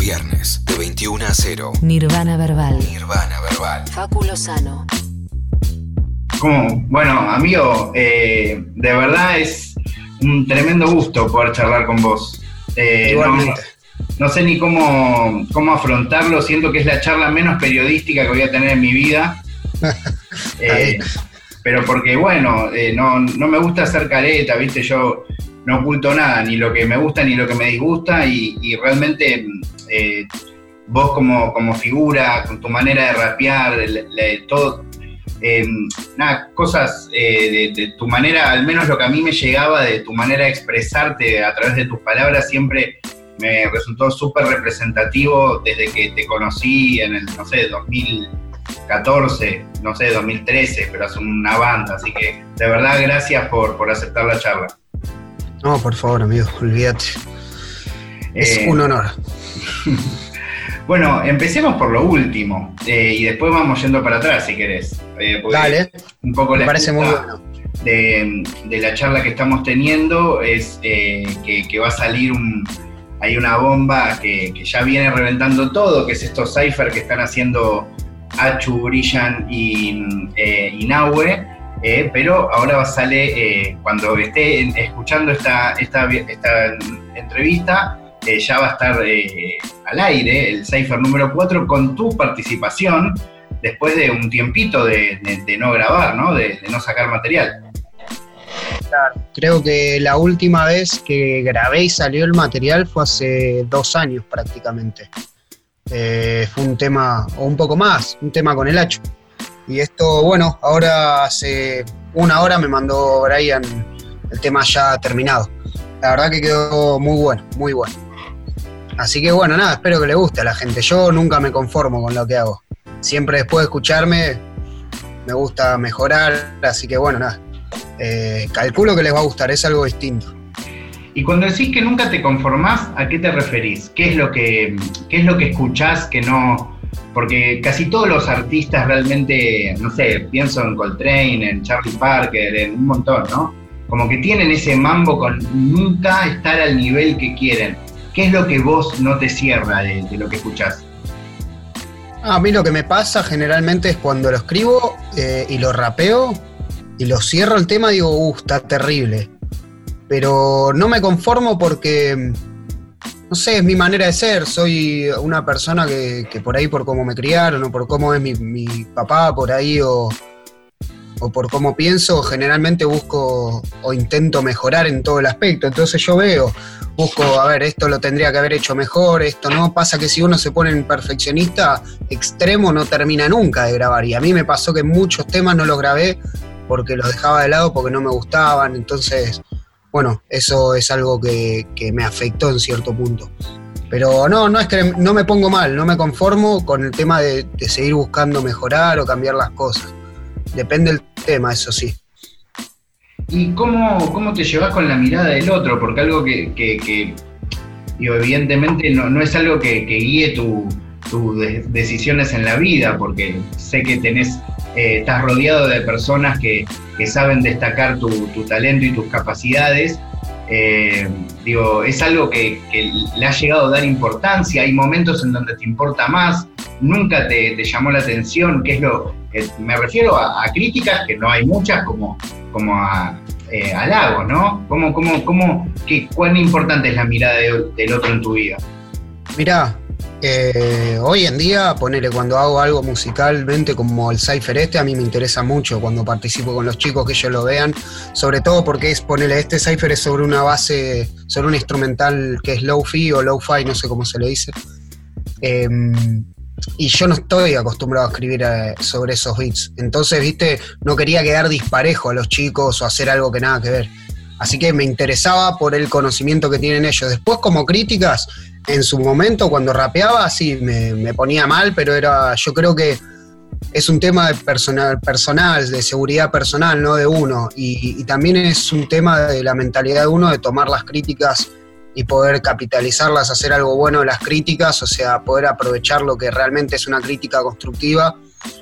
Viernes, 0.00 0.64
de 0.64 0.78
21 0.78 1.26
a 1.26 1.34
0. 1.34 1.72
Nirvana 1.82 2.38
Verbal. 2.38 2.78
Nirvana 2.78 3.38
Verbal. 3.42 3.86
Fáculo 3.86 4.34
Sano. 4.34 4.86
Como, 6.38 6.86
bueno, 6.88 7.20
amigo, 7.20 7.92
eh, 7.94 8.64
de 8.76 8.92
verdad 8.94 9.38
es 9.38 9.74
un 10.22 10.46
tremendo 10.46 10.90
gusto 10.90 11.30
poder 11.30 11.52
charlar 11.52 11.84
con 11.84 11.96
vos. 11.96 12.40
Eh, 12.76 13.08
no, 13.08 13.26
Igualmente. 13.26 13.60
no 14.18 14.28
sé 14.30 14.42
ni 14.42 14.58
cómo, 14.58 15.46
cómo 15.52 15.74
afrontarlo, 15.74 16.40
siento 16.40 16.72
que 16.72 16.78
es 16.78 16.86
la 16.86 17.02
charla 17.02 17.30
menos 17.30 17.60
periodística 17.60 18.22
que 18.22 18.30
voy 18.30 18.42
a 18.42 18.50
tener 18.50 18.70
en 18.70 18.80
mi 18.80 18.92
vida. 18.92 19.42
Eh, 20.60 20.98
pero 21.64 21.84
porque, 21.84 22.14
bueno, 22.14 22.72
eh, 22.72 22.92
no, 22.94 23.18
no 23.18 23.48
me 23.48 23.58
gusta 23.58 23.82
hacer 23.82 24.08
careta, 24.08 24.54
¿viste? 24.54 24.82
Yo 24.82 25.24
no 25.66 25.80
oculto 25.80 26.14
nada, 26.14 26.42
ni 26.42 26.56
lo 26.56 26.72
que 26.72 26.86
me 26.86 26.96
gusta 26.96 27.22
ni 27.22 27.34
lo 27.34 27.46
que 27.46 27.54
me 27.54 27.66
disgusta, 27.66 28.26
y, 28.26 28.56
y 28.62 28.76
realmente 28.76 29.46
eh, 29.88 30.26
vos 30.86 31.12
como, 31.12 31.52
como 31.52 31.74
figura, 31.74 32.44
con 32.46 32.60
tu 32.60 32.68
manera 32.68 33.06
de 33.06 33.12
rapear, 33.12 33.78
todo, 34.48 34.84
eh, 35.40 35.66
nada, 36.16 36.50
cosas 36.54 37.08
eh, 37.12 37.72
de, 37.74 37.82
de 37.82 37.92
tu 37.92 38.06
manera, 38.06 38.50
al 38.50 38.66
menos 38.66 38.88
lo 38.88 38.98
que 38.98 39.04
a 39.04 39.08
mí 39.08 39.22
me 39.22 39.32
llegaba 39.32 39.82
de 39.82 40.00
tu 40.00 40.12
manera 40.12 40.44
de 40.44 40.50
expresarte 40.50 41.42
a 41.44 41.54
través 41.54 41.76
de 41.76 41.84
tus 41.86 42.00
palabras, 42.00 42.48
siempre 42.48 42.98
me 43.40 43.70
resultó 43.70 44.10
súper 44.10 44.44
representativo 44.46 45.60
desde 45.60 45.90
que 45.92 46.10
te 46.10 46.26
conocí 46.26 47.00
en 47.00 47.14
el, 47.14 47.24
no 47.36 47.44
sé, 47.44 47.68
2014, 47.68 49.64
no 49.82 49.94
sé, 49.94 50.10
2013, 50.12 50.88
pero 50.92 51.06
hace 51.06 51.18
una 51.18 51.56
banda, 51.56 51.94
así 51.94 52.12
que 52.12 52.44
de 52.56 52.68
verdad 52.68 53.00
gracias 53.00 53.48
por, 53.48 53.76
por 53.76 53.90
aceptar 53.90 54.26
la 54.26 54.38
charla. 54.38 54.66
No, 55.62 55.78
por 55.78 55.94
favor, 55.94 56.22
amigo, 56.22 56.46
olvídate. 56.60 57.04
Es 58.34 58.58
Eh, 58.58 58.66
un 58.68 58.80
honor. 58.80 59.06
Bueno, 60.86 61.22
empecemos 61.22 61.76
por 61.76 61.92
lo 61.92 62.02
último 62.04 62.74
eh, 62.84 63.14
y 63.16 63.22
después 63.22 63.52
vamos 63.52 63.80
yendo 63.80 64.02
para 64.02 64.16
atrás 64.16 64.46
si 64.46 64.56
querés. 64.56 65.00
eh, 65.20 65.40
Dale, 65.52 65.92
Un 66.22 66.32
poco 66.32 66.54
me 66.54 66.60
la 66.60 66.66
parece 66.66 66.90
muy 66.90 67.06
bueno. 67.06 67.40
de, 67.84 68.42
de 68.64 68.78
la 68.78 68.92
charla 68.94 69.22
que 69.22 69.28
estamos 69.28 69.62
teniendo 69.62 70.42
es 70.42 70.80
que, 70.82 71.28
que 71.70 71.78
va 71.78 71.88
a 71.88 71.92
salir 71.92 72.32
un, 72.32 72.64
hay 73.20 73.36
una 73.36 73.58
bomba 73.58 74.18
que, 74.20 74.52
que 74.52 74.64
ya 74.64 74.82
viene 74.82 75.12
reventando 75.12 75.70
todo, 75.70 76.06
que 76.06 76.14
es 76.14 76.24
estos 76.24 76.54
cipher 76.54 76.90
que 76.90 77.00
están 77.00 77.20
haciendo 77.20 77.86
Achu, 78.38 78.80
Brillan 78.80 79.46
y, 79.48 80.02
eh, 80.34 80.74
y 80.76 80.86
Nahue, 80.88 81.46
eh, 81.82 82.10
pero 82.12 82.52
ahora 82.52 82.76
va, 82.78 82.84
sale, 82.84 83.68
eh, 83.70 83.78
cuando 83.82 84.16
esté 84.18 84.60
escuchando 84.82 85.32
esta, 85.32 85.72
esta, 85.72 86.08
esta 86.10 86.74
entrevista, 87.14 87.98
eh, 88.26 88.38
ya 88.38 88.58
va 88.58 88.68
a 88.68 88.72
estar 88.72 89.02
eh, 89.04 89.56
al 89.86 89.98
aire 90.00 90.50
el 90.50 90.66
cipher 90.66 90.98
número 91.00 91.32
4 91.32 91.66
con 91.66 91.94
tu 91.96 92.14
participación 92.16 93.14
después 93.62 93.96
de 93.96 94.10
un 94.10 94.28
tiempito 94.30 94.84
de, 94.84 95.18
de- 95.22 95.42
de 95.46 95.58
no 95.58 95.72
grabar, 95.72 96.14
¿no? 96.16 96.34
De, 96.34 96.58
de 96.62 96.68
no 96.70 96.80
sacar 96.80 97.08
material. 97.08 97.62
Creo 99.34 99.62
que 99.62 99.98
la 100.00 100.16
última 100.16 100.64
vez 100.66 101.00
que 101.04 101.42
grabé 101.42 101.84
y 101.84 101.90
salió 101.90 102.24
el 102.24 102.32
material 102.34 102.86
fue 102.86 103.04
hace 103.04 103.64
dos 103.68 103.94
años 103.96 104.24
prácticamente. 104.28 105.08
Eh, 105.90 106.46
fue 106.52 106.64
un 106.64 106.76
tema, 106.76 107.26
o 107.36 107.44
un 107.46 107.56
poco 107.56 107.76
más, 107.76 108.18
un 108.20 108.30
tema 108.32 108.54
con 108.54 108.66
el 108.68 108.78
hacho. 108.78 109.00
Y 109.70 109.78
esto, 109.78 110.24
bueno, 110.24 110.58
ahora 110.62 111.22
hace 111.22 111.84
una 112.14 112.40
hora 112.40 112.58
me 112.58 112.66
mandó 112.66 113.22
Brian 113.22 113.62
el 114.28 114.40
tema 114.40 114.64
ya 114.64 114.98
terminado. 114.98 115.48
La 116.02 116.10
verdad 116.10 116.28
que 116.28 116.40
quedó 116.40 116.98
muy 116.98 117.16
bueno, 117.22 117.44
muy 117.56 117.72
bueno. 117.72 117.94
Así 118.98 119.22
que 119.22 119.30
bueno, 119.30 119.56
nada, 119.56 119.74
espero 119.74 120.00
que 120.00 120.08
le 120.08 120.16
guste 120.16 120.40
a 120.40 120.44
la 120.44 120.56
gente. 120.56 120.82
Yo 120.82 121.12
nunca 121.12 121.38
me 121.38 121.52
conformo 121.52 122.02
con 122.02 122.12
lo 122.16 122.26
que 122.26 122.36
hago. 122.36 122.60
Siempre 122.98 123.38
después 123.38 123.62
de 123.62 123.64
escucharme 123.66 124.38
me 125.24 125.34
gusta 125.34 125.78
mejorar, 125.78 126.58
así 126.62 126.88
que 126.88 126.96
bueno, 126.96 127.20
nada. 127.20 127.38
Eh, 128.00 128.48
calculo 128.52 128.96
que 128.96 129.04
les 129.04 129.14
va 129.14 129.20
a 129.20 129.22
gustar, 129.22 129.52
es 129.52 129.64
algo 129.64 129.84
distinto. 129.84 130.34
Y 131.14 131.22
cuando 131.22 131.46
decís 131.46 131.72
que 131.72 131.80
nunca 131.80 132.10
te 132.10 132.20
conformás, 132.20 132.88
¿a 132.96 133.08
qué 133.08 133.20
te 133.20 133.30
referís? 133.30 133.92
¿Qué 133.94 134.08
es 134.08 134.16
lo 134.16 134.32
que, 134.32 134.74
qué 135.08 135.18
es 135.18 135.24
lo 135.24 135.38
que 135.38 135.50
escuchás 135.50 136.06
que 136.06 136.22
no...? 136.22 136.79
Porque 137.12 137.60
casi 137.62 137.86
todos 137.86 138.08
los 138.08 138.28
artistas 138.28 138.86
realmente, 138.86 139.74
no 139.80 139.90
sé, 139.90 140.28
pienso 140.30 140.62
en 140.62 140.76
Coltrane, 140.76 141.50
en 141.50 141.62
Charlie 141.62 141.96
Parker, 141.96 142.54
en 142.56 142.74
un 142.74 142.86
montón, 142.86 143.24
¿no? 143.30 143.54
Como 143.88 144.08
que 144.08 144.18
tienen 144.18 144.50
ese 144.50 144.76
mambo 144.76 145.18
con 145.18 145.38
nunca 145.52 146.26
estar 146.26 146.60
al 146.60 146.76
nivel 146.76 147.16
que 147.16 147.34
quieren. 147.34 147.76
¿Qué 148.14 148.26
es 148.26 148.32
lo 148.32 148.46
que 148.46 148.58
vos 148.60 149.00
no 149.00 149.18
te 149.18 149.28
cierra 149.28 149.82
de, 149.82 150.06
lo 150.16 150.28
que 150.28 150.36
escuchás? 150.36 150.84
A 152.22 152.38
mí 152.38 152.52
lo 152.52 152.62
que 152.62 152.70
me 152.70 152.84
pasa 152.84 153.22
generalmente 153.22 153.90
es 153.90 153.96
cuando 153.96 154.30
lo 154.30 154.36
escribo 154.36 154.96
eh, 155.16 155.46
y 155.48 155.58
lo 155.58 155.72
rapeo 155.72 156.34
y 157.00 157.06
lo 157.06 157.18
cierro 157.18 157.56
el 157.56 157.66
tema, 157.66 157.88
digo, 157.88 158.10
uh, 158.10 158.36
está 158.36 158.60
terrible. 158.60 159.30
Pero 160.06 160.72
no 160.74 160.86
me 160.86 161.00
conformo 161.00 161.58
porque, 161.58 162.32
no 163.30 163.36
sé, 163.36 163.58
es 163.58 163.64
mi 163.64 163.76
manera 163.76 164.06
de 164.06 164.12
ser. 164.12 164.44
Soy 164.44 165.08
una 165.20 165.46
persona 165.46 165.86
que, 165.86 166.26
que 166.28 166.40
por 166.40 166.56
ahí, 166.56 166.66
por 166.66 166.84
cómo 166.84 167.04
me 167.04 167.14
criaron 167.14 167.62
o 167.62 167.70
por 167.70 167.86
cómo 167.86 168.12
es 168.12 168.20
mi, 168.20 168.34
mi 168.34 168.66
papá, 168.92 169.32
por 169.32 169.52
ahí, 169.52 169.80
o, 169.80 170.08
o 171.20 171.30
por 171.30 171.48
cómo 171.48 171.76
pienso, 171.76 172.24
generalmente 172.24 172.84
busco 172.84 173.62
o 173.82 173.92
intento 173.92 174.42
mejorar 174.42 174.88
en 174.88 175.04
todo 175.04 175.20
el 175.20 175.26
aspecto. 175.26 175.68
Entonces 175.68 176.02
yo 176.04 176.16
veo, 176.16 176.52
busco, 176.96 177.22
a 177.22 177.46
ver, 177.46 177.62
esto 177.62 177.88
lo 177.88 178.00
tendría 178.00 178.32
que 178.32 178.38
haber 178.38 178.54
hecho 178.54 178.74
mejor, 178.74 179.22
esto 179.22 179.48
no. 179.48 179.72
Pasa 179.72 179.96
que 179.96 180.08
si 180.08 180.22
uno 180.22 180.36
se 180.36 180.50
pone 180.50 180.70
en 180.70 180.82
perfeccionista 180.82 181.80
extremo 182.08 182.72
no 182.72 182.84
termina 182.84 183.28
nunca 183.28 183.66
de 183.66 183.74
grabar. 183.74 184.04
Y 184.06 184.14
a 184.14 184.20
mí 184.20 184.34
me 184.34 184.44
pasó 184.44 184.74
que 184.74 184.82
muchos 184.82 185.28
temas 185.28 185.54
no 185.54 185.64
los 185.64 185.78
grabé 185.78 186.18
porque 186.66 186.96
los 186.96 187.06
dejaba 187.06 187.42
de 187.42 187.48
lado 187.48 187.72
porque 187.72 187.92
no 187.92 188.00
me 188.00 188.10
gustaban. 188.10 188.74
Entonces, 188.74 189.40
bueno, 189.92 190.22
eso 190.28 190.74
es 190.74 190.90
algo 190.90 191.20
que, 191.20 191.66
que 191.74 191.92
me 191.92 192.04
afectó 192.04 192.50
en 192.50 192.60
cierto 192.60 192.94
punto. 192.94 193.30
Pero 193.88 194.28
no, 194.28 194.48
no 194.48 194.60
es 194.60 194.68
que 194.68 194.92
no 194.96 195.12
me 195.12 195.24
pongo 195.24 195.50
mal, 195.50 195.74
no 195.74 195.84
me 195.84 195.96
conformo 195.96 196.64
con 196.64 196.84
el 196.84 196.92
tema 196.92 197.20
de, 197.20 197.46
seguir 197.68 197.94
buscando 197.94 198.40
mejorar 198.40 199.00
o 199.00 199.04
cambiar 199.04 199.34
las 199.34 199.50
cosas. 199.50 199.92
Depende 200.54 200.92
del 200.92 201.02
tema, 201.24 201.52
eso 201.52 201.72
sí. 201.72 201.92
¿Y 203.28 203.52
cómo, 203.52 204.12
cómo 204.12 204.32
te 204.32 204.44
llevas 204.44 204.72
con 204.72 204.88
la 204.88 204.96
mirada 204.96 205.28
del 205.30 205.50
otro? 205.50 205.78
Porque 205.80 206.00
algo 206.02 206.22
que, 206.22 206.52
que- 206.54 207.14
evidentemente 207.98 208.90
no, 208.90 209.10
no 209.10 209.20
es 209.22 209.34
algo 209.34 209.58
que 209.58 209.80
guíe 209.84 210.30
tu- 210.30 210.68
tus 211.10 211.38
de- 211.38 211.64
decisiones 211.68 212.32
en 212.32 212.44
la 212.44 212.56
vida, 212.56 212.96
porque 212.98 213.40
sé 213.56 213.82
que 213.82 213.96
tenés, 213.98 214.38
eh, 214.76 214.98
estás 215.00 215.22
rodeado 215.22 215.68
de 215.68 215.80
personas 215.82 216.38
que, 216.38 216.64
que 216.96 217.06
saben 217.06 217.42
destacar 217.42 217.98
tu, 217.98 218.08
tu 218.28 218.44
talento 218.44 218.84
y 218.86 218.92
tus 218.92 219.06
capacidades. 219.06 219.98
Eh, 220.48 221.08
digo, 221.44 221.84
es 221.84 222.02
algo 222.02 222.28
que, 222.28 222.60
que 222.72 222.90
le 223.16 223.26
ha 223.26 223.30
llegado 223.30 223.66
a 223.66 223.70
dar 223.70 223.84
importancia, 223.84 224.62
hay 224.62 224.72
momentos 224.72 225.22
en 225.24 225.32
donde 225.32 225.54
te 225.56 225.64
importa 225.64 226.08
más, 226.08 226.46
nunca 226.80 227.28
te, 227.28 227.56
llamó 227.64 227.92
la 227.92 228.00
atención, 228.00 228.62
¿qué 228.64 228.74
es 228.74 228.80
lo 228.80 229.14
que 229.30 229.46
me 229.60 229.76
refiero 229.76 230.16
a, 230.16 230.44
críticas, 230.52 231.06
que 231.06 231.16
no 231.16 231.30
hay 231.30 231.46
muchas, 231.46 231.84
como, 231.84 232.18
como 232.50 232.74
a 232.74 233.16
eh, 233.52 233.72
halagos, 233.72 234.26
¿no? 234.26 234.64
¿Cómo, 234.68 234.92
cómo, 234.92 235.24
cómo, 235.24 235.72
qué, 235.86 236.08
¿Cuán 236.16 236.36
importante 236.36 236.88
es 236.88 236.94
la 236.96 237.04
mirada 237.04 237.36
de- 237.36 237.66
del 237.76 237.92
otro 237.92 238.12
en 238.12 238.20
tu 238.20 238.32
vida? 238.32 238.56
Mirá, 239.38 239.76
eh, 240.22 240.98
hoy 241.02 241.26
en 241.26 241.38
día, 241.38 241.74
ponele, 241.74 242.10
cuando 242.10 242.38
hago 242.38 242.60
algo 242.60 242.82
musicalmente 242.82 243.74
como 243.74 244.10
el 244.10 244.18
Cypher 244.18 244.58
este, 244.58 244.78
a 244.78 244.84
mí 244.84 244.94
me 244.94 245.02
interesa 245.02 245.42
mucho 245.42 245.80
cuando 245.80 246.04
participo 246.04 246.54
con 246.54 246.66
los 246.66 246.78
chicos 246.78 247.06
que 247.06 247.12
ellos 247.12 247.32
lo 247.32 247.44
vean, 247.44 247.74
sobre 248.12 248.40
todo 248.40 248.64
porque 248.64 248.90
es, 248.90 249.00
ponele, 249.00 249.38
este 249.38 249.58
Cypher 249.58 249.92
es 249.92 250.00
sobre 250.00 250.24
una 250.24 250.42
base, 250.42 251.08
sobre 251.26 251.48
un 251.48 251.54
instrumental 251.54 252.38
que 252.42 252.54
es 252.54 252.62
low-fi 252.62 253.12
o 253.12 253.22
low-fi, 253.22 253.64
no 253.64 253.74
sé 253.74 253.88
cómo 253.88 254.04
se 254.04 254.18
le 254.18 254.28
dice. 254.28 254.52
Em, 255.40 256.24
y 256.76 256.88
yo 256.88 257.08
no 257.08 257.14
estoy 257.14 257.54
acostumbrado 257.54 258.06
a 258.06 258.10
escribir 258.10 258.42
eh, 258.42 258.74
sobre 258.80 259.14
esos 259.14 259.36
beats. 259.36 259.72
Entonces, 259.76 260.20
viste, 260.20 260.60
no 260.84 260.96
quería 260.96 261.22
quedar 261.22 261.48
disparejo 261.48 262.10
a 262.10 262.14
los 262.14 262.28
chicos 262.28 262.82
o 262.82 262.84
hacer 262.84 263.08
algo 263.08 263.30
que 263.32 263.40
nada 263.40 263.60
que 263.60 263.70
ver. 263.70 263.88
Así 264.40 264.58
que 264.58 264.72
me 264.72 264.84
interesaba 264.84 265.58
por 265.58 265.74
el 265.74 265.90
conocimiento 265.90 266.48
que 266.48 266.58
tienen 266.58 266.86
ellos. 266.86 267.10
Después, 267.10 267.38
como 267.42 267.66
críticas, 267.66 268.26
en 268.66 268.82
su 268.82 268.98
momento, 268.98 269.50
cuando 269.50 269.74
rapeaba, 269.74 270.28
sí, 270.30 270.56
me, 270.56 271.12
ponía 271.12 271.46
mal, 271.46 271.74
pero 271.74 271.94
era, 271.94 272.34
yo 272.36 272.54
creo 272.54 272.74
que 272.74 272.98
es 273.70 273.88
un 273.90 274.00
tema 274.00 274.28
de 274.28 274.34
personal, 274.36 274.98
personal, 274.98 275.70
de 275.70 275.82
seguridad 275.82 276.30
personal, 276.30 276.82
no 276.82 276.94
de 276.94 277.06
uno. 277.06 277.50
Y, 277.54 278.00
y 278.00 278.04
también 278.04 278.36
es 278.36 278.72
un 278.72 278.88
tema 278.88 279.20
de 279.20 279.44
la 279.44 279.54
mentalidad 279.54 280.02
de 280.02 280.08
uno 280.08 280.30
de 280.30 280.38
tomar 280.38 280.70
las 280.70 280.84
críticas 280.84 281.50
y 281.94 282.04
poder 282.04 282.40
capitalizarlas, 282.40 283.30
hacer 283.30 283.52
algo 283.52 283.76
bueno 283.76 284.00
de 284.00 284.06
las 284.06 284.20
críticas, 284.20 284.82
o 284.82 284.86
sea, 284.86 285.22
poder 285.22 285.44
aprovechar 285.44 286.00
lo 286.00 286.16
que 286.16 286.30
realmente 286.30 286.76
es 286.76 286.86
una 286.86 287.02
crítica 287.02 287.42
constructiva, 287.42 288.16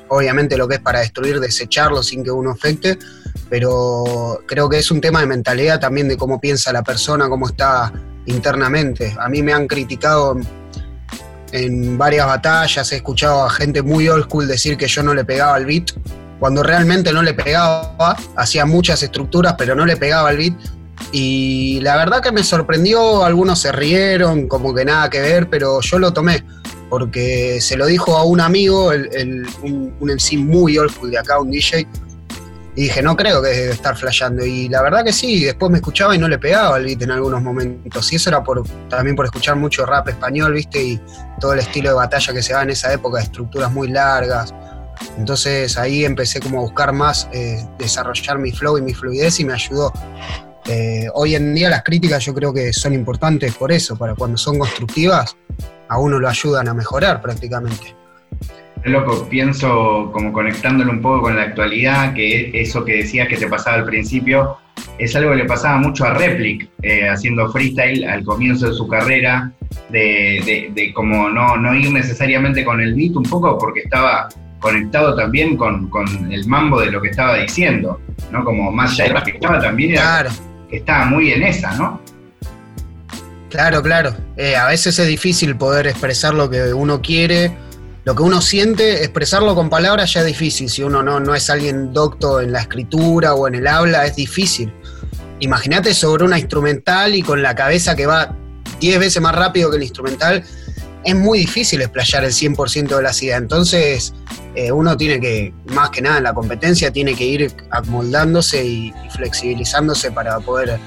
obviamente 0.09 0.57
lo 0.57 0.69
que 0.69 0.77
es 0.77 0.81
para 0.81 1.01
destruir, 1.01 1.41
desecharlo 1.41 2.03
sin 2.03 2.25
que 2.25 2.31
uno 2.31 2.51
afecte, 2.51 2.99
pero 3.49 4.41
creo 4.47 4.69
que 4.69 4.79
es 4.79 4.91
un 4.91 5.01
tema 5.01 5.21
de 5.21 5.27
mentalidad 5.27 5.81
también 5.81 6.09
de 6.09 6.17
cómo 6.17 6.41
piensa 6.41 6.73
la 6.73 6.83
persona, 6.83 7.29
cómo 7.29 7.49
está 7.49 7.93
internamente. 8.27 9.17
A 9.19 9.29
mí 9.29 9.43
me 9.43 9.53
han 9.53 9.67
criticado 9.67 10.37
en 11.53 11.97
varias 11.97 12.27
batallas, 12.27 12.93
he 12.93 12.97
escuchado 12.97 13.45
a 13.45 13.51
gente 13.51 13.83
muy 13.83 14.09
old 14.09 14.25
school 14.25 14.47
decir 14.47 14.77
que 14.77 14.87
yo 14.87 15.03
no 15.03 15.15
le 15.15 15.25
pegaba 15.25 15.55
al 15.55 15.65
beat, 15.65 15.93
cuando 16.39 16.63
realmente 16.63 17.13
no 17.13 17.23
le 17.23 17.35
pegaba, 17.35 18.17
hacía 18.37 18.65
muchas 18.65 19.03
estructuras, 19.03 19.55
pero 19.59 19.75
no 19.75 19.85
le 19.87 19.97
pegaba 19.97 20.29
al 20.29 20.37
beat. 20.37 20.55
Y 21.11 21.81
la 21.81 21.97
verdad 21.97 22.21
que 22.21 22.33
me 22.33 22.45
sorprendió, 22.45 23.25
algunos 23.25 23.61
se 23.61 23.73
rieron, 23.73 24.47
como 24.47 24.75
que 24.75 24.85
nada 24.85 25.09
que 25.09 25.21
ver, 25.21 25.49
pero 25.49 25.81
yo 25.81 25.99
lo 25.99 26.13
tomé, 26.13 26.45
porque 26.89 27.61
se 27.61 27.77
lo 27.77 27.87
dijo 27.87 28.17
a 28.17 28.25
un 28.25 28.41
amigo, 28.41 28.91
un, 29.63 29.95
un 30.01 30.11
MC 30.11 30.39
muy 30.39 30.79
old 30.79 30.91
school 30.91 31.11
de 31.11 31.19
acá, 31.19 31.39
un 31.41 31.51
DJ, 31.51 31.87
y 32.79 32.83
dije, 32.83 33.03
no 33.03 33.17
creo 33.17 33.43
que 33.43 33.49
debe 33.49 33.73
estar 33.73 33.97
flasheando. 33.97 34.47
Y 34.47 34.69
la 34.69 34.81
verdad 34.83 35.05
que 35.05 35.13
sí, 35.13 35.43
después 35.43 35.69
me 35.69 35.79
escuchaba 35.79 36.15
y 36.15 36.19
no 36.19 36.29
le 36.29 36.39
pegaba 36.39 36.77
al 36.77 36.85
beat 36.85 37.03
en 37.03 37.11
algunos 37.11 37.43
momentos. 37.43 38.13
Y 38.13 38.17
eso 38.17 38.31
era 38.31 38.45
por, 38.45 38.63
también 38.89 39.17
por 39.17 39.25
escuchar 39.25 39.57
mucho 39.57 39.85
rap 39.85 40.07
español, 40.07 40.53
¿viste? 40.53 40.81
Y 40.81 41.01
todo 41.41 41.55
el 41.55 41.59
estilo 41.59 41.89
de 41.89 41.97
batalla 41.97 42.33
que 42.33 42.41
se 42.41 42.53
da 42.53 42.63
en 42.63 42.71
esa 42.71 42.93
época, 42.93 43.19
de 43.19 43.25
estructuras 43.25 43.73
muy 43.73 43.89
largas. 43.89 44.55
Entonces 45.17 45.77
ahí 45.77 46.05
empecé 46.05 46.39
como 46.39 46.59
a 46.59 46.63
buscar 46.63 46.93
más, 46.93 47.29
eh, 47.33 47.67
desarrollar 47.81 48.39
mi 48.39 48.53
flow 48.53 48.79
y 48.79 48.83
mi 48.83 48.95
fluidez 48.95 49.41
y 49.41 49.45
me 49.45 49.55
ayudó. 49.55 49.93
Eh, 50.69 51.07
hoy 51.15 51.35
en 51.35 51.55
día 51.55 51.71
las 51.71 51.83
críticas 51.83 52.25
yo 52.25 52.35
creo 52.35 52.53
que 52.53 52.73
son 52.73 52.93
importantes 52.93 53.55
por 53.55 53.73
eso, 53.73 53.97
para 53.97 54.15
cuando 54.15 54.37
son 54.37 54.59
constructivas, 54.59 55.37
a 55.89 55.99
uno 55.99 56.19
lo 56.19 56.29
ayudan 56.29 56.69
a 56.69 56.75
mejorar 56.75 57.23
prácticamente 57.23 57.99
loco, 58.85 59.29
pienso 59.29 60.11
como 60.13 60.33
conectándolo 60.33 60.91
un 60.91 61.03
poco 61.03 61.23
con 61.23 61.37
la 61.37 61.43
actualidad, 61.43 62.15
que 62.15 62.51
eso 62.55 62.85
que 62.85 62.97
decías 62.97 63.29
que 63.29 63.37
te 63.37 63.49
pasaba 63.49 63.77
al 63.77 63.85
principio, 63.85 64.59
es 64.99 65.15
algo 65.17 65.31
que 65.31 65.39
le 65.39 65.45
pasaba 65.45 65.79
mucho 65.79 66.05
a 66.05 66.15
Replic, 66.15 66.69
eh, 66.83 67.09
haciendo 67.09 67.51
freestyle 67.51 68.05
al 68.05 68.25
comienzo 68.25 68.69
de 68.69 68.75
su 68.75 68.87
carrera, 68.89 69.53
de, 69.91 70.93
como 70.95 71.29
no, 71.29 71.57
no, 71.57 71.75
ir 71.75 71.91
necesariamente 71.93 72.65
con 72.65 72.81
el 72.81 72.95
beat 72.95 73.17
un 73.17 73.25
poco, 73.25 73.59
porque 73.59 73.81
estaba 73.81 74.29
conectado 74.61 75.15
también 75.15 75.57
con, 75.57 75.89
el 76.31 76.47
mambo 76.47 76.81
de 76.81 76.91
lo 76.91 77.01
que 77.01 77.09
estaba 77.09 77.37
diciendo, 77.37 78.01
¿no? 78.33 78.45
Como 78.45 78.73
más 78.73 78.99
allá 78.99 79.15
de 79.15 79.23
que 79.23 79.31
estaba 79.39 79.61
también, 79.61 79.93
claro. 79.93 80.31
Que 80.69 80.79
estaba 80.79 81.07
muy 81.07 81.33
en 81.33 81.43
esa, 81.43 81.73
¿no? 81.75 82.01
Claro, 83.51 83.83
claro. 83.83 84.15
Eh, 84.37 84.57
a 84.57 84.67
veces 84.67 84.99
es 84.99 85.07
difícil 85.07 85.57
poder 85.57 85.87
expresar 85.87 86.35
lo 86.35 86.51
que 86.51 86.73
uno 86.75 87.01
quiere 87.01 87.57
lo 88.09 88.15
que 88.15 88.23
uno 88.23 88.41
siente, 88.41 89.05
expresarlo 89.05 89.55
con 89.55 89.69
palabras 89.69 90.15
ya 90.15 90.21
es 90.21 90.27
difícil. 90.27 90.71
Si 90.71 90.83
uno 90.83 91.03
no, 91.03 91.21
no 91.21 91.35
es 91.35 91.51
alguien 91.51 91.93
docto 91.93 92.41
en 92.41 92.53
la 92.53 92.61
escritura 92.61 93.35
o 93.35 93.47
en 93.47 93.57
el 93.57 93.67
habla, 93.67 94.07
es 94.07 94.17
difícil. 94.17 94.73
Imagínate 95.41 95.93
sobre 95.93 96.25
una 96.25 96.39
instrumental 96.39 97.15
y 97.15 97.21
con 97.21 97.43
la 97.43 97.55
cabeza 97.55 97.95
que 97.95 98.07
va 98.07 98.35
10 98.81 98.99
veces 98.99 99.21
más 99.21 99.35
rápido 99.35 99.71
que 99.71 99.77
el 99.77 99.83
instrumental, 99.83 100.43
es 101.05 101.15
muy 101.15 101.41
difícil 101.41 101.81
explayar 101.81 102.25
el 102.25 102.33
100% 102.33 102.97
de 102.97 103.03
la 103.03 103.13
ideas. 103.21 103.41
Entonces, 103.41 104.15
eh, 104.55 104.73
uno 104.73 104.97
tiene 104.97 105.21
que, 105.21 105.53
más 105.67 105.91
que 105.91 106.03
nada 106.03 106.19
en 106.19 106.25
la 106.25 106.35
competencia, 106.35 106.91
tiene 106.91 107.15
que 107.15 107.25
ir 107.25 107.53
amoldándose 107.71 108.65
y, 108.65 108.89
y 108.89 109.11
flexibilizándose 109.11 110.11
para 110.11 110.39
poder 110.41 110.79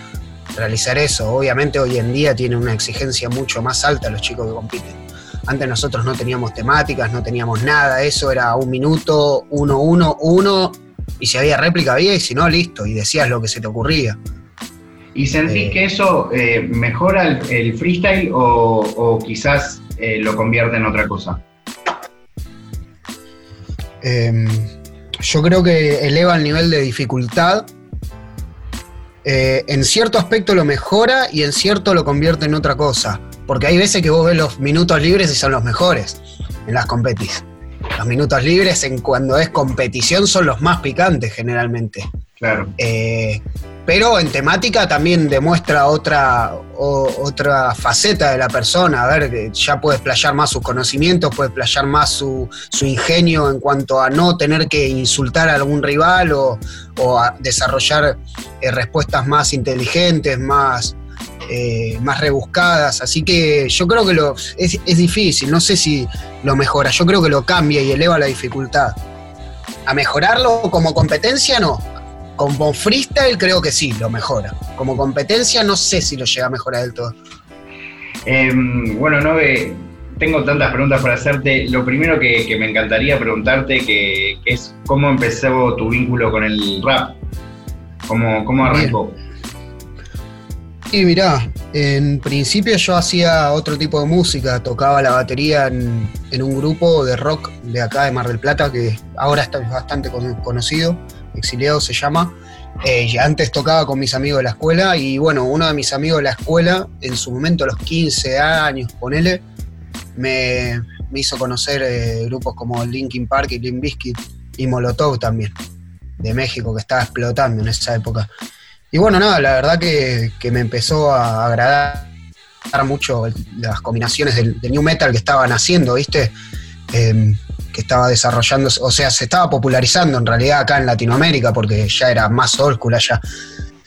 realizar 0.56 0.98
eso. 0.98 1.34
Obviamente 1.34 1.80
hoy 1.80 1.98
en 1.98 2.13
día 2.13 2.36
tiene 2.36 2.56
una 2.56 2.74
exigencia 2.74 3.30
mucho 3.30 3.62
más 3.62 3.84
alta 3.86 4.10
los 4.10 4.22
chicos 4.22 4.48
que 4.48 4.54
compiten. 4.54 5.02
Antes 5.48 5.68
nosotros 5.68 6.06
no 6.06 6.13
teníamos 6.13 6.54
temáticas, 6.54 7.12
no 7.12 7.24
teníamos 7.24 7.63
nada, 7.63 8.04
eso 8.04 8.31
era 8.31 8.56
un 8.56 8.69
minuto, 8.69 9.46
uno, 9.50 9.80
uno, 9.80 10.16
uno, 10.19 10.72
y 11.19 11.25
si 11.25 11.38
había 11.38 11.58
réplica 11.58 11.94
había, 11.94 12.13
y 12.13 12.19
si 12.19 12.36
no, 12.36 12.48
listo, 12.48 12.86
y 12.86 12.94
decías 12.94 13.28
lo 13.28 13.42
que 13.42 13.48
se 13.48 13.60
te 13.60 13.68
ocurría. 13.68 14.18
¿Y 15.13 15.28
sentís 15.28 15.68
eh, 15.68 15.72
que 15.72 15.86
eso 15.86 16.30
eh, 16.31 16.62
mejora 16.72 17.40
el, 17.50 17.78
freestyle 17.78 18.31
o, 18.34 19.19
quizás 19.25 19.81
eh, 20.01 20.19
lo 20.19 20.36
convierte 20.36 20.77
en 20.77 20.86
otra 20.86 21.07
cosa? 21.07 21.42
Em, 24.01 24.48
yo 25.19 25.42
creo 25.42 25.63
que 25.63 26.07
eleva 26.07 26.36
el 26.36 26.44
nivel 26.44 26.69
de 26.69 26.81
dificultad. 26.81 27.65
en 29.24 29.83
cierto 29.83 30.18
aspecto 30.18 30.56
lo 30.56 30.65
mejora 30.65 31.27
y 31.31 31.44
en 31.44 31.53
cierto 31.53 31.94
lo 31.94 32.03
convierte 32.03 32.45
en 32.45 32.56
otra 32.56 32.75
cosa. 32.75 33.21
Porque 33.45 33.68
hay 33.68 33.77
veces 33.77 34.01
que 34.01 34.09
vos 34.09 34.25
ves 34.25 34.36
los 34.36 34.59
minutos 34.59 35.01
libres 35.01 35.31
y 35.31 35.36
son 35.36 35.51
los 35.51 35.63
mejores 35.63 36.21
en 36.68 36.74
las 36.74 36.86
competis. 36.86 37.44
Los 37.98 38.07
minutos 38.07 38.44
libres 38.44 38.83
en 38.83 39.00
cuando 39.00 39.38
es 39.38 39.50
competición 39.50 40.27
son 40.27 40.45
los 40.45 40.62
más 40.62 40.81
picantes 40.81 41.33
generalmente. 41.33 42.03
Claro. 42.38 42.68
Eh, 42.77 43.42
pero 43.86 44.19
en 44.19 44.31
temática 44.31 44.88
también 44.88 45.28
demuestra 45.28 45.88
otra, 45.88 46.54
otra 46.78 47.74
faceta 47.74 48.31
de 48.31 48.38
la 48.38 48.48
persona. 48.48 49.04
A 49.04 49.07
ver, 49.07 49.51
ya 49.51 49.81
puede 49.81 49.98
explayar 49.98 50.36
más 50.36 50.51
sus 50.51 50.62
conocimientos, 50.62 51.36
puede 51.36 51.50
explayar 51.50 51.88
más 51.88 52.10
su, 52.12 52.48
ingenio 52.81 53.50
en 53.50 53.60
cuanto 53.60 54.00
a 54.01 54.10
no 54.10 54.38
tener 54.38 54.68
que 54.68 54.88
insultar 54.88 55.50
a 55.50 55.56
algún 55.56 55.81
rival 55.81 56.31
o, 56.31 56.60
a 57.19 57.36
desarrollar 57.39 58.18
eh, 58.62 58.72
respuestas 58.72 59.25
más 59.25 59.54
inteligentes, 59.54 60.38
más, 60.38 60.95
eh, 61.50 61.98
más 62.01 62.22
rebuscadas. 62.22 63.01
Así 63.01 63.24
que 63.24 63.68
yo 63.68 63.88
creo 63.88 64.06
que 64.06 64.13
lo, 64.13 64.36
es, 64.57 64.80
difícil, 64.86 65.50
no 65.50 65.60
sé 65.60 65.75
si 65.75 66.07
lo 66.44 66.56
mejora, 66.56 66.92
yo 66.92 67.06
creo 67.06 67.22
que 67.22 67.30
lo 67.30 67.44
cambia 67.45 67.81
y 67.81 67.92
eleva 67.92 68.19
la 68.19 68.27
dificultad. 68.27 68.92
A 69.88 69.94
mejorarlo 69.95 70.62
como 70.69 70.94
competencia, 70.94 71.60
no. 71.60 71.80
Como 72.36 72.74
freestyle 72.74 73.38
creo 73.38 73.62
que 73.62 73.72
sí, 73.72 73.94
lo 74.00 74.10
mejora. 74.10 74.54
Como 74.75 74.98
competencia 74.98 75.63
no 75.63 75.75
sé 75.75 76.01
si 76.01 76.18
lo 76.18 76.25
llega 76.25 76.48
a 76.48 76.50
mejorar 76.50 76.83
del 76.83 76.94
todo. 76.94 77.13
Em, 78.25 78.98
bueno, 78.98 79.19
no 79.22 79.36
tengo 80.18 80.44
tantas 80.44 80.72
preguntas 80.72 81.01
para 81.01 81.16
hacerte. 81.16 81.68
Lo 81.69 81.83
primero 81.83 82.19
que, 82.19 82.56
me 82.60 82.69
encantaría 82.69 83.18
preguntarte 83.19 83.80
que, 83.80 84.38
es 84.45 84.75
cómo 84.86 85.10
empezó 85.10 85.75
tu 85.75 85.89
vínculo 85.89 86.31
con 86.31 86.44
el 86.44 86.81
rap. 86.83 87.16
¿Cómo, 88.07 88.44
cómo 88.45 88.66
arrancó? 88.66 89.13
Y 90.94 91.06
mirá, 91.06 91.50
en 91.72 92.19
principio 92.19 92.75
yo 92.75 92.98
hacía 92.98 93.54
otro 93.54 93.77
tipo 93.77 94.01
de 94.01 94.06
música, 94.07 94.62
tocaba 94.62 95.01
la 95.01 95.12
batería 95.12 95.68
en, 95.68 96.10
un 96.42 96.57
grupo 96.57 97.06
de 97.06 97.16
rock 97.16 97.50
de 97.63 97.81
acá 97.81 98.06
de 98.06 98.12
Mar 98.12 98.27
del 98.27 98.39
Plata, 98.39 98.69
que 98.69 99.00
ahora 99.16 99.44
está 99.44 99.60
bastante 99.60 100.12
conocido, 100.44 100.98
Exiliado 101.36 101.80
se 101.80 101.94
llama. 101.94 102.33
Eh, 102.86 103.19
antes 103.19 103.51
tocaba 103.51 103.86
con 103.86 104.00
mis 104.00 104.13
amigos 104.16 104.39
de 104.39 104.44
la 104.44 104.50
escuela 104.51 104.98
y 104.98 105.18
bueno, 105.18 105.44
uno 105.44 105.68
de 105.68 105.74
mis 105.74 105.94
amigos 105.94 106.18
de 106.18 106.24
la 106.24 106.31
escuela, 106.31 106.88
en 107.01 107.16
su 107.16 107.31
momento 107.31 107.63
a 107.63 107.68
los 107.68 107.78
15 107.78 108.39
años, 108.39 108.92
ponele, 108.94 109.42
me, 110.16 110.81
hizo 111.13 111.38
conocer 111.38 111.82
eh, 111.84 112.25
grupos 112.25 112.55
como 112.55 112.84
Linkin 112.84 113.27
Park 113.27 113.51
y 113.51 113.60
Limp 113.60 113.82
Bizkit 113.82 114.17
y 114.58 114.67
Molotov 114.67 115.20
también, 115.20 115.53
de 116.17 116.34
México, 116.34 116.74
que 116.74 116.82
estaba 116.82 117.03
explotando 117.03 117.62
en 117.62 117.70
esa 117.70 117.96
época. 117.96 118.27
Y 118.91 118.98
bueno, 118.98 119.20
nada, 119.20 119.39
la 119.39 119.53
verdad 119.53 119.79
que, 119.79 120.32
me 120.51 120.60
empezó 120.60 121.12
a 121.12 121.46
agradar 121.46 122.08
mucho 122.86 123.25
las 123.58 123.82
combinaciones 123.82 124.36
del, 124.36 124.60
new 124.62 124.82
metal 124.82 125.12
que 125.12 125.17
estaban 125.17 125.51
haciendo, 125.51 125.94
¿viste? 125.96 126.32
Em, 126.94 127.38
que 127.72 127.82
estaba 127.82 128.08
desarrollando, 128.08 128.70
o 128.82 128.92
sea, 128.92 129.10
se 129.10 129.25
estaba 129.25 129.50
popularizando 129.50 130.18
en 130.18 130.25
realidad 130.25 130.62
acá 130.62 130.78
en 130.78 130.86
Latinoamérica 130.86 131.54
porque 131.54 131.88
ya 131.88 132.12
era 132.12 132.30
más 132.30 132.60
old 132.60 132.80
allá. 132.94 133.20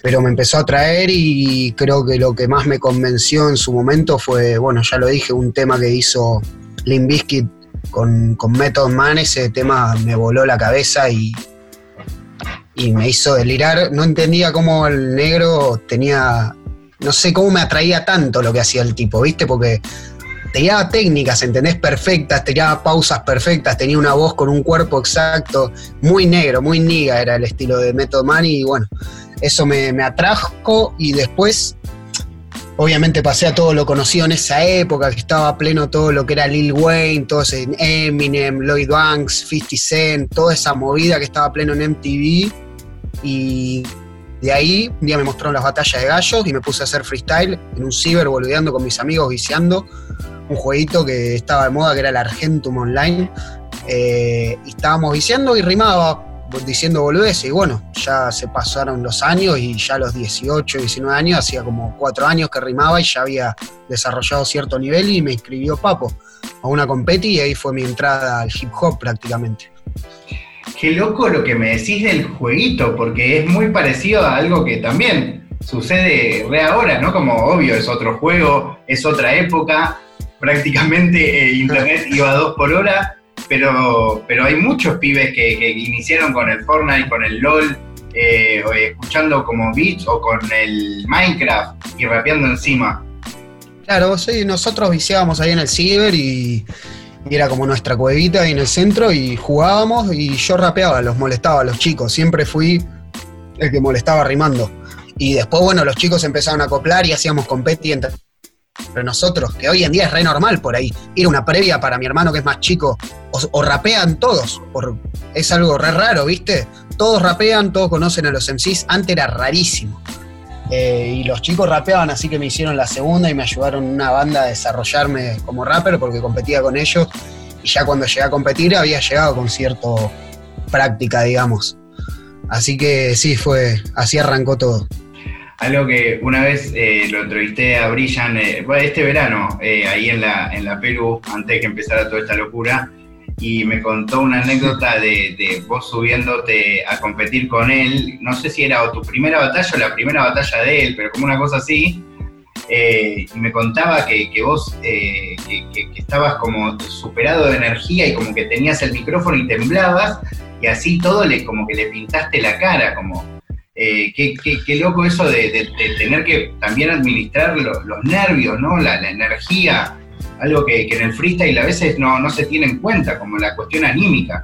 Pero 0.02 0.20
me 0.20 0.28
empezó 0.28 0.58
a 0.58 0.60
atraer 0.60 1.08
y 1.10 1.72
creo 1.72 2.04
que 2.04 2.18
lo 2.18 2.34
que 2.34 2.46
más 2.46 2.66
me 2.66 2.78
convenció 2.78 3.48
en 3.48 3.56
su 3.56 3.72
momento 3.72 4.18
fue, 4.18 4.58
bueno, 4.58 4.82
ya 4.82 4.98
lo 4.98 5.06
dije, 5.06 5.32
un 5.32 5.52
tema 5.52 5.78
que 5.78 5.88
hizo 5.88 6.42
Limp 6.84 7.08
Bizkit 7.08 7.48
con, 7.90 8.34
con 8.34 8.52
Method 8.52 8.90
Man, 8.90 9.18
ese 9.18 9.48
tema 9.50 9.94
me 10.04 10.14
voló 10.14 10.44
la 10.44 10.58
cabeza 10.58 11.08
y, 11.08 11.32
y 12.74 12.92
me 12.92 13.08
hizo 13.08 13.34
delirar. 13.34 13.92
No 13.92 14.04
entendía 14.04 14.52
cómo 14.52 14.86
el 14.86 15.14
negro 15.14 15.80
tenía, 15.88 16.54
no 17.00 17.12
sé 17.12 17.32
cómo 17.32 17.50
me 17.50 17.60
atraía 17.60 18.04
tanto 18.04 18.42
lo 18.42 18.52
que 18.52 18.60
hacía 18.60 18.82
el 18.82 18.94
tipo, 18.94 19.22
¿viste? 19.22 19.46
Porque 19.46 19.80
tenía 20.54 20.88
técnicas, 20.88 21.42
¿entendés? 21.42 21.74
Perfectas, 21.74 22.44
tenía 22.44 22.80
pausas 22.80 23.18
perfectas, 23.24 23.76
tenía 23.76 23.98
una 23.98 24.12
voz 24.12 24.34
con 24.34 24.48
un 24.48 24.62
cuerpo 24.62 25.00
exacto, 25.00 25.72
muy 26.00 26.26
negro, 26.26 26.62
muy 26.62 26.78
niga 26.78 27.20
era 27.20 27.34
el 27.34 27.42
estilo 27.42 27.78
de 27.78 27.92
Method 27.92 28.22
Man 28.22 28.44
y 28.44 28.62
bueno, 28.62 28.86
eso 29.40 29.66
me, 29.66 29.92
me 29.92 30.04
atrajo 30.04 30.94
y 30.96 31.12
después 31.12 31.76
obviamente 32.76 33.20
pasé 33.20 33.48
a 33.48 33.54
todo 33.56 33.74
lo 33.74 33.84
conocido 33.84 34.26
en 34.26 34.32
esa 34.32 34.64
época, 34.64 35.10
que 35.10 35.18
estaba 35.18 35.58
pleno 35.58 35.90
todo 35.90 36.12
lo 36.12 36.24
que 36.24 36.34
era 36.34 36.46
Lil 36.46 36.72
Wayne, 36.72 37.26
todo 37.26 37.42
ese 37.42 37.66
Eminem, 37.80 38.60
Lloyd 38.60 38.88
Banks, 38.88 39.46
50 39.48 39.76
Cent, 39.76 40.32
toda 40.32 40.54
esa 40.54 40.72
movida 40.72 41.18
que 41.18 41.24
estaba 41.24 41.52
pleno 41.52 41.72
en 41.72 41.90
MTV 41.90 42.52
y 43.24 43.82
de 44.40 44.52
ahí 44.52 44.88
un 45.00 45.06
día 45.08 45.18
me 45.18 45.24
mostraron 45.24 45.54
las 45.54 45.64
batallas 45.64 46.00
de 46.00 46.06
gallos 46.06 46.46
y 46.46 46.52
me 46.52 46.60
puse 46.60 46.82
a 46.82 46.84
hacer 46.84 47.02
freestyle 47.02 47.58
en 47.76 47.82
un 47.82 47.90
ciber, 47.90 48.28
boludeando 48.28 48.72
con 48.72 48.84
mis 48.84 49.00
amigos, 49.00 49.30
viciando. 49.30 49.84
Un 50.48 50.56
jueguito 50.56 51.04
que 51.04 51.34
estaba 51.34 51.64
de 51.64 51.70
moda, 51.70 51.94
que 51.94 52.00
era 52.00 52.10
el 52.10 52.16
Argentum 52.16 52.76
Online. 52.78 53.30
Eh, 53.86 54.58
y 54.64 54.68
estábamos 54.68 55.12
viciando 55.12 55.56
y 55.56 55.62
rimaba 55.62 56.34
diciendo 56.64 57.02
boludeces. 57.02 57.46
Y 57.46 57.50
bueno, 57.50 57.82
ya 57.92 58.30
se 58.30 58.48
pasaron 58.48 59.02
los 59.02 59.22
años 59.22 59.58
y 59.58 59.76
ya 59.76 59.94
a 59.94 59.98
los 59.98 60.14
18, 60.14 60.78
19 60.78 61.16
años, 61.16 61.38
hacía 61.38 61.62
como 61.62 61.96
4 61.98 62.26
años 62.26 62.50
que 62.50 62.60
rimaba 62.60 63.00
y 63.00 63.04
ya 63.04 63.22
había 63.22 63.56
desarrollado 63.88 64.44
cierto 64.44 64.78
nivel 64.78 65.08
y 65.08 65.22
me 65.22 65.32
inscribió 65.32 65.76
Papo 65.76 66.12
a 66.62 66.68
una 66.68 66.86
competi 66.86 67.36
y 67.36 67.40
ahí 67.40 67.54
fue 67.54 67.72
mi 67.72 67.82
entrada 67.82 68.42
al 68.42 68.50
hip 68.50 68.70
hop 68.80 68.98
prácticamente. 68.98 69.70
Qué 70.78 70.92
loco 70.92 71.28
lo 71.28 71.44
que 71.44 71.54
me 71.54 71.76
decís 71.76 72.02
del 72.04 72.24
jueguito, 72.24 72.96
porque 72.96 73.40
es 73.40 73.46
muy 73.46 73.70
parecido 73.70 74.22
a 74.22 74.36
algo 74.36 74.64
que 74.64 74.78
también 74.78 75.48
sucede 75.60 76.46
re 76.48 76.62
ahora, 76.62 77.00
¿no? 77.00 77.12
Como 77.12 77.34
obvio, 77.34 77.74
es 77.74 77.88
otro 77.88 78.18
juego, 78.18 78.78
es 78.86 79.04
otra 79.06 79.34
época, 79.34 79.98
prácticamente 80.44 81.18
eh, 81.18 81.52
Internet 81.54 82.06
iba 82.10 82.30
a 82.30 82.34
dos 82.34 82.54
por 82.54 82.72
hora, 82.72 83.16
pero, 83.48 84.22
pero 84.28 84.44
hay 84.44 84.56
muchos 84.56 84.98
pibes 84.98 85.34
que, 85.34 85.70
iniciaron 85.70 86.32
con 86.32 86.48
el 86.50 86.64
Fortnite, 86.64 87.08
con 87.08 87.24
el 87.24 87.38
LOL, 87.38 87.76
eh, 88.14 88.62
escuchando 88.90 89.44
como 89.44 89.74
beats 89.74 90.06
o 90.06 90.20
con 90.20 90.38
el 90.52 91.04
Minecraft 91.08 91.76
y 91.98 92.06
rapeando 92.06 92.46
encima. 92.48 93.04
Claro, 93.86 94.16
sí, 94.18 94.44
nosotros 94.44 94.90
viciábamos 94.90 95.40
ahí 95.40 95.50
en 95.50 95.58
el 95.58 95.68
ciber 95.68 96.14
y, 96.14 96.64
era 97.30 97.48
como 97.48 97.66
nuestra 97.66 97.96
cuevita 97.96 98.42
ahí 98.42 98.52
en 98.52 98.58
el 98.58 98.66
centro 98.66 99.10
y 99.10 99.34
jugábamos 99.36 100.12
y 100.12 100.36
yo 100.36 100.58
rapeaba, 100.58 101.00
los 101.00 101.16
molestaba 101.16 101.62
a 101.62 101.64
los 101.64 101.78
chicos, 101.78 102.12
siempre 102.12 102.44
fui 102.44 102.84
el 103.58 103.70
que 103.70 103.80
molestaba 103.80 104.24
rimando. 104.24 104.70
Y 105.16 105.34
después, 105.34 105.62
bueno, 105.62 105.86
los 105.86 105.96
chicos 105.96 106.22
empezaron 106.24 106.60
a 106.60 106.64
acoplar 106.64 107.06
y 107.06 107.12
hacíamos 107.12 107.46
competi 107.46 107.92
entre 107.92 108.10
nosotros, 109.02 109.54
que 109.54 109.68
hoy 109.68 109.84
en 109.84 109.92
día 109.92 110.06
es 110.06 110.12
re 110.12 110.22
normal 110.22 110.60
por 110.60 110.76
ahí. 110.76 110.92
Ir 111.14 111.26
a 111.26 111.28
una 111.28 111.44
previa 111.44 111.80
para 111.80 111.98
mi 111.98 112.06
hermano 112.06 112.32
que 112.32 112.40
es 112.40 112.44
más 112.44 112.60
chico, 112.60 112.98
o, 113.30 113.62
rapean 113.62 114.16
todos, 114.20 114.62
es 115.34 115.50
algo 115.52 115.78
re 115.78 115.90
raro, 115.90 116.26
¿viste? 116.26 116.66
Todos 116.96 117.22
rapean, 117.22 117.72
todos 117.72 117.88
conocen 117.88 118.26
a 118.26 118.30
los 118.30 118.48
MCs, 118.48 118.86
antes 118.88 119.10
era 119.10 119.26
rarísimo. 119.26 120.00
Eh, 120.70 121.20
y 121.20 121.24
los 121.24 121.42
chicos 121.42 121.68
rapeaban, 121.68 122.10
así 122.10 122.28
que 122.28 122.38
me 122.38 122.46
hicieron 122.46 122.76
la 122.76 122.86
segunda 122.86 123.28
y 123.28 123.34
me 123.34 123.42
ayudaron 123.42 123.84
una 123.84 124.10
banda 124.10 124.42
a 124.42 124.46
desarrollarme 124.46 125.38
como 125.44 125.64
rapper 125.64 125.98
porque 125.98 126.20
competía 126.20 126.62
con 126.62 126.76
ellos. 126.76 127.08
Y 127.62 127.68
ya 127.68 127.84
cuando 127.84 128.06
llegué 128.06 128.22
a 128.22 128.30
competir 128.30 128.76
había 128.76 129.00
llegado 129.00 129.34
con 129.34 129.48
cierto 129.48 130.10
práctica, 130.70 131.22
digamos. 131.22 131.76
Así 132.48 132.76
que 132.76 133.14
sí, 133.16 133.36
fue, 133.36 133.82
así 133.94 134.18
arrancó 134.18 134.56
todo. 134.56 134.86
Algo 135.64 135.86
que 135.86 136.18
una 136.22 136.44
vez 136.44 136.72
eh, 136.74 137.06
lo 137.10 137.22
entrevisté 137.22 137.78
a 137.78 137.88
Brillan, 137.88 138.36
eh, 138.36 138.66
este 138.82 139.02
verano, 139.02 139.58
ahí 139.60 140.10
en 140.10 140.20
la, 140.20 140.54
en 140.54 140.66
la 140.66 140.78
Perú, 140.78 141.20
antes 141.32 141.56
de 141.56 141.60
que 141.60 141.66
empezara 141.66 142.08
toda 142.08 142.20
esta 142.20 142.36
locura, 142.36 142.90
y 143.38 143.64
me 143.64 143.82
contó 143.82 144.20
una 144.20 144.42
anécdota 144.42 145.00
de, 145.00 145.62
vos 145.66 145.90
subiéndote 145.90 146.84
a 146.86 147.00
competir 147.00 147.48
con 147.48 147.70
él. 147.70 148.18
No 148.20 148.32
sé 148.34 148.50
si 148.50 148.64
era 148.64 148.90
tu 148.92 149.02
primera 149.02 149.38
batalla 149.38 149.70
o 149.74 149.78
la 149.78 149.94
primera 149.94 150.22
batalla 150.22 150.62
de 150.62 150.86
él, 150.86 150.94
pero 150.96 151.10
como 151.10 151.24
una 151.26 151.38
cosa 151.38 151.56
así. 151.56 152.02
Eh, 152.68 153.26
y 153.34 153.38
me 153.38 153.52
contaba 153.52 154.06
que, 154.06 154.30
vos 154.42 154.74
eh, 154.82 155.36
que, 155.46 155.90
estabas 155.96 156.36
como 156.36 156.78
superado 156.80 157.50
de 157.50 157.58
energía 157.58 158.06
y 158.06 158.14
como 158.14 158.34
que 158.34 158.44
tenías 158.46 158.80
el 158.82 158.92
micrófono 158.92 159.36
y 159.36 159.46
temblabas 159.46 160.20
y 160.62 160.66
así 160.66 160.98
todo 160.98 161.26
le 161.26 161.44
como 161.44 161.66
que 161.66 161.74
le 161.74 161.86
pintaste 161.86 162.40
la 162.40 162.58
cara, 162.58 162.94
como 162.94 163.33
eh, 163.76 164.12
qué, 164.14 164.76
loco 164.76 165.04
eso 165.04 165.28
de, 165.28 165.68
tener 165.98 166.24
que 166.24 166.54
también 166.60 166.90
administrar 166.90 167.56
los 167.56 168.04
nervios, 168.04 168.60
¿no? 168.60 168.78
La, 168.78 169.10
energía 169.10 169.96
algo 170.40 170.64
que, 170.64 170.82
en 170.82 171.02
el 171.02 171.12
freestyle 171.12 171.58
a 171.58 171.64
veces 171.64 171.98
no, 171.98 172.28
se 172.30 172.46
tiene 172.46 172.66
en 172.66 172.78
cuenta, 172.78 173.18
como 173.18 173.38
la 173.38 173.54
cuestión 173.56 173.84
anímica. 173.84 174.42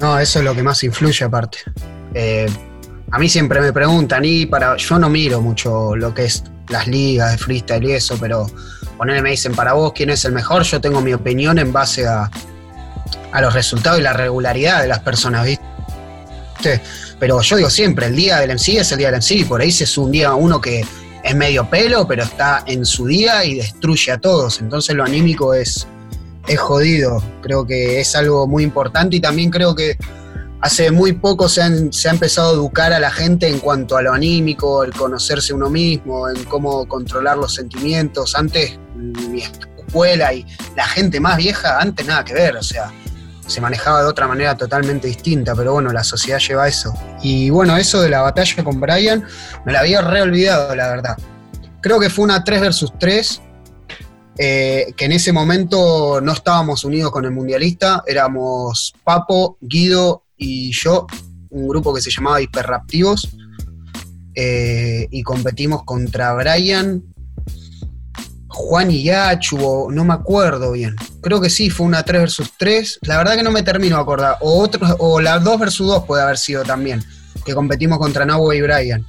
No, 0.00 0.18
eso 0.18 0.38
es 0.38 0.44
lo 0.44 0.54
que 0.54 0.62
más 0.62 0.82
influye 0.84 1.24
aparte. 1.24 1.58
Eh, 2.14 2.46
a 3.10 3.18
mí 3.18 3.28
siempre 3.28 3.60
me 3.60 3.72
preguntan, 3.72 4.24
y 4.24 4.46
para, 4.46 4.76
yo 4.76 4.98
no 4.98 5.08
miro 5.08 5.40
mucho 5.40 5.94
lo 5.94 6.14
que 6.14 6.24
es 6.24 6.44
las 6.68 6.86
ligas 6.86 7.32
de 7.32 7.38
freestyle 7.38 7.84
y 7.84 7.92
eso, 7.92 8.16
pero 8.18 8.46
ponerme 8.96 9.22
me 9.22 9.30
dicen, 9.30 9.54
para 9.54 9.74
vos, 9.74 9.92
¿quién 9.94 10.10
es 10.10 10.24
el 10.24 10.32
mejor? 10.32 10.62
Yo 10.62 10.80
tengo 10.80 11.00
mi 11.00 11.12
opinión 11.12 11.58
en 11.58 11.72
base 11.72 12.06
a, 12.06 12.30
a 13.32 13.40
los 13.40 13.52
resultados 13.52 14.00
y 14.00 14.02
la 14.02 14.12
regularidad 14.12 14.82
de 14.82 14.88
las 14.88 15.00
personas, 15.00 15.44
¿viste? 15.44 16.80
Pero 17.24 17.40
yo 17.40 17.56
digo 17.56 17.70
siempre, 17.70 18.04
el 18.04 18.16
día 18.16 18.38
del 18.38 18.50
MC 18.50 18.80
es 18.80 18.92
el 18.92 18.98
día 18.98 19.10
del 19.10 19.22
MC, 19.22 19.48
por 19.48 19.62
ahí 19.62 19.70
se 19.72 19.84
es 19.84 19.96
un 19.96 20.12
día 20.12 20.34
uno 20.34 20.60
que 20.60 20.84
es 21.22 21.34
medio 21.34 21.70
pelo, 21.70 22.06
pero 22.06 22.22
está 22.22 22.62
en 22.66 22.84
su 22.84 23.06
día 23.06 23.46
y 23.46 23.54
destruye 23.54 24.12
a 24.12 24.18
todos. 24.18 24.60
Entonces 24.60 24.94
lo 24.94 25.04
anímico 25.04 25.54
es, 25.54 25.86
es 26.46 26.60
jodido. 26.60 27.24
Creo 27.40 27.66
que 27.66 27.98
es 27.98 28.14
algo 28.14 28.46
muy 28.46 28.62
importante 28.62 29.16
y 29.16 29.20
también 29.20 29.48
creo 29.48 29.74
que 29.74 29.96
hace 30.60 30.90
muy 30.90 31.12
poco 31.12 31.48
se, 31.48 31.90
se, 31.94 32.10
ha 32.10 32.12
empezado 32.12 32.50
a 32.50 32.52
educar 32.52 32.92
a 32.92 33.00
la 33.00 33.10
gente 33.10 33.48
en 33.48 33.58
cuanto 33.58 33.96
a 33.96 34.02
lo 34.02 34.12
anímico, 34.12 34.84
el 34.84 34.92
conocerse 34.92 35.54
uno 35.54 35.70
mismo, 35.70 36.28
en 36.28 36.44
cómo 36.44 36.86
controlar 36.86 37.38
los 37.38 37.54
sentimientos. 37.54 38.34
Antes 38.34 38.78
mi 38.94 39.40
escuela 39.40 40.34
y 40.34 40.44
la 40.76 40.86
gente 40.88 41.20
más 41.20 41.38
vieja, 41.38 41.80
antes 41.80 42.04
nada 42.04 42.22
que 42.22 42.34
ver, 42.34 42.54
o 42.54 42.62
sea, 42.62 42.92
se 43.46 43.60
manejaba 43.60 44.02
de 44.02 44.08
otra 44.08 44.26
manera 44.26 44.56
totalmente 44.56 45.06
distinta, 45.06 45.54
pero 45.54 45.72
bueno, 45.72 45.92
la 45.92 46.04
sociedad 46.04 46.38
lleva 46.38 46.68
eso. 46.68 46.94
Y 47.22 47.50
bueno, 47.50 47.76
eso 47.76 48.00
de 48.00 48.10
la 48.10 48.22
batalla 48.22 48.64
con 48.64 48.80
Brian, 48.80 49.24
me 49.64 49.72
la 49.72 49.80
había 49.80 50.00
reolvidado, 50.00 50.74
la 50.74 50.88
verdad. 50.88 51.16
Creo 51.80 52.00
que 52.00 52.10
fue 52.10 52.24
una 52.24 52.42
3 52.42 52.60
versus 52.60 52.92
3, 52.98 53.42
eh, 54.38 54.94
que 54.96 55.04
en 55.04 55.12
ese 55.12 55.32
momento 55.32 56.20
no 56.20 56.32
estábamos 56.32 56.84
unidos 56.84 57.12
con 57.12 57.24
el 57.24 57.30
mundialista, 57.30 58.02
éramos 58.06 58.94
Papo, 59.04 59.58
Guido 59.60 60.24
y 60.36 60.72
yo, 60.72 61.06
un 61.50 61.68
grupo 61.68 61.94
que 61.94 62.00
se 62.00 62.10
llamaba 62.10 62.40
Hiperraptivos, 62.40 63.28
eh, 64.34 65.06
y 65.10 65.22
competimos 65.22 65.84
contra 65.84 66.32
Brian, 66.34 67.04
Juan 68.48 68.90
y 68.90 69.04
Yachu, 69.04 69.90
no 69.90 70.04
me 70.04 70.14
acuerdo 70.14 70.72
bien. 70.72 70.96
Creo 71.24 71.40
que 71.40 71.48
sí, 71.48 71.70
fue 71.70 71.86
una 71.86 72.02
3 72.02 72.20
versus 72.20 72.52
3. 72.58 72.98
La 73.02 73.16
verdad 73.16 73.34
que 73.34 73.42
no 73.42 73.50
me 73.50 73.62
termino 73.62 73.96
de 73.96 74.02
acordar. 74.02 74.36
O, 74.40 74.60
otros, 74.60 74.94
o 74.98 75.22
la 75.22 75.38
2 75.38 75.58
versus 75.58 75.86
2 75.86 76.04
puede 76.04 76.22
haber 76.22 76.36
sido 76.36 76.64
también, 76.64 77.02
que 77.46 77.54
competimos 77.54 77.98
contra 77.98 78.26
Nahue 78.26 78.58
y 78.58 78.60
Brian. 78.60 79.06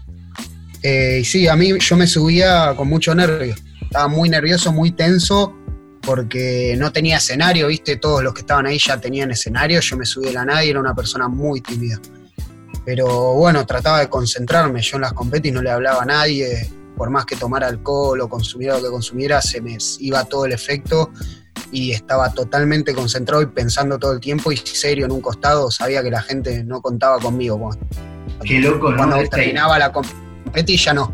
Eh, 0.82 1.20
y 1.22 1.26
sí, 1.26 1.46
a 1.50 1.58
mí 1.58 1.78
yo 1.78 1.98
me 1.98 2.08
subía 2.08 2.74
con 2.78 2.88
mucho 2.88 3.14
nervio. 3.14 3.54
Estaba 3.82 4.08
muy 4.08 4.30
nervioso, 4.30 4.72
muy 4.72 4.92
tenso, 4.92 5.54
porque 6.02 6.76
no 6.78 6.94
tenía 6.94 7.18
escenario, 7.18 7.68
¿viste? 7.68 7.98
Todos 7.98 8.24
los 8.24 8.34
que 8.34 8.42
estaban 8.42 8.66
ahí 8.66 8.80
ya 8.80 8.98
tenían 8.98 9.32
escenario. 9.32 9.82
Yo 9.82 9.98
me 9.98 10.06
subí 10.06 10.28
de 10.28 10.34
la 10.34 10.46
nada 10.46 10.64
y 10.64 10.70
era 10.70 10.80
una 10.80 10.96
persona 10.96 11.28
muy 11.28 11.60
tímida. 11.60 12.00
Pero 12.86 13.34
bueno, 13.34 13.66
trataba 13.66 14.00
de 14.00 14.08
concentrarme. 14.08 14.82
Yo 14.82 14.96
en 14.96 15.02
las 15.02 15.12
competis 15.12 15.52
no 15.52 15.62
le 15.62 15.70
hablaba 15.70 16.04
a 16.04 16.06
nadie 16.06 16.70
por 16.96 17.10
más 17.10 17.26
que 17.26 17.36
tomara 17.36 17.68
alcohol 17.68 18.22
o 18.22 18.30
consumiera 18.30 18.78
lo 18.78 18.84
que 18.84 18.90
consumiera, 18.90 19.42
se 19.42 19.62
me 19.62 19.78
iba 20.00 20.24
todo 20.26 20.46
el 20.46 20.54
efecto 20.54 21.12
y 21.72 21.92
estaba 21.92 22.32
totalmente 22.32 22.94
concentrado 22.94 23.42
y 23.42 23.48
pensando 23.48 23.98
todo 24.00 24.14
el 24.14 24.20
tiempo 24.20 24.52
y 24.52 24.58
serio 24.58 25.06
en 25.06 25.12
un 25.12 25.22
costado, 25.22 25.70
sabía 25.72 26.02
que 26.04 26.12
la 26.12 26.22
gente 26.22 26.64
no 26.64 26.82
contaba 26.82 27.20
conmigo. 27.20 27.72
Qué 28.44 28.60
loco, 28.60 28.92
¿no? 28.92 28.98
Cuando 28.98 29.30
terminaba 29.30 29.80
la 29.80 29.92
competición 29.92 30.86
ya 30.86 30.94
no, 30.94 31.14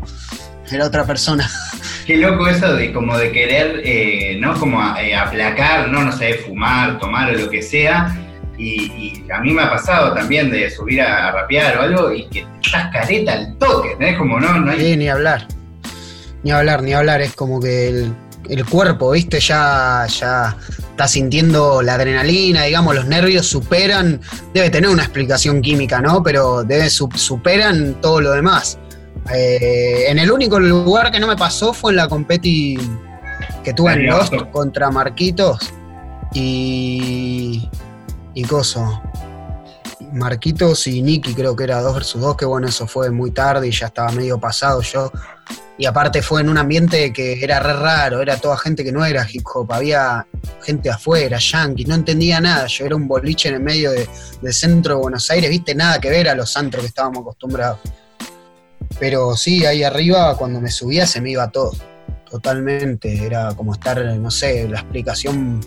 era 0.70 0.86
otra 0.86 1.04
persona. 1.04 1.48
Qué 2.06 2.16
loco 2.16 2.48
eso 2.48 2.74
de 2.74 2.92
como 2.92 3.16
de 3.16 3.30
querer, 3.30 3.80
eh, 3.84 4.36
¿no? 4.40 4.58
Como 4.58 4.80
eh, 4.96 5.14
aplacar, 5.14 5.88
¿no? 5.88 6.04
No 6.04 6.12
sé, 6.12 6.34
fumar, 6.34 6.98
tomar 6.98 7.30
o 7.30 7.38
lo 7.38 7.48
que 7.48 7.62
sea. 7.62 8.16
Y, 8.58 9.24
a 9.32 9.40
mí 9.40 9.52
me 9.52 9.62
ha 9.62 9.70
pasado 9.70 10.14
también 10.14 10.50
de 10.50 10.70
subir 10.70 11.00
a, 11.00 11.32
rapear 11.32 11.78
o 11.78 11.82
algo 11.82 12.12
y 12.12 12.28
que 12.28 12.46
estás 12.62 12.92
careta 12.92 13.32
al 13.32 13.56
toque, 13.56 13.96
¿no? 13.98 14.18
Como 14.18 14.38
no, 14.38 14.60
no 14.60 14.70
hay... 14.70 14.96
ni 14.96 15.08
hablar. 15.08 15.48
Ni 16.42 16.50
hablar, 16.50 16.82
ni 16.82 16.92
hablar, 16.92 17.22
es 17.22 17.34
como 17.34 17.60
que 17.60 17.88
el, 17.88 18.14
cuerpo, 18.68 19.10
¿viste? 19.10 19.40
Ya, 19.40 20.06
ya 20.08 20.56
está 20.90 21.08
sintiendo 21.08 21.82
la 21.82 21.94
adrenalina, 21.94 22.64
digamos, 22.64 22.94
los 22.94 23.06
nervios 23.06 23.46
superan, 23.46 24.20
debe 24.52 24.70
tener 24.70 24.90
una 24.90 25.02
explicación 25.02 25.62
química, 25.62 26.00
¿no? 26.00 26.22
Pero 26.22 26.62
debe, 26.64 26.90
superan 26.90 28.00
todo 28.00 28.20
lo 28.20 28.32
demás. 28.32 28.78
Eh, 29.32 30.04
en 30.08 30.18
el 30.18 30.30
único 30.30 30.58
lugar 30.58 31.10
que 31.10 31.20
no 31.20 31.26
me 31.26 31.36
pasó 31.36 31.72
fue 31.72 31.92
en 31.92 31.96
la 31.96 32.08
competi 32.08 32.76
que 33.62 33.72
tuve 33.72 33.92
en 33.92 34.06
Lost 34.06 34.34
contra 34.50 34.90
Marquitos 34.90 35.72
y. 36.34 37.68
y 38.34 38.42
Coso. 38.44 39.02
Marquitos 40.12 40.86
y 40.88 41.00
Nicky 41.00 41.32
creo 41.34 41.56
que 41.56 41.64
era 41.64 41.80
2 41.80 41.94
versus 41.94 42.20
2, 42.20 42.36
que 42.36 42.44
bueno, 42.44 42.68
eso 42.68 42.86
fue 42.86 43.10
muy 43.10 43.30
tarde 43.30 43.68
y 43.68 43.70
ya 43.70 43.86
estaba 43.86 44.12
medio 44.12 44.38
pasado 44.38 44.82
yo. 44.82 45.10
Y 45.78 45.86
aparte 45.86 46.22
fue 46.22 46.42
en 46.42 46.48
un 46.48 46.58
ambiente 46.58 47.12
que 47.12 47.42
era 47.42 47.58
re 47.58 47.72
raro, 47.72 48.20
era 48.20 48.36
toda 48.36 48.56
gente 48.58 48.84
que 48.84 48.92
no 48.92 49.04
era 49.04 49.26
hip 49.30 49.42
hop, 49.52 49.72
había 49.72 50.26
gente 50.62 50.90
afuera, 50.90 51.38
yankees, 51.38 51.88
no 51.88 51.94
entendía 51.94 52.40
nada. 52.40 52.66
Yo 52.66 52.84
era 52.84 52.94
un 52.94 53.08
boliche 53.08 53.48
en 53.48 53.54
el 53.56 53.60
medio 53.60 53.90
del 53.90 54.52
centro 54.52 54.94
de 54.94 55.00
Buenos 55.00 55.30
Aires, 55.30 55.50
viste, 55.50 55.74
nada 55.74 55.98
que 56.00 56.10
ver 56.10 56.28
a 56.28 56.34
los 56.34 56.56
antros 56.56 56.82
que 56.82 56.88
estábamos 56.88 57.22
acostumbrados. 57.22 57.78
Pero 59.00 59.36
sí, 59.36 59.64
ahí 59.64 59.82
arriba 59.82 60.36
cuando 60.36 60.60
me 60.60 60.70
subía 60.70 61.06
se 61.06 61.20
me 61.20 61.30
iba 61.30 61.50
todo, 61.50 61.72
totalmente. 62.30 63.24
Era 63.24 63.54
como 63.54 63.72
estar, 63.72 64.04
no 64.04 64.30
sé, 64.30 64.68
la 64.68 64.80
explicación 64.80 65.60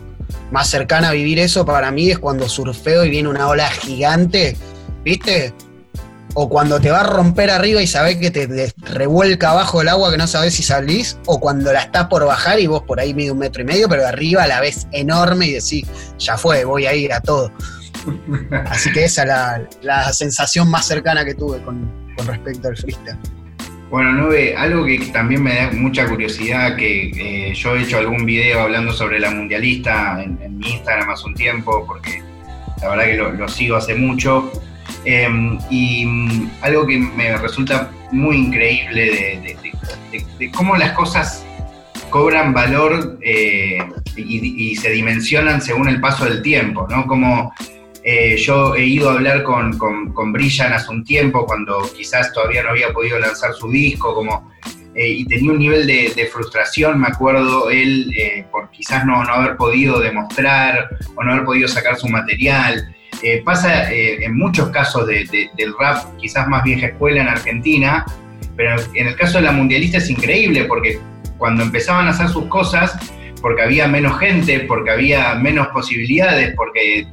más 0.51 0.69
cercana 0.69 1.09
a 1.09 1.11
vivir 1.11 1.39
eso 1.39 1.65
para 1.65 1.91
mí 1.91 2.11
es 2.11 2.19
cuando 2.19 2.47
surfeo 2.47 3.03
y 3.03 3.09
viene 3.09 3.29
una 3.29 3.47
ola 3.47 3.69
gigante, 3.69 4.55
¿viste? 5.03 5.53
O 6.35 6.49
cuando 6.49 6.79
te 6.79 6.91
va 6.91 7.01
a 7.01 7.03
romper 7.03 7.49
arriba 7.49 7.81
y 7.81 7.87
sabés 7.87 8.17
que 8.17 8.29
te, 8.29 8.47
te 8.47 8.73
revuelca 8.81 9.51
abajo 9.51 9.79
del 9.79 9.87
agua 9.87 10.11
que 10.11 10.17
no 10.17 10.27
sabés 10.27 10.53
si 10.53 10.63
salís, 10.63 11.17
o 11.25 11.39
cuando 11.39 11.71
la 11.73 11.81
estás 11.81 12.07
por 12.07 12.25
bajar 12.25 12.59
y 12.59 12.67
vos 12.67 12.83
por 12.83 12.99
ahí 12.99 13.13
mide 13.13 13.31
un 13.31 13.39
metro 13.39 13.61
y 13.61 13.65
medio, 13.65 13.89
pero 13.89 14.03
de 14.03 14.09
arriba 14.09 14.45
la 14.45 14.59
ves 14.59 14.87
enorme 14.91 15.47
y 15.47 15.53
decís, 15.53 15.87
ya 16.19 16.37
fue, 16.37 16.65
voy 16.65 16.85
a 16.85 16.93
ir 16.93 17.13
a 17.13 17.21
todo. 17.21 17.51
Así 18.69 18.91
que 18.91 19.05
esa 19.05 19.23
es 19.23 19.27
la, 19.29 19.69
la 19.81 20.13
sensación 20.13 20.69
más 20.69 20.85
cercana 20.85 21.23
que 21.23 21.33
tuve 21.33 21.61
con, 21.63 21.89
con 22.17 22.27
respecto 22.27 22.67
al 22.67 22.77
freestyle. 22.77 23.17
Bueno, 23.89 24.11
Nube, 24.11 24.55
algo 24.57 24.83
que 24.85 24.97
también 25.13 25.41
me 25.41 25.55
da 25.55 25.71
mucha 25.71 26.05
curiosidad, 26.05 26.75
que 26.75 27.11
eh, 27.49 27.53
yo 27.53 27.75
he 27.75 27.83
hecho 27.83 27.97
algún 27.97 28.25
video 28.25 28.61
hablando 28.61 28.91
sobre 28.91 29.19
la 29.19 29.31
mundialista 29.31 30.21
en, 30.21 30.37
en 30.41 30.57
mi 30.57 30.73
Instagram 30.73 31.11
hace 31.11 31.27
un 31.27 31.35
tiempo, 31.35 31.85
porque 31.87 32.21
la 32.81 32.89
verdad 32.89 33.05
que 33.05 33.15
lo, 33.15 33.31
lo 33.31 33.47
sigo 33.47 33.77
hace 33.77 33.95
mucho, 33.95 34.51
eh, 35.03 35.27
y 35.69 36.05
mm, 36.05 36.51
algo 36.61 36.85
que 36.87 36.97
me 36.97 37.37
resulta 37.37 37.91
muy 38.11 38.37
increíble 38.37 39.57
de, 40.39 40.51
cómo 40.51 40.75
las 40.75 40.93
cosas 40.93 41.45
cobran 42.09 42.53
valor 42.53 43.17
eh, 43.21 43.77
y, 44.15 44.75
se 44.77 44.91
dimensionan 44.91 45.61
según 45.61 45.89
el 45.89 45.99
paso 45.99 46.25
del 46.25 46.41
tiempo, 46.41 46.87
¿no? 46.89 47.05
Como 47.07 47.53
eh, 48.03 48.37
yo 48.37 48.75
he 48.75 48.85
ido 48.85 49.09
a 49.09 49.13
hablar 49.13 49.43
con, 49.43 49.77
con, 49.77 50.31
Brillan 50.31 50.73
hace 50.73 50.91
un 50.91 51.03
tiempo, 51.03 51.45
cuando 51.45 51.81
quizás 51.93 52.31
todavía 52.31 52.63
no 52.63 52.69
había 52.69 52.93
podido 52.93 53.19
lanzar 53.19 53.53
su 53.53 53.69
disco, 53.69 54.13
como, 54.13 54.51
eh, 54.93 55.09
y 55.09 55.25
tenía 55.25 55.51
un 55.51 55.59
nivel 55.59 55.85
de, 55.87 56.13
de 56.15 56.25
frustración, 56.27 57.01
me 57.01 57.07
acuerdo, 57.07 57.69
él, 57.69 58.13
por 58.51 58.69
quizás 58.69 59.05
no, 59.05 59.23
no 59.23 59.33
haber 59.33 59.57
podido 59.57 59.99
demostrar 59.99 60.89
o 61.15 61.23
no 61.23 61.33
haber 61.33 61.45
podido 61.45 61.67
sacar 61.67 61.97
su 61.97 62.07
material. 62.07 62.94
Eh, 63.23 63.41
pasa 63.43 63.91
eh, 63.91 64.23
en 64.23 64.37
muchos 64.37 64.69
casos 64.69 65.07
de- 65.07 65.25
de- 65.25 65.49
del 65.57 65.73
rap, 65.79 66.15
quizás 66.17 66.47
más 66.47 66.63
vieja 66.63 66.87
escuela 66.87 67.21
en 67.21 67.27
Argentina, 67.27 68.05
pero 68.55 68.75
en 68.93 69.07
el 69.07 69.15
caso 69.15 69.37
de 69.39 69.45
la 69.45 69.51
mundialista 69.51 69.97
es 69.97 70.09
increíble 70.09 70.65
porque 70.65 70.99
cuando 71.37 71.63
empezaban 71.63 72.07
a 72.07 72.11
hacer 72.11 72.29
sus 72.29 72.45
cosas, 72.45 72.97
porque 73.41 73.61
había 73.61 73.87
menos 73.87 74.17
gente, 74.19 74.61
porque 74.61 74.91
había 74.91 75.35
menos 75.35 75.67
posibilidades, 75.67 76.53
porque 76.55 77.05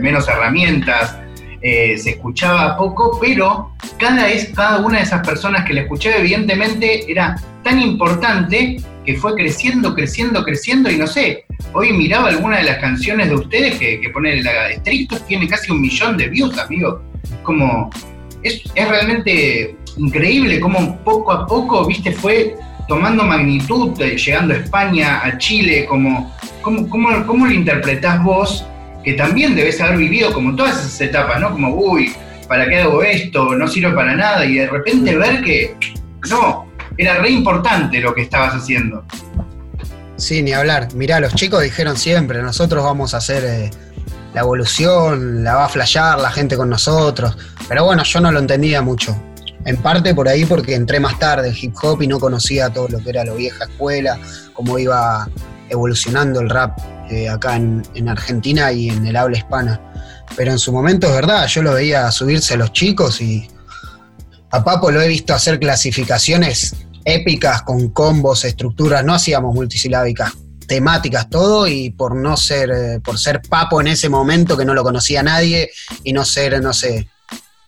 menos 0.00 0.28
herramientas, 0.28 1.16
eh, 1.62 1.96
se 1.98 2.10
escuchaba 2.10 2.76
poco, 2.76 3.18
pero 3.20 3.72
cada, 3.98 4.26
cada 4.54 4.78
una 4.78 4.98
de 4.98 5.04
esas 5.04 5.26
personas 5.26 5.64
que 5.64 5.74
le 5.74 5.82
escuchaba 5.82 6.16
evidentemente 6.16 7.10
era 7.10 7.36
tan 7.62 7.80
importante 7.80 8.78
que 9.04 9.14
fue 9.16 9.34
creciendo, 9.34 9.94
creciendo, 9.94 10.42
creciendo 10.42 10.90
y 10.90 10.96
no 10.96 11.06
sé, 11.06 11.44
hoy 11.72 11.92
miraba 11.92 12.28
alguna 12.28 12.58
de 12.58 12.64
las 12.64 12.78
canciones 12.78 13.28
de 13.28 13.34
ustedes 13.34 13.78
que, 13.78 14.00
que 14.00 14.10
pone 14.10 14.42
la 14.42 14.70
Estrictos, 14.70 15.26
tiene 15.26 15.48
casi 15.48 15.70
un 15.72 15.80
millón 15.80 16.16
de 16.16 16.28
views, 16.28 16.58
amigo. 16.58 17.02
Como, 17.42 17.90
es, 18.42 18.62
es 18.74 18.88
realmente 18.88 19.76
increíble 19.96 20.60
cómo 20.60 20.96
poco 21.04 21.32
a 21.32 21.46
poco, 21.46 21.86
viste, 21.86 22.12
fue 22.12 22.56
tomando 22.90 23.22
magnitud, 23.22 24.00
eh, 24.00 24.16
llegando 24.16 24.52
a 24.52 24.56
España, 24.56 25.20
a 25.24 25.38
Chile, 25.38 25.86
como, 25.86 26.34
¿cómo, 26.60 26.88
cómo, 26.88 27.24
cómo 27.24 27.46
lo 27.46 27.52
interpretás 27.52 28.22
vos? 28.22 28.66
Que 29.04 29.12
también 29.14 29.54
debes 29.54 29.80
haber 29.80 29.96
vivido 29.96 30.32
como 30.32 30.56
todas 30.56 30.80
esas 30.80 31.00
etapas, 31.00 31.40
¿no? 31.40 31.52
Como, 31.52 31.74
uy, 31.74 32.12
¿para 32.48 32.68
qué 32.68 32.80
hago 32.80 33.02
esto? 33.04 33.54
No 33.54 33.68
sirve 33.68 33.92
para 33.92 34.16
nada. 34.16 34.44
Y 34.44 34.54
de 34.56 34.66
repente 34.66 35.16
ver 35.16 35.40
que, 35.42 35.76
no, 36.28 36.66
era 36.98 37.14
re 37.18 37.30
importante 37.30 38.00
lo 38.00 38.12
que 38.12 38.22
estabas 38.22 38.54
haciendo. 38.54 39.04
Sí, 40.20 40.42
ni 40.42 40.52
hablar. 40.52 40.92
Mirá, 40.94 41.18
los 41.18 41.34
chicos 41.34 41.62
dijeron 41.62 41.96
siempre, 41.96 42.42
nosotros 42.42 42.84
vamos 42.84 43.14
a 43.14 43.16
hacer 43.16 43.42
eh, 43.42 43.70
la 44.34 44.42
evolución, 44.42 45.42
la 45.42 45.54
va 45.54 45.64
a 45.64 45.68
flashear 45.70 46.18
la 46.18 46.30
gente 46.30 46.58
con 46.58 46.68
nosotros. 46.68 47.34
Pero 47.66 47.86
bueno, 47.86 48.02
yo 48.02 48.20
no 48.20 48.30
lo 48.30 48.38
entendía 48.38 48.82
mucho. 48.82 49.16
En 49.64 49.78
parte 49.78 50.14
por 50.14 50.28
ahí 50.28 50.44
porque 50.44 50.74
entré 50.74 51.00
más 51.00 51.18
tarde 51.18 51.48
en 51.48 51.56
hip 51.58 51.74
hop 51.82 52.02
y 52.02 52.06
no 52.06 52.20
conocía 52.20 52.68
todo 52.68 52.88
lo 52.88 52.98
que 52.98 53.08
era 53.08 53.24
la 53.24 53.32
vieja 53.32 53.64
escuela, 53.64 54.18
cómo 54.52 54.78
iba 54.78 55.26
evolucionando 55.70 56.40
el 56.40 56.50
rap 56.50 56.78
eh, 57.10 57.30
acá 57.30 57.56
en, 57.56 57.82
en 57.94 58.10
Argentina 58.10 58.70
y 58.72 58.90
en 58.90 59.06
el 59.06 59.16
habla 59.16 59.38
hispana. 59.38 59.80
Pero 60.36 60.52
en 60.52 60.58
su 60.58 60.70
momento 60.70 61.06
es 61.06 61.14
verdad, 61.14 61.46
yo 61.46 61.62
lo 61.62 61.72
veía 61.72 62.10
subirse 62.10 62.54
a 62.54 62.56
los 62.58 62.74
chicos 62.74 63.22
y 63.22 63.48
a 64.50 64.62
Papo 64.62 64.90
lo 64.90 65.00
he 65.00 65.08
visto 65.08 65.32
hacer 65.32 65.58
clasificaciones 65.58 66.76
épicas 67.04 67.62
con 67.62 67.90
combos, 67.90 68.44
estructuras, 68.44 69.04
no 69.04 69.14
hacíamos 69.14 69.54
multisilábicas, 69.54 70.32
temáticas, 70.66 71.28
todo, 71.28 71.66
y 71.66 71.90
por 71.90 72.14
no 72.14 72.36
ser, 72.36 72.70
eh, 72.70 73.00
por 73.00 73.18
ser 73.18 73.42
Papo 73.42 73.80
en 73.80 73.88
ese 73.88 74.08
momento 74.08 74.56
que 74.56 74.64
no 74.64 74.74
lo 74.74 74.82
conocía 74.82 75.22
nadie 75.22 75.70
y 76.04 76.12
no 76.12 76.24
ser, 76.24 76.62
no 76.62 76.72
sé, 76.72 77.08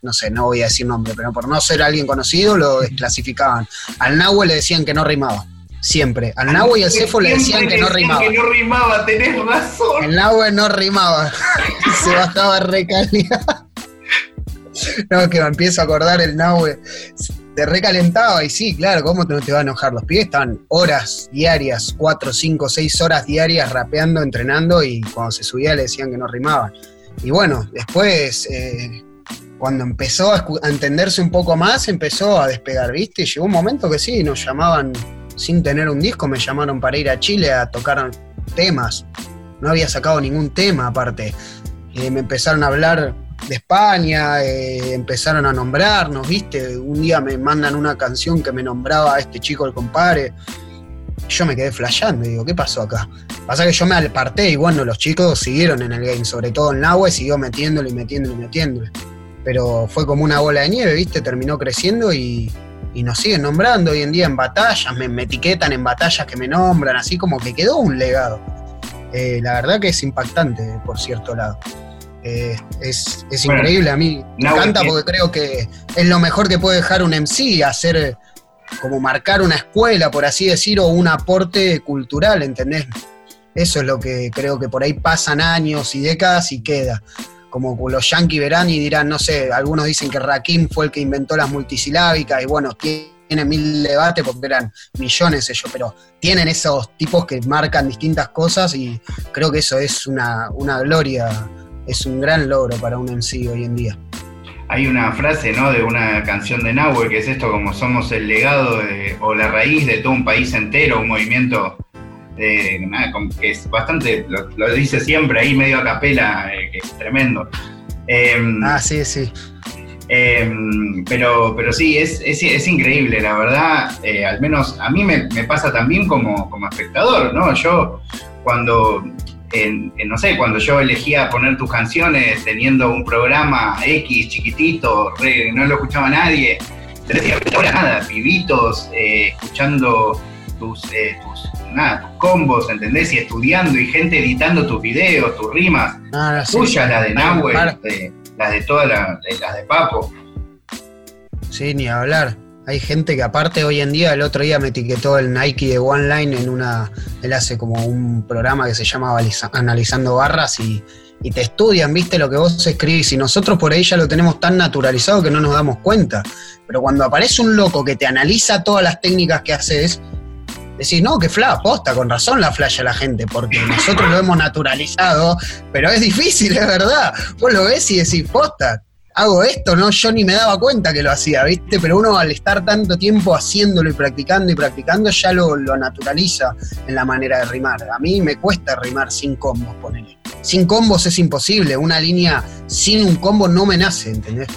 no 0.01 0.13
sé, 0.13 0.29
no 0.31 0.45
voy 0.45 0.61
a 0.61 0.65
decir 0.65 0.85
nombre, 0.85 1.13
pero 1.15 1.31
por 1.31 1.47
no 1.47 1.59
ser 1.59 1.81
alguien 1.81 2.05
conocido 2.05 2.57
lo 2.57 2.81
desclasificaban. 2.81 3.67
Al 3.99 4.17
Nahue 4.17 4.47
le 4.47 4.55
decían 4.55 4.85
que 4.85 4.93
no 4.93 5.03
rimaba, 5.03 5.45
siempre. 5.81 6.33
Al 6.35 6.53
Nahue 6.53 6.79
y 6.79 6.83
al 6.83 6.91
Cefo 6.91 7.19
le 7.19 7.31
decían 7.31 7.67
que 7.67 7.77
no 7.77 7.89
rimaba. 7.89 8.21
Que 8.21 8.29
no 8.31 8.45
rimaba, 8.45 9.05
tenés 9.05 9.45
razón. 9.45 10.03
El 10.03 10.15
Nahue 10.15 10.51
no 10.51 10.69
rimaba, 10.69 11.31
se 12.03 12.15
bajaba 12.15 12.59
recalidad. 12.61 13.45
No, 15.11 15.29
que 15.29 15.39
me 15.39 15.47
empiezo 15.47 15.81
a 15.81 15.83
acordar 15.83 16.19
el 16.19 16.35
Nahue. 16.35 16.79
Te 17.55 17.67
recalentaba 17.67 18.43
y 18.43 18.49
sí, 18.49 18.75
claro, 18.75 19.03
¿cómo 19.03 19.27
te, 19.27 19.33
no 19.35 19.39
te 19.39 19.51
va 19.51 19.59
a 19.59 19.61
enojar? 19.61 19.93
Los 19.93 20.03
pibes 20.05 20.25
estaban 20.25 20.59
horas 20.69 21.29
diarias, 21.31 21.93
cuatro, 21.95 22.33
cinco, 22.33 22.67
seis 22.67 22.99
horas 22.99 23.27
diarias 23.27 23.71
rapeando, 23.71 24.23
entrenando 24.23 24.81
y 24.81 25.01
cuando 25.01 25.31
se 25.31 25.43
subía 25.43 25.75
le 25.75 25.83
decían 25.83 26.09
que 26.09 26.17
no 26.17 26.25
rimaban. 26.25 26.73
Y 27.23 27.29
bueno, 27.29 27.69
después, 27.71 28.47
eh, 28.49 29.03
cuando 29.59 29.83
empezó 29.83 30.33
a 30.33 30.45
entenderse 30.63 31.21
un 31.21 31.29
poco 31.29 31.55
más, 31.55 31.87
empezó 31.87 32.41
a 32.41 32.47
despegar, 32.47 32.91
¿viste? 32.91 33.21
Y 33.21 33.25
llegó 33.25 33.45
un 33.45 33.51
momento 33.51 33.89
que 33.89 33.99
sí, 33.99 34.23
nos 34.23 34.43
llamaban, 34.43 34.91
sin 35.35 35.61
tener 35.61 35.89
un 35.89 35.99
disco, 35.99 36.27
me 36.27 36.39
llamaron 36.39 36.81
para 36.81 36.97
ir 36.97 37.09
a 37.09 37.19
Chile 37.19 37.53
a 37.53 37.69
tocar 37.69 38.09
temas. 38.55 39.05
No 39.61 39.69
había 39.69 39.87
sacado 39.87 40.19
ningún 40.19 40.49
tema 40.49 40.87
aparte. 40.87 41.33
Eh, 41.93 42.09
me 42.09 42.21
empezaron 42.21 42.63
a 42.63 42.67
hablar 42.67 43.15
de 43.47 43.55
España, 43.55 44.43
eh, 44.43 44.93
empezaron 44.93 45.45
a 45.45 45.53
nombrarnos, 45.53 46.27
¿viste? 46.27 46.77
Un 46.77 47.01
día 47.01 47.19
me 47.19 47.37
mandan 47.37 47.75
una 47.75 47.97
canción 47.97 48.41
que 48.41 48.51
me 48.51 48.63
nombraba 48.63 49.15
a 49.15 49.19
este 49.19 49.39
chico 49.39 49.65
el 49.65 49.73
compadre. 49.73 50.33
Yo 51.29 51.45
me 51.45 51.55
quedé 51.55 51.71
flasheando 51.71 52.25
y 52.25 52.29
digo, 52.29 52.45
¿qué 52.45 52.55
pasó 52.55 52.81
acá? 52.81 53.07
Pasa 53.45 53.65
que 53.65 53.71
yo 53.71 53.85
me 53.85 53.95
aparté 53.95 54.49
y 54.49 54.55
bueno, 54.55 54.83
los 54.85 54.97
chicos 54.97 55.39
siguieron 55.39 55.81
en 55.81 55.93
el 55.93 56.05
game, 56.05 56.25
sobre 56.25 56.51
todo 56.51 56.71
el 56.71 56.79
Nahue 56.79 57.11
siguió 57.11 57.37
metiéndole 57.37 57.89
y 57.89 57.93
metiéndole 57.93 58.35
y 58.35 58.37
metiéndole. 58.37 58.91
Pero 59.43 59.87
fue 59.87 60.05
como 60.05 60.23
una 60.23 60.39
bola 60.39 60.61
de 60.61 60.69
nieve, 60.69 60.93
¿viste? 60.93 61.21
Terminó 61.21 61.57
creciendo 61.57 62.13
y, 62.13 62.51
y 62.93 63.03
nos 63.03 63.19
siguen 63.19 63.41
nombrando 63.41 63.91
hoy 63.91 64.01
en 64.01 64.11
día 64.11 64.25
en 64.25 64.35
batallas, 64.35 64.93
me, 64.95 65.07
me 65.07 65.23
etiquetan 65.23 65.73
en 65.73 65.83
batallas 65.83 66.25
que 66.25 66.37
me 66.37 66.47
nombran, 66.47 66.95
así 66.95 67.17
como 67.17 67.39
que 67.39 67.53
quedó 67.53 67.77
un 67.77 67.97
legado. 67.97 68.39
Eh, 69.13 69.39
la 69.43 69.53
verdad 69.53 69.79
que 69.79 69.89
es 69.89 70.03
impactante 70.03 70.79
por 70.85 70.99
cierto 70.99 71.35
lado. 71.35 71.59
Eh, 72.23 72.55
es 72.81 73.25
es 73.29 73.45
Bueno, 73.45 73.61
increíble, 73.61 73.89
a 73.89 73.97
mí 73.97 74.23
me 74.39 74.49
encanta 74.49 74.81
porque 74.87 75.03
creo 75.03 75.31
que 75.31 75.67
es 75.95 76.05
lo 76.05 76.19
mejor 76.19 76.47
que 76.47 76.57
puede 76.57 76.77
dejar 76.77 77.03
un 77.03 77.11
MC, 77.11 77.63
hacer 77.63 77.95
eh, 77.97 78.17
como 78.81 78.99
marcar 78.99 79.41
una 79.41 79.55
escuela, 79.55 80.09
por 80.09 80.25
así 80.25 80.47
decir, 80.47 80.79
o 80.79 80.87
un 80.87 81.07
aporte 81.07 81.81
cultural, 81.81 82.43
¿entendés? 82.43 82.87
Eso 83.55 83.79
es 83.79 83.85
lo 83.85 83.99
que 83.99 84.31
creo 84.33 84.59
que 84.59 84.69
por 84.69 84.83
ahí 84.83 84.93
pasan 84.93 85.41
años 85.41 85.93
y 85.95 86.01
décadas 86.01 86.51
y 86.51 86.61
queda. 86.61 87.03
Como 87.49 87.77
los 87.87 88.09
yankees 88.09 88.39
verán 88.39 88.69
y 88.69 88.79
dirán, 88.79 89.07
no 89.09 89.19
sé, 89.19 89.51
algunos 89.51 89.85
dicen 89.85 90.09
que 90.09 90.17
Rakim 90.17 90.69
fue 90.69 90.85
el 90.85 90.91
que 90.91 91.01
inventó 91.01 91.37
las 91.37 91.49
multisilábicas 91.49 92.41
y 92.41 92.45
bueno, 92.45 92.71
tiene 92.73 93.45
mil 93.45 93.83
debates 93.83 94.23
porque 94.23 94.47
eran 94.47 94.73
millones 94.97 95.49
ellos, 95.51 95.69
pero 95.71 95.95
tienen 96.19 96.47
esos 96.47 96.97
tipos 96.97 97.27
que 97.27 97.41
marcan 97.41 97.87
distintas 97.87 98.29
cosas 98.29 98.73
y 98.73 98.99
creo 99.31 99.51
que 99.51 99.59
eso 99.59 99.77
es 99.77 100.07
una, 100.07 100.49
una 100.51 100.79
gloria, 100.79 101.47
es 101.87 102.05
un 102.05 102.21
gran 102.21 102.49
logro 102.49 102.75
para 102.77 102.97
un 102.97 103.09
MC 103.09 103.47
hoy 103.49 103.63
en 103.65 103.75
día. 103.75 103.97
Hay 104.69 104.87
una 104.87 105.11
frase, 105.11 105.51
¿no? 105.53 105.71
De 105.71 105.83
una 105.83 106.23
canción 106.23 106.63
de 106.63 106.73
Nahue 106.73 107.09
que 107.09 107.19
es 107.19 107.27
esto 107.27 107.51
como 107.51 107.73
somos 107.73 108.11
el 108.11 108.27
legado 108.27 108.77
de- 108.79 109.15
o 109.19 109.35
la 109.35 109.49
raíz 109.49 109.85
de 109.85 109.97
todo 109.97 110.13
un 110.13 110.25
país 110.25 110.53
entero, 110.53 111.01
un 111.01 111.07
movimiento 111.09 111.77
nada, 112.81 113.11
que 113.39 113.51
es 113.51 113.69
bastante, 113.69 114.25
lo, 114.27 114.49
lo 114.57 114.73
dice 114.73 114.99
siempre 114.99 115.39
ahí 115.39 115.53
medio 115.55 115.77
a 115.79 115.83
capela, 115.83 116.49
eh, 116.53 116.69
que 116.71 116.79
es 116.79 116.97
tremendo. 116.97 117.47
Em, 118.07 118.63
Ah, 118.63 118.79
sí, 118.79 119.05
sí. 119.05 119.31
Em, 120.09 121.05
pero, 121.05 121.55
pero 121.55 121.71
sí, 121.71 121.97
es, 121.97 122.21
es, 122.25 122.41
es 122.43 122.67
increíble, 122.67 123.21
la 123.21 123.37
verdad. 123.37 123.91
eh, 124.03 124.25
al 124.25 124.41
menos 124.41 124.77
a 124.79 124.89
mí 124.89 125.03
me, 125.03 125.27
me 125.33 125.43
pasa 125.45 125.71
también 125.71 126.07
como, 126.07 126.49
como 126.49 126.67
espectador, 126.69 127.33
¿no? 127.33 127.53
Yo 127.53 128.01
cuando, 128.43 129.03
en- 129.53 129.93
en, 129.97 130.09
no 130.09 130.17
sé, 130.17 130.35
cuando 130.37 130.59
yo 130.59 130.79
elegía 130.79 131.29
poner 131.29 131.57
tus 131.57 131.71
canciones 131.71 132.43
teniendo 132.43 132.89
un 132.93 133.05
programa 133.05 133.77
X 133.85 134.29
chiquitito, 134.29 135.11
re- 135.19 135.51
no 135.53 135.65
lo 135.65 135.75
escuchaba 135.75 136.09
nadie, 136.09 136.57
tres 137.07 137.23
días 137.23 137.39
ahora 137.55 137.71
nada, 137.71 138.07
pibitos, 138.07 138.89
eh, 138.93 139.27
escuchando 139.29 140.19
tus, 140.59 140.83
eh, 140.93 141.17
tus, 141.23 141.49
nada, 141.73 142.01
tus 142.01 142.17
combos, 142.19 142.69
¿entendés? 142.69 143.13
Y 143.13 143.19
estudiando 143.19 143.77
y 143.79 143.87
gente 143.87 144.19
editando 144.19 144.65
tus 144.65 144.81
videos, 144.81 145.35
tus 145.37 145.53
rimas 145.53 145.99
no, 146.11 146.45
sí. 146.45 146.57
tuyas, 146.57 146.89
la 146.89 147.01
de 147.03 147.13
Nahue, 147.13 147.53
eh, 147.83 148.11
las 148.37 148.51
de 148.51 148.61
todas 148.63 148.87
la- 148.87 149.19
las 149.41 149.55
de 149.55 149.63
Papo. 149.67 150.11
Sí, 151.49 151.73
ni 151.75 151.87
hablar. 151.87 152.35
Hay 152.65 152.79
gente 152.79 153.15
que 153.15 153.23
aparte 153.23 153.65
hoy 153.65 153.81
en 153.81 153.91
día, 153.91 154.13
el 154.13 154.21
otro 154.21 154.41
día 154.41 154.57
me 154.57 154.69
etiquetó 154.69 155.17
el 155.17 155.33
Nike 155.33 155.67
de 155.67 155.79
One 155.79 156.07
Line 156.07 156.37
en 156.37 156.47
una, 156.47 156.89
él 157.21 157.33
hace 157.33 157.57
como 157.57 157.85
un 157.85 158.25
programa 158.25 158.67
que 158.67 158.73
se 158.73 158.85
llama 158.85 159.17
Analizando 159.51 160.15
Barras 160.15 160.61
y, 160.61 160.81
y 161.21 161.31
te 161.31 161.41
estudian, 161.41 161.93
viste 161.93 162.17
lo 162.17 162.29
que 162.29 162.37
vos 162.37 162.65
escribís 162.65 163.11
y 163.11 163.17
nosotros 163.17 163.57
por 163.57 163.73
ahí 163.73 163.83
ya 163.83 163.97
lo 163.97 164.07
tenemos 164.07 164.39
tan 164.39 164.57
naturalizado 164.57 165.21
que 165.21 165.29
no 165.29 165.41
nos 165.41 165.53
damos 165.53 165.79
cuenta. 165.79 166.23
Pero 166.65 166.81
cuando 166.81 167.03
aparece 167.03 167.41
un 167.41 167.55
loco 167.55 167.83
que 167.83 167.97
te 167.97 168.05
analiza 168.05 168.63
todas 168.63 168.81
las 168.81 169.01
técnicas 169.01 169.41
que 169.41 169.53
haces, 169.53 169.99
decís, 170.77 171.01
no, 171.01 171.19
que 171.19 171.27
fla, 171.27 171.59
posta, 171.61 171.93
con 171.93 172.09
razón 172.09 172.39
la 172.39 172.51
flasha 172.51 172.83
la 172.83 172.93
gente, 172.93 173.25
porque 173.27 173.59
nosotros 173.65 174.09
lo 174.09 174.19
hemos 174.19 174.37
naturalizado, 174.37 175.37
pero 175.73 175.89
es 175.89 175.99
difícil, 175.99 176.57
es 176.57 176.65
verdad. 176.65 177.13
Vos 177.39 177.51
lo 177.51 177.65
ves 177.65 177.91
y 177.91 177.97
decís, 177.97 178.25
posta, 178.31 178.81
hago 179.15 179.43
esto, 179.43 179.75
¿no? 179.75 179.89
Yo 179.89 180.11
ni 180.11 180.23
me 180.23 180.33
daba 180.33 180.59
cuenta 180.59 180.93
que 180.93 181.03
lo 181.03 181.11
hacía, 181.11 181.43
¿viste? 181.43 181.79
Pero 181.79 181.97
uno 181.97 182.17
al 182.17 182.31
estar 182.31 182.63
tanto 182.65 182.97
tiempo 182.97 183.35
haciéndolo 183.35 183.89
y 183.89 183.93
practicando 183.93 184.51
y 184.51 184.55
practicando 184.55 185.09
ya 185.09 185.33
lo, 185.33 185.55
naturaliza 185.57 186.55
en 186.87 186.95
la 186.95 187.05
manera 187.05 187.39
de 187.39 187.45
rimar. 187.45 187.81
A 187.83 187.99
mí 187.99 188.21
me 188.21 188.37
cuesta 188.37 188.79
rimar 188.81 189.11
sin 189.11 189.35
combos, 189.35 189.75
ponele. 189.81 190.17
Sin 190.41 190.65
combos 190.65 191.05
es 191.05 191.19
imposible, 191.19 191.77
una 191.77 191.99
línea 191.99 192.43
sin 192.67 193.05
un 193.05 193.15
combo 193.17 193.47
no 193.47 193.65
me 193.65 193.77
nace, 193.77 194.11
¿entendés? 194.11 194.47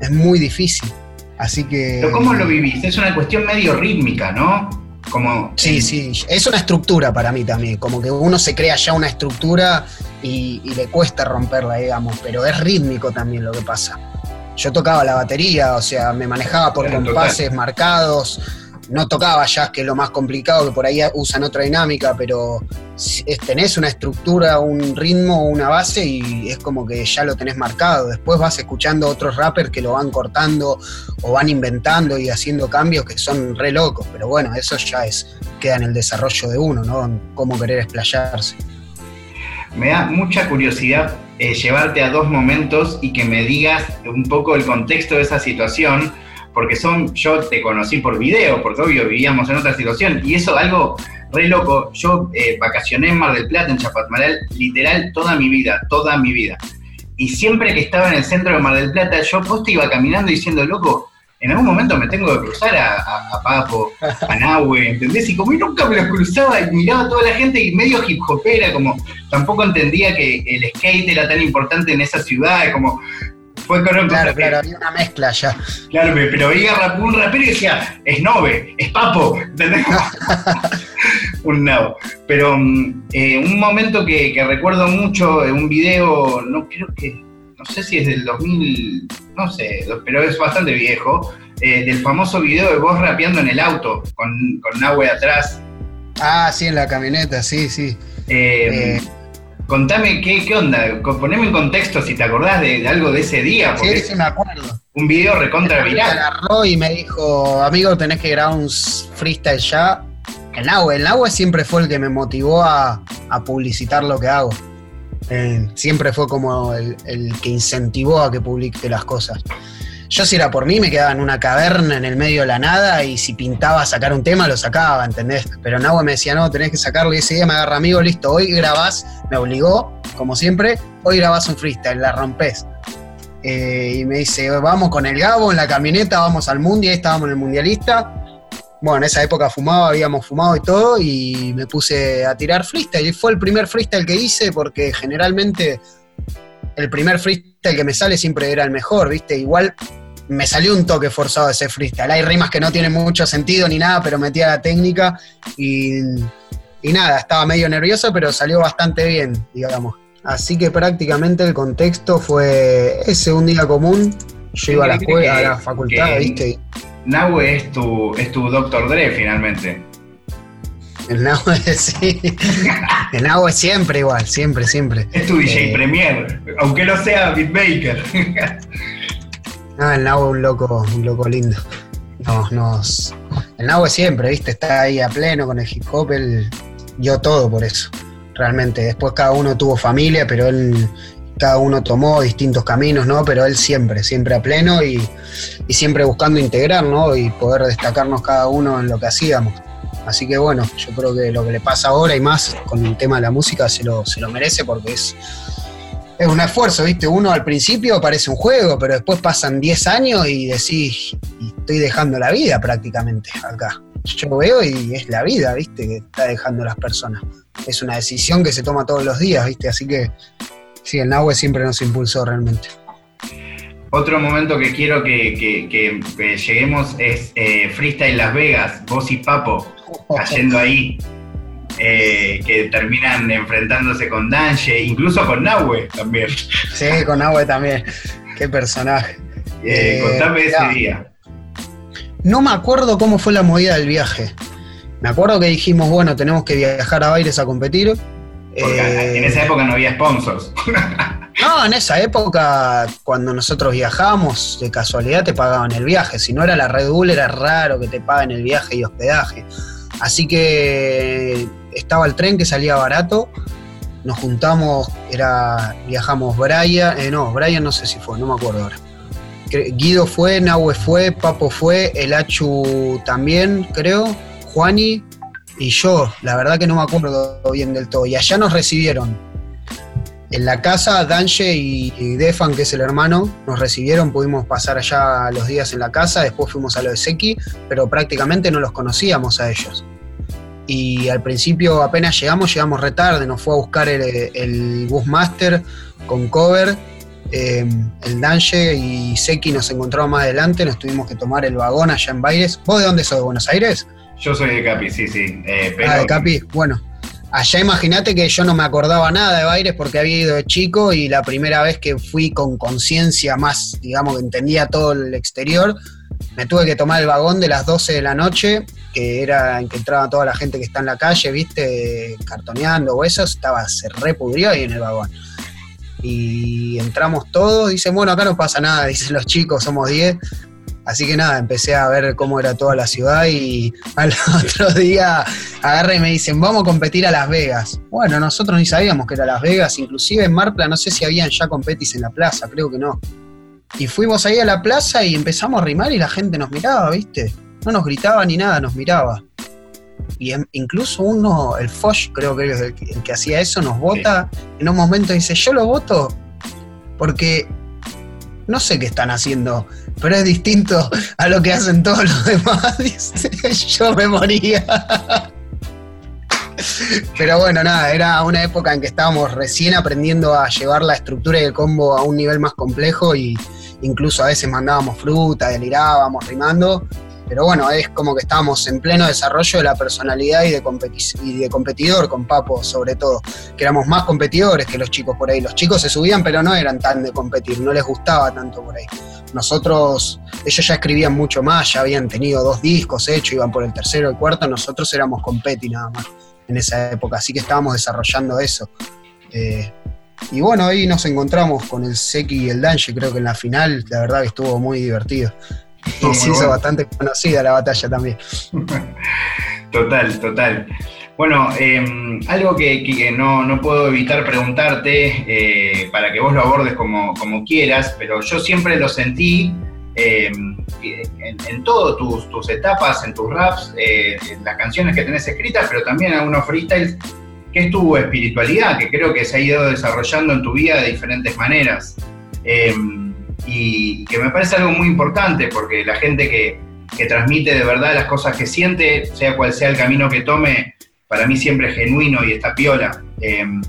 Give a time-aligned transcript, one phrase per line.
[0.00, 0.90] Es muy difícil.
[1.38, 1.98] Así que...
[2.00, 2.82] Pero ¿cómo lo vivís?
[2.82, 4.70] Es una cuestión medio rítmica, ¿no?
[5.10, 8.92] Como, sí, sí, es una estructura para mí también, como que uno se crea ya
[8.92, 9.86] una estructura
[10.22, 13.98] y, le cuesta romperla, digamos, pero es rítmico también lo que pasa.
[14.56, 18.40] Yo tocaba la batería, o sea, me manejaba por compases marcados,
[18.88, 22.60] no tocaba jazz, que es lo más complicado, que por ahí usan otra dinámica, pero
[23.46, 28.08] tenés una estructura, un ritmo, una base y es como que ya lo tenés marcado.
[28.08, 30.78] Después vas escuchando otros rappers que lo van cortando
[31.22, 35.26] o van inventando y haciendo cambios que son re locos, pero bueno, eso ya es,
[35.60, 37.20] queda en el desarrollo de uno, ¿no?
[37.34, 38.56] cómo querer explayarse.
[39.76, 44.56] Me da mucha curiosidad eh, llevarte a dos momentos y que me digas un poco
[44.56, 46.12] el contexto de esa situación
[46.56, 50.56] porque son, yo te conocí por video, porque obvio vivíamos en otra situación, y eso
[50.56, 50.96] algo
[51.30, 51.92] re loco.
[51.92, 56.32] Yo eh, vacacioné en Mar del Plata, en Chapatmaral, literal toda mi vida, toda mi
[56.32, 56.56] vida.
[57.18, 60.30] Y siempre que estaba en el centro de Mar del Plata, yo poste iba caminando
[60.30, 65.28] diciendo, loco, en algún momento me tengo que cruzar a, Papo, a Nahue, ¿entendés?
[65.28, 68.02] Y como yo nunca me los cruzaba y miraba a toda la gente y medio
[68.08, 68.96] hip hopera, como
[69.30, 73.00] tampoco entendía que el skate era tan importante en esa ciudad, como
[73.66, 75.56] fue Claro, claro, había una mezcla ya.
[75.90, 79.84] Claro, pero veía un rapero y decía, es Nove, es Papo, ¿entendés?
[81.42, 81.96] un no.
[82.28, 87.25] Pero mm, eh, un momento que, recuerdo mucho, un video, no creo que,
[87.66, 92.70] sé si es del 2000, no sé, pero es bastante viejo, eh, del famoso video
[92.70, 95.60] de vos rapeando en el auto, con, con Nahue atrás.
[96.20, 97.96] Ah, sí, en la camioneta, sí, sí.
[98.28, 99.00] Eh,
[99.66, 103.76] Contame qué, qué onda, poneme en contexto si te acordás de, algo de ese día.
[103.76, 104.80] sí, sí, me acuerdo.
[104.94, 106.14] Un video recontra viral.
[106.14, 110.04] Me agarró y me dijo, amigo, tenés que grabar un freestyle ya.
[110.54, 113.02] El agua, el agua siempre fue el que me motivó a,
[113.44, 114.50] publicitar lo que hago.
[115.30, 116.96] Eh, siempre fue como el,
[117.42, 119.42] que incentivó a que publique las cosas.
[120.08, 122.60] Yo si era por mí me quedaba en una caverna en el medio de la
[122.60, 125.48] nada y si pintaba sacar un tema lo sacaba, ¿entendés?
[125.62, 128.32] Pero Nahue me decía, no, tenés que sacarlo y ese día me agarra amigo, listo,
[128.32, 132.66] hoy grabás, me obligó, como siempre, hoy grabás un freestyle, la rompes.
[133.42, 137.26] Eh, y me dice, vamos con el Gabo en la camioneta, vamos al Mundial, estábamos
[137.26, 138.25] en el Mundialista.
[138.86, 143.08] Bueno, en esa época fumaba, habíamos fumado y todo, y me puse a tirar freestyle.
[143.08, 145.80] Y fue el primer freestyle que hice porque generalmente
[146.76, 149.36] el primer freestyle que me sale siempre era el mejor, ¿viste?
[149.36, 149.74] Igual
[150.28, 152.12] me salió un toque forzado ese freestyle.
[152.12, 155.18] Hay rimas que no tienen mucho sentido ni nada, pero metía la técnica
[155.56, 155.98] y,
[156.80, 159.96] y nada, estaba medio nervioso, pero salió bastante bien, digamos.
[160.22, 164.16] Así que prácticamente el contexto fue ese un día común.
[164.52, 166.60] Yo iba a la escuela, a la facultad, ¿viste?
[167.06, 169.82] Nahue es tu, es tu Doctor Dre finalmente.
[171.08, 172.20] El Nahue, sí.
[173.12, 175.08] El Nahue siempre igual, siempre, siempre.
[175.12, 178.02] Es tu DJ eh, Premier, aunque no sea beatmaker.
[179.78, 181.56] no, el Nahue es un loco, un loco lindo.
[182.26, 183.14] Nos, nos,
[183.58, 186.50] el Nahue siempre, viste, está ahí a pleno con el hip hop, él
[186.98, 187.88] dio todo por eso,
[188.34, 188.82] realmente.
[188.82, 190.88] Después cada uno tuvo familia, pero él,
[191.38, 193.24] cada uno tomó distintos caminos, ¿no?
[193.24, 195.06] Pero él siempre, siempre a pleno y,
[195.68, 197.14] siempre buscando integrar, ¿no?
[197.14, 199.52] Y poder destacarnos cada uno en lo que hacíamos.
[200.06, 202.96] Así que bueno, yo creo que lo que le pasa ahora y más con el
[202.96, 205.16] tema de la música se lo, se lo merece porque es,
[206.18, 207.06] es un esfuerzo, ¿viste?
[207.06, 211.16] Uno al principio parece un juego, pero después pasan 10 años y decís,
[211.58, 213.82] estoy dejando la vida prácticamente acá.
[214.04, 215.88] Yo veo y es la vida, ¿viste?
[215.88, 217.22] Que está dejando las personas.
[217.66, 219.68] Es una decisión que se toma todos los días, ¿viste?
[219.68, 220.12] Así que
[220.86, 222.68] sí, el Nahue siempre nos impulsó realmente.
[223.90, 225.36] Otro momento que quiero que,
[226.46, 229.66] lleguemos es eh, Freestyle Las Vegas, vos y Papo
[230.16, 230.98] cayendo ahí,
[231.78, 236.28] eh, que terminan enfrentándose con Danje, incluso con Nahue también.
[236.28, 237.84] Sí, con Nahue también.
[238.36, 239.16] Qué personaje.
[239.64, 241.06] Eh, contame ese día.
[242.22, 244.34] No me acuerdo cómo fue la movida del viaje.
[245.00, 247.96] Me acuerdo que dijimos, bueno, tenemos que viajar a Baires a competir.
[248.58, 250.52] Porque en esa época no había sponsors.
[251.38, 256.18] No, en esa época, cuando nosotros viajábamos, de casualidad te pagaban el viaje.
[256.18, 259.44] Si no era la Red Bull, era raro que te paguen el viaje y hospedaje.
[260.00, 263.28] Así que estaba el tren que salía barato.
[264.04, 268.62] Nos juntamos, era, viajamos Brian, eh, no, Brian no sé si fue, no me acuerdo
[268.62, 268.76] ahora.
[269.50, 274.16] Guido fue, Nahue fue, Papo fue, el Achu también, creo,
[274.52, 275.04] Juani
[275.58, 276.12] y yo.
[276.22, 278.06] La verdad que no me acuerdo bien del todo.
[278.06, 279.16] Y allá nos recibieron.
[280.30, 285.30] En la casa, Danche y, Defan, que es el hermano, nos recibieron, pudimos pasar allá
[285.30, 287.36] los días en la casa, después fuimos a lo de Seki,
[287.68, 289.84] pero prácticamente no los conocíamos a ellos.
[290.66, 294.02] Y al principio apenas llegamos, llegamos retarde, nos fue a buscar el,
[294.34, 295.62] el Busmaster
[296.08, 296.76] con cover
[297.32, 301.90] Em, el Danche y Seki nos encontramos más adelante, nos tuvimos que tomar el vagón
[301.90, 302.60] allá en Baires.
[302.64, 303.18] ¿Vos de dónde sos?
[303.18, 303.86] ¿De Buenos Aires?
[304.18, 305.42] Yo soy de Capi, sí, sí.
[305.46, 306.80] Eh, ah, de Capi, bueno.
[307.32, 310.92] Allá imagínate que yo no me acordaba nada de Baires porque había ido de chico
[310.92, 315.76] y la primera vez que fui con conciencia más, digamos, que entendía todo el exterior,
[316.36, 319.68] me tuve que tomar el vagón de las 12 de la noche, que era en
[319.68, 323.68] que entraba toda la gente que está en la calle, viste, cartoneando o eso, estaba,
[323.68, 325.10] se repudrió ahí en el vagón
[326.06, 330.16] y entramos todos, dicen, bueno, acá no pasa nada, dicen los chicos, somos 10.
[330.86, 335.24] Así que nada, empecé a ver cómo era toda la ciudad y al otro día
[335.62, 337.80] agarré y me dicen, vamos a competir a Las Vegas.
[337.90, 341.28] Bueno, nosotros ni sabíamos que era Las Vegas, inclusive en Marpla no sé si habían
[341.28, 343.00] ya competis en la plaza, creo que no.
[343.78, 346.90] Y fuimos ahí a la plaza y empezamos a rimar y la gente nos miraba,
[346.90, 347.34] ¿viste?
[347.64, 349.20] No nos gritaba ni nada, nos miraba
[350.18, 354.30] y incluso uno, el Foch, creo que es el que, hacía eso, nos vota.
[354.58, 356.08] En un momento dice: Yo lo voto
[356.96, 357.46] porque
[358.46, 359.66] no sé qué están haciendo,
[360.00, 362.78] pero es distinto a lo que hacen todos los demás.
[362.78, 364.64] Dice, yo me moría.
[367.18, 371.40] Pero bueno, nada, era una época en que estábamos recién aprendiendo a llevar la estructura
[371.40, 373.36] y el combo a un nivel más complejo y
[373.82, 376.86] incluso a veces mandábamos fruta, delirábamos, rimando
[377.28, 380.62] pero bueno, es como que estábamos en pleno desarrollo de la personalidad y de,
[381.24, 383.20] y de competidor con Papo, sobre todo,
[383.56, 385.40] que éramos más competidores que los chicos por ahí.
[385.40, 388.76] Los chicos se subían, pero no eran tan de competir, no les gustaba tanto por
[388.76, 388.86] ahí.
[389.36, 393.72] Nosotros, ellos ya escribían mucho más, ya habían tenido dos discos hechos, iban por el
[393.74, 396.06] tercero, el cuarto, nosotros éramos competi nada más
[396.48, 398.70] en esa época, así que estábamos desarrollando eso.
[399.30, 399.70] Eh,
[400.32, 403.34] y bueno, ahí nos encontramos con el Seki y el Danche, creo que en la
[403.34, 405.30] final, la verdad que estuvo muy divertido.
[406.00, 408.16] Y se hizo bastante conocida la batalla también.
[409.70, 410.66] Total, total.
[411.16, 417.14] Bueno, em, algo que, no, puedo evitar preguntarte eh, para que vos lo abordes como,
[417.46, 419.54] quieras, pero yo siempre lo sentí
[419.94, 425.66] em, en, todas tus, etapas, en tus raps, eh, en las canciones que tenés escritas,
[425.70, 426.98] pero también en algunos freestyles,
[427.50, 430.92] que es tu espiritualidad, que creo que se ha ido desarrollando en tu vida de
[430.92, 431.96] diferentes maneras.
[432.44, 433.14] Em,
[433.46, 436.66] y que me parece algo muy importante porque la gente que,
[437.08, 440.75] transmite de verdad las cosas que siente, sea cual sea el camino que tome,
[441.08, 443.02] para mí siempre es genuino y está piola.
[443.20, 443.62] Em,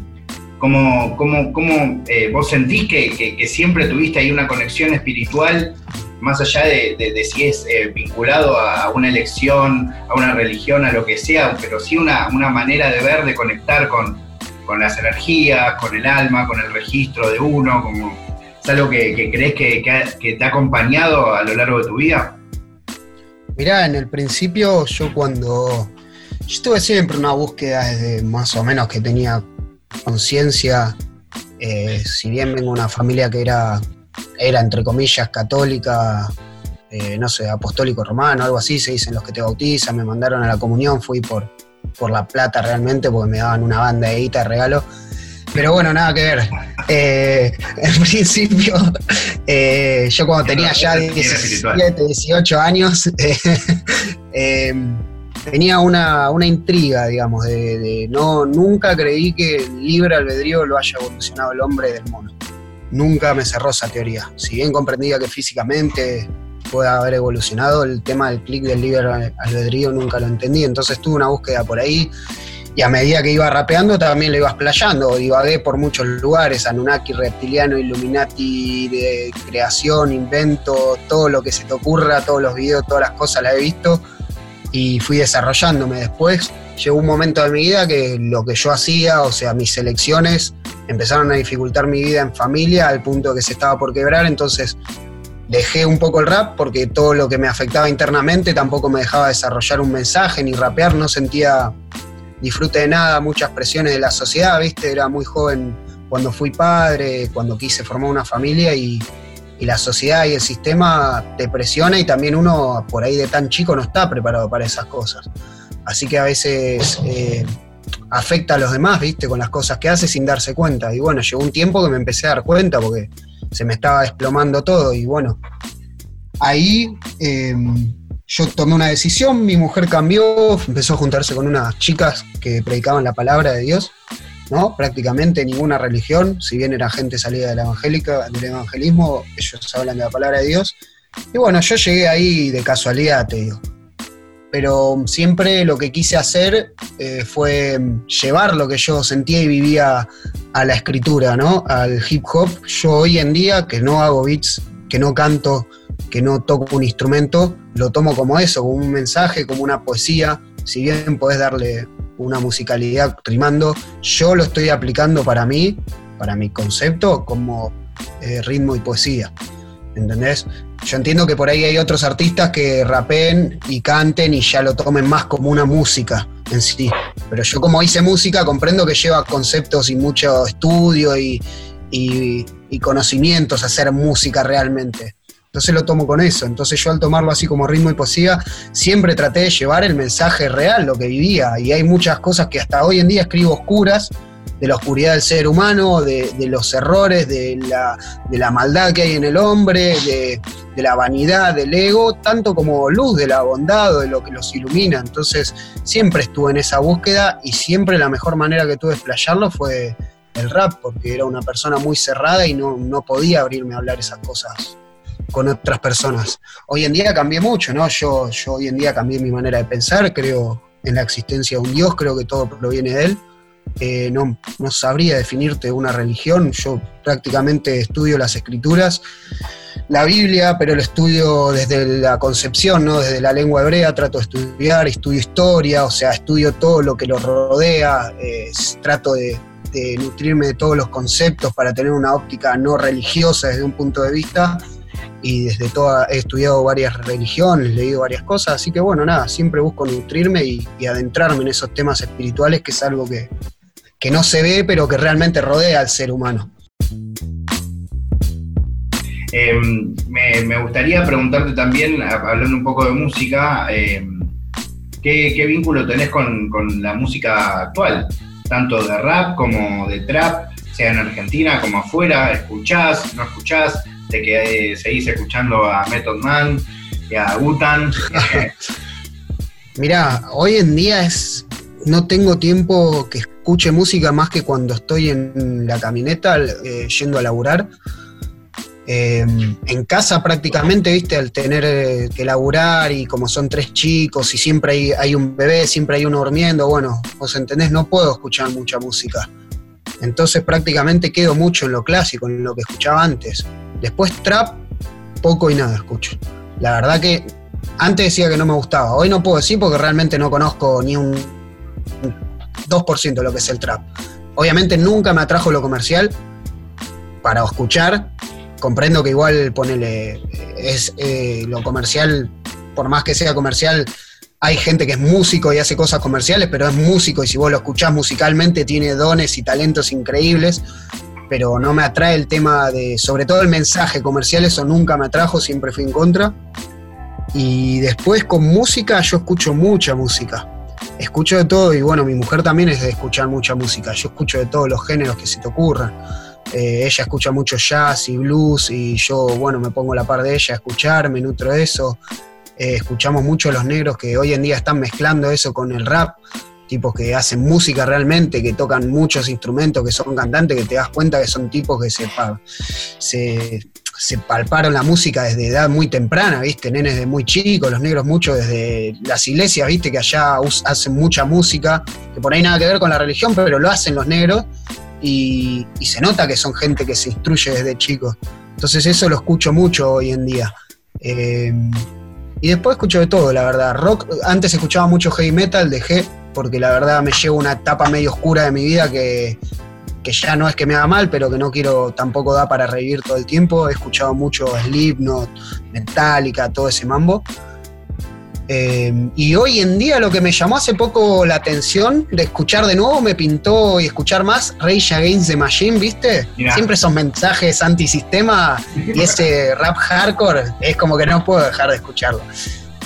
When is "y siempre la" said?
207.43-208.09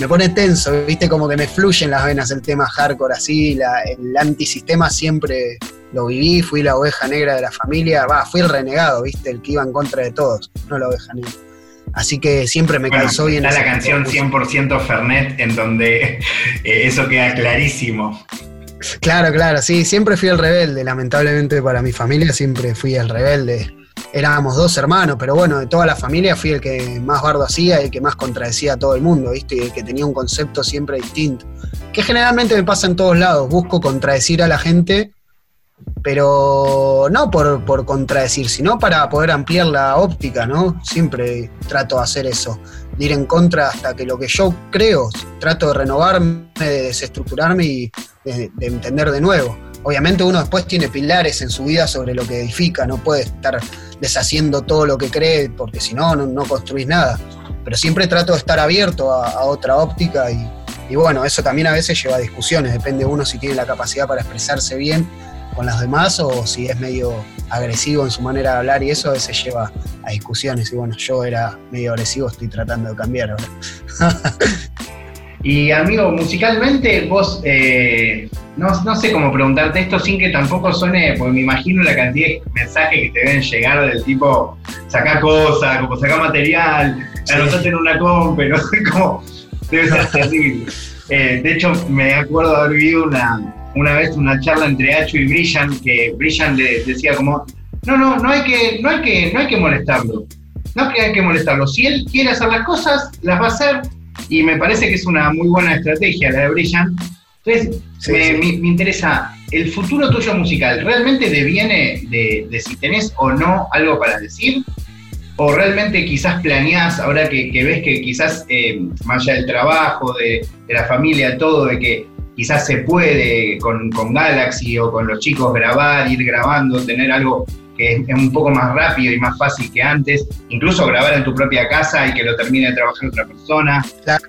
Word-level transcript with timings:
Me 0.02 0.08
pone 0.08 0.30
tenso, 0.30 0.84
¿viste? 0.84 1.08
Como 1.08 1.28
que 1.28 1.36
me 1.36 1.46
fluyen 1.46 1.92
las 1.92 2.04
venas 2.04 2.28
el 2.32 2.42
tema 2.42 2.66
hardcore 2.66 3.14
así, 3.14 3.56
el 3.86 4.16
antisistema 4.16 4.90
siempre 4.90 5.58
lo 5.92 6.06
viví, 6.06 6.42
fui 6.42 6.64
la 6.64 6.74
oveja 6.74 7.06
negra 7.06 7.36
de 7.36 7.42
la 7.42 7.52
familia, 7.52 8.04
va, 8.06 8.26
fui 8.26 8.40
el 8.40 8.48
renegado, 8.48 9.04
¿viste? 9.04 9.30
El 9.30 9.40
que 9.40 9.52
iba 9.52 9.62
en 9.62 9.72
contra 9.72 10.02
de 10.02 10.10
todos, 10.10 10.50
no 10.68 10.76
la 10.76 10.88
oveja 10.88 11.14
negra. 11.14 11.30
Así 11.92 12.18
que 12.18 12.48
siempre 12.48 12.80
me 12.80 12.90
calzó 12.90 13.26
bien. 13.26 13.44
Está 13.44 13.60
la 13.60 13.64
canción 13.64 14.04
100% 14.04 14.80
Fernet, 14.80 15.38
en 15.38 15.54
donde 15.54 16.18
eh, 16.64 16.82
eso 16.84 17.06
queda 17.06 17.32
clarísimo. 17.34 18.26
Claro, 19.00 19.32
claro, 19.32 19.62
sí, 19.62 19.84
siempre 19.84 20.16
fui 20.16 20.30
el 20.30 20.38
rebelde, 20.38 20.82
lamentablemente 20.82 21.62
para 21.62 21.80
mi 21.80 21.92
familia 21.92 22.32
siempre 22.32 22.74
fui 22.74 22.96
el 22.96 23.08
rebelde. 23.08 23.72
Éramos 24.12 24.56
dos 24.56 24.76
hermanos, 24.76 25.16
pero 25.18 25.34
bueno, 25.34 25.58
de 25.58 25.66
toda 25.66 25.86
la 25.86 25.96
familia 25.96 26.36
fui 26.36 26.50
el 26.50 26.60
que 26.60 27.00
más 27.00 27.22
bardo 27.22 27.44
hacía 27.44 27.80
el 27.80 27.90
que 27.90 28.00
más 28.00 28.14
contradecía 28.14 28.74
a 28.74 28.76
todo 28.76 28.94
el 28.94 29.02
mundo, 29.02 29.30
¿viste? 29.30 29.56
Y 29.56 29.70
que 29.70 29.82
tenía 29.82 30.04
un 30.04 30.12
concepto 30.12 30.62
siempre 30.62 30.98
distinto. 30.98 31.46
Que 31.92 32.02
generalmente 32.02 32.54
me 32.54 32.62
pasa 32.62 32.86
en 32.86 32.96
todos 32.96 33.16
lados, 33.16 33.48
busco 33.48 33.80
contradecir 33.80 34.42
a 34.42 34.48
la 34.48 34.58
gente 34.58 35.12
pero 36.02 37.06
no 37.10 37.30
por, 37.30 37.84
contradecir, 37.84 38.48
sino 38.48 38.78
para 38.78 39.08
poder 39.08 39.30
ampliar 39.30 39.66
la 39.66 39.96
óptica, 39.96 40.46
¿no? 40.46 40.80
Siempre 40.82 41.50
trato 41.68 41.96
de 41.96 42.02
hacer 42.02 42.26
eso, 42.26 42.58
de 42.96 43.04
ir 43.04 43.12
en 43.12 43.26
contra 43.26 43.68
hasta 43.68 43.94
que 43.94 44.04
lo 44.04 44.18
que 44.18 44.26
yo 44.26 44.54
creo, 44.70 45.08
trato 45.38 45.68
de 45.68 45.74
renovarme, 45.74 46.50
de 46.58 46.82
desestructurarme 46.82 47.64
y 47.64 47.92
de, 48.24 48.50
entender 48.60 49.10
de 49.10 49.20
nuevo. 49.20 49.56
Obviamente 49.84 50.22
uno 50.22 50.38
después 50.38 50.66
tiene 50.66 50.88
pilares 50.88 51.42
en 51.42 51.50
su 51.50 51.64
vida 51.64 51.86
sobre 51.86 52.14
lo 52.14 52.26
que 52.26 52.40
edifica, 52.40 52.86
no 52.86 52.98
puede 52.98 53.22
estar 53.22 53.58
deshaciendo 54.00 54.62
todo 54.62 54.86
lo 54.86 54.96
que 54.96 55.10
cree, 55.10 55.50
porque 55.50 55.80
si 55.80 55.94
no, 55.94 56.14
no 56.14 56.44
construís 56.44 56.86
nada. 56.86 57.18
Pero 57.64 57.76
siempre 57.76 58.06
trato 58.06 58.32
de 58.32 58.38
estar 58.38 58.58
abierto 58.58 59.12
a, 59.12 59.44
otra 59.44 59.76
óptica 59.76 60.30
y, 60.30 60.94
bueno, 60.94 61.24
eso 61.24 61.42
también 61.42 61.66
a 61.66 61.72
veces 61.72 62.00
lleva 62.02 62.16
a 62.16 62.18
discusiones, 62.18 62.72
depende 62.72 63.04
de 63.04 63.10
uno 63.10 63.24
si 63.24 63.38
tiene 63.38 63.54
la 63.54 63.66
capacidad 63.66 64.06
para 64.06 64.20
expresarse 64.20 64.76
bien 64.76 65.08
con 65.54 65.66
los 65.66 65.80
demás 65.80 66.18
o 66.20 66.46
si 66.46 66.66
es 66.66 66.78
medio 66.80 67.12
agresivo 67.50 68.04
en 68.04 68.10
su 68.10 68.22
manera 68.22 68.52
de 68.52 68.58
hablar 68.58 68.82
y 68.82 68.90
eso 68.90 69.10
a 69.10 69.12
veces 69.12 69.42
lleva 69.44 69.70
a 70.04 70.10
discusiones. 70.10 70.72
Y 70.72 70.76
bueno, 70.76 70.96
yo 70.96 71.24
era 71.24 71.58
medio 71.70 71.92
agresivo, 71.92 72.28
estoy 72.28 72.48
tratando 72.48 72.90
de 72.90 72.96
cambiar 72.96 73.36
y 75.42 75.70
amigo, 75.70 76.10
musicalmente 76.12 77.06
vos, 77.08 77.40
eh, 77.44 78.28
no, 78.56 78.94
sé 78.96 79.12
cómo 79.12 79.32
preguntarte 79.32 79.80
esto 79.80 79.98
sin 79.98 80.18
que 80.18 80.30
tampoco 80.30 80.72
suene, 80.72 81.14
porque 81.18 81.32
me 81.32 81.40
imagino 81.40 81.82
la 81.82 81.96
cantidad 81.96 82.28
de 82.28 82.42
mensajes 82.54 83.00
que 83.00 83.10
te 83.10 83.18
deben 83.20 83.42
llegar 83.42 83.90
del 83.90 84.04
tipo, 84.04 84.56
sacar 84.88 85.20
cosas, 85.20 85.78
como 85.78 85.96
sacar 85.96 86.20
material, 86.20 87.10
sí. 87.24 87.34
en 87.68 87.74
una 87.74 87.98
comp, 87.98 88.38
no 88.38 88.58
sé 88.58 88.82
cómo, 88.90 89.24
debe 89.70 89.88
ser 89.88 90.06
terrible. 90.12 90.66
Eh, 91.08 91.40
de 91.42 91.52
hecho, 91.52 91.72
me 91.88 92.14
acuerdo 92.14 92.52
de 92.52 92.56
haber 92.58 92.76
vivido 92.76 93.04
una, 93.04 93.54
una 93.74 93.94
vez 93.94 94.16
una 94.16 94.38
charla 94.40 94.66
entre 94.66 94.94
Hacho 94.94 95.16
y 95.16 95.26
Brillan, 95.26 95.78
que 95.80 96.14
Brillan 96.16 96.56
le 96.56 96.84
decía 96.84 97.14
como, 97.16 97.44
no, 97.84 97.96
no, 97.96 98.16
no 98.16 98.30
hay 98.30 98.42
que, 98.44 98.78
no 98.80 98.90
hay 98.90 99.02
que, 99.02 99.32
no 99.32 99.40
hay 99.40 99.46
que 99.48 99.56
molestarlo. 99.56 100.24
No 100.74 100.88
hay 100.88 101.12
que 101.12 101.20
molestarlo. 101.20 101.66
Si 101.66 101.86
él 101.86 102.04
quiere 102.10 102.30
hacer 102.30 102.48
las 102.48 102.64
cosas, 102.64 103.10
las 103.22 103.40
va 103.40 103.46
a 103.46 103.48
hacer. 103.48 103.82
Y 104.28 104.42
me 104.42 104.56
parece 104.56 104.88
que 104.88 104.94
es 104.94 105.06
una 105.06 105.32
muy 105.32 105.48
buena 105.48 105.74
estrategia 105.74 106.30
la 106.30 106.40
de 106.40 106.48
Brillan. 106.50 106.96
Entonces, 107.44 107.82
me, 108.08 108.68
interesa, 108.68 109.34
¿el 109.50 109.70
futuro 109.70 110.10
tuyo 110.10 110.34
musical 110.34 110.84
realmente 110.84 111.28
deviene 111.28 112.02
de, 112.08 112.60
si 112.64 112.76
tenés 112.76 113.12
o 113.16 113.32
no 113.32 113.66
algo 113.72 113.98
para 113.98 114.18
decir? 114.18 114.62
¿O 115.36 115.52
realmente 115.52 116.04
quizás 116.04 116.40
planeás, 116.42 117.00
ahora 117.00 117.28
que, 117.28 117.50
ves 117.52 117.82
que 117.82 118.00
quizás, 118.00 118.44
eh, 118.48 118.80
más 119.04 119.22
allá 119.22 119.34
del 119.34 119.46
trabajo, 119.46 120.12
de, 120.14 120.46
de, 120.68 120.74
la 120.74 120.84
familia, 120.84 121.36
todo, 121.36 121.66
de 121.66 121.78
que 121.78 122.06
quizás 122.36 122.66
se 122.66 122.78
puede 122.78 123.58
con, 123.58 123.90
Galaxy 124.12 124.78
o 124.78 124.90
con 124.90 125.06
los 125.06 125.20
chicos 125.20 125.52
grabar, 125.52 126.10
ir 126.10 126.24
grabando, 126.24 126.84
tener 126.84 127.10
algo 127.12 127.46
que 127.82 128.04
es, 128.08 128.18
un 128.18 128.32
poco 128.32 128.50
más 128.50 128.74
rápido 128.74 129.12
y 129.12 129.18
más 129.18 129.36
fácil 129.36 129.72
que 129.72 129.82
antes, 129.82 130.26
incluso 130.48 130.86
grabar 130.86 131.14
en 131.14 131.24
tu 131.24 131.34
propia 131.34 131.68
casa 131.68 132.06
y 132.06 132.14
que 132.14 132.22
lo 132.22 132.36
termine 132.36 132.68
de 132.68 132.74
trabajar 132.74 133.08
otra 133.08 133.26
persona. 133.26 133.84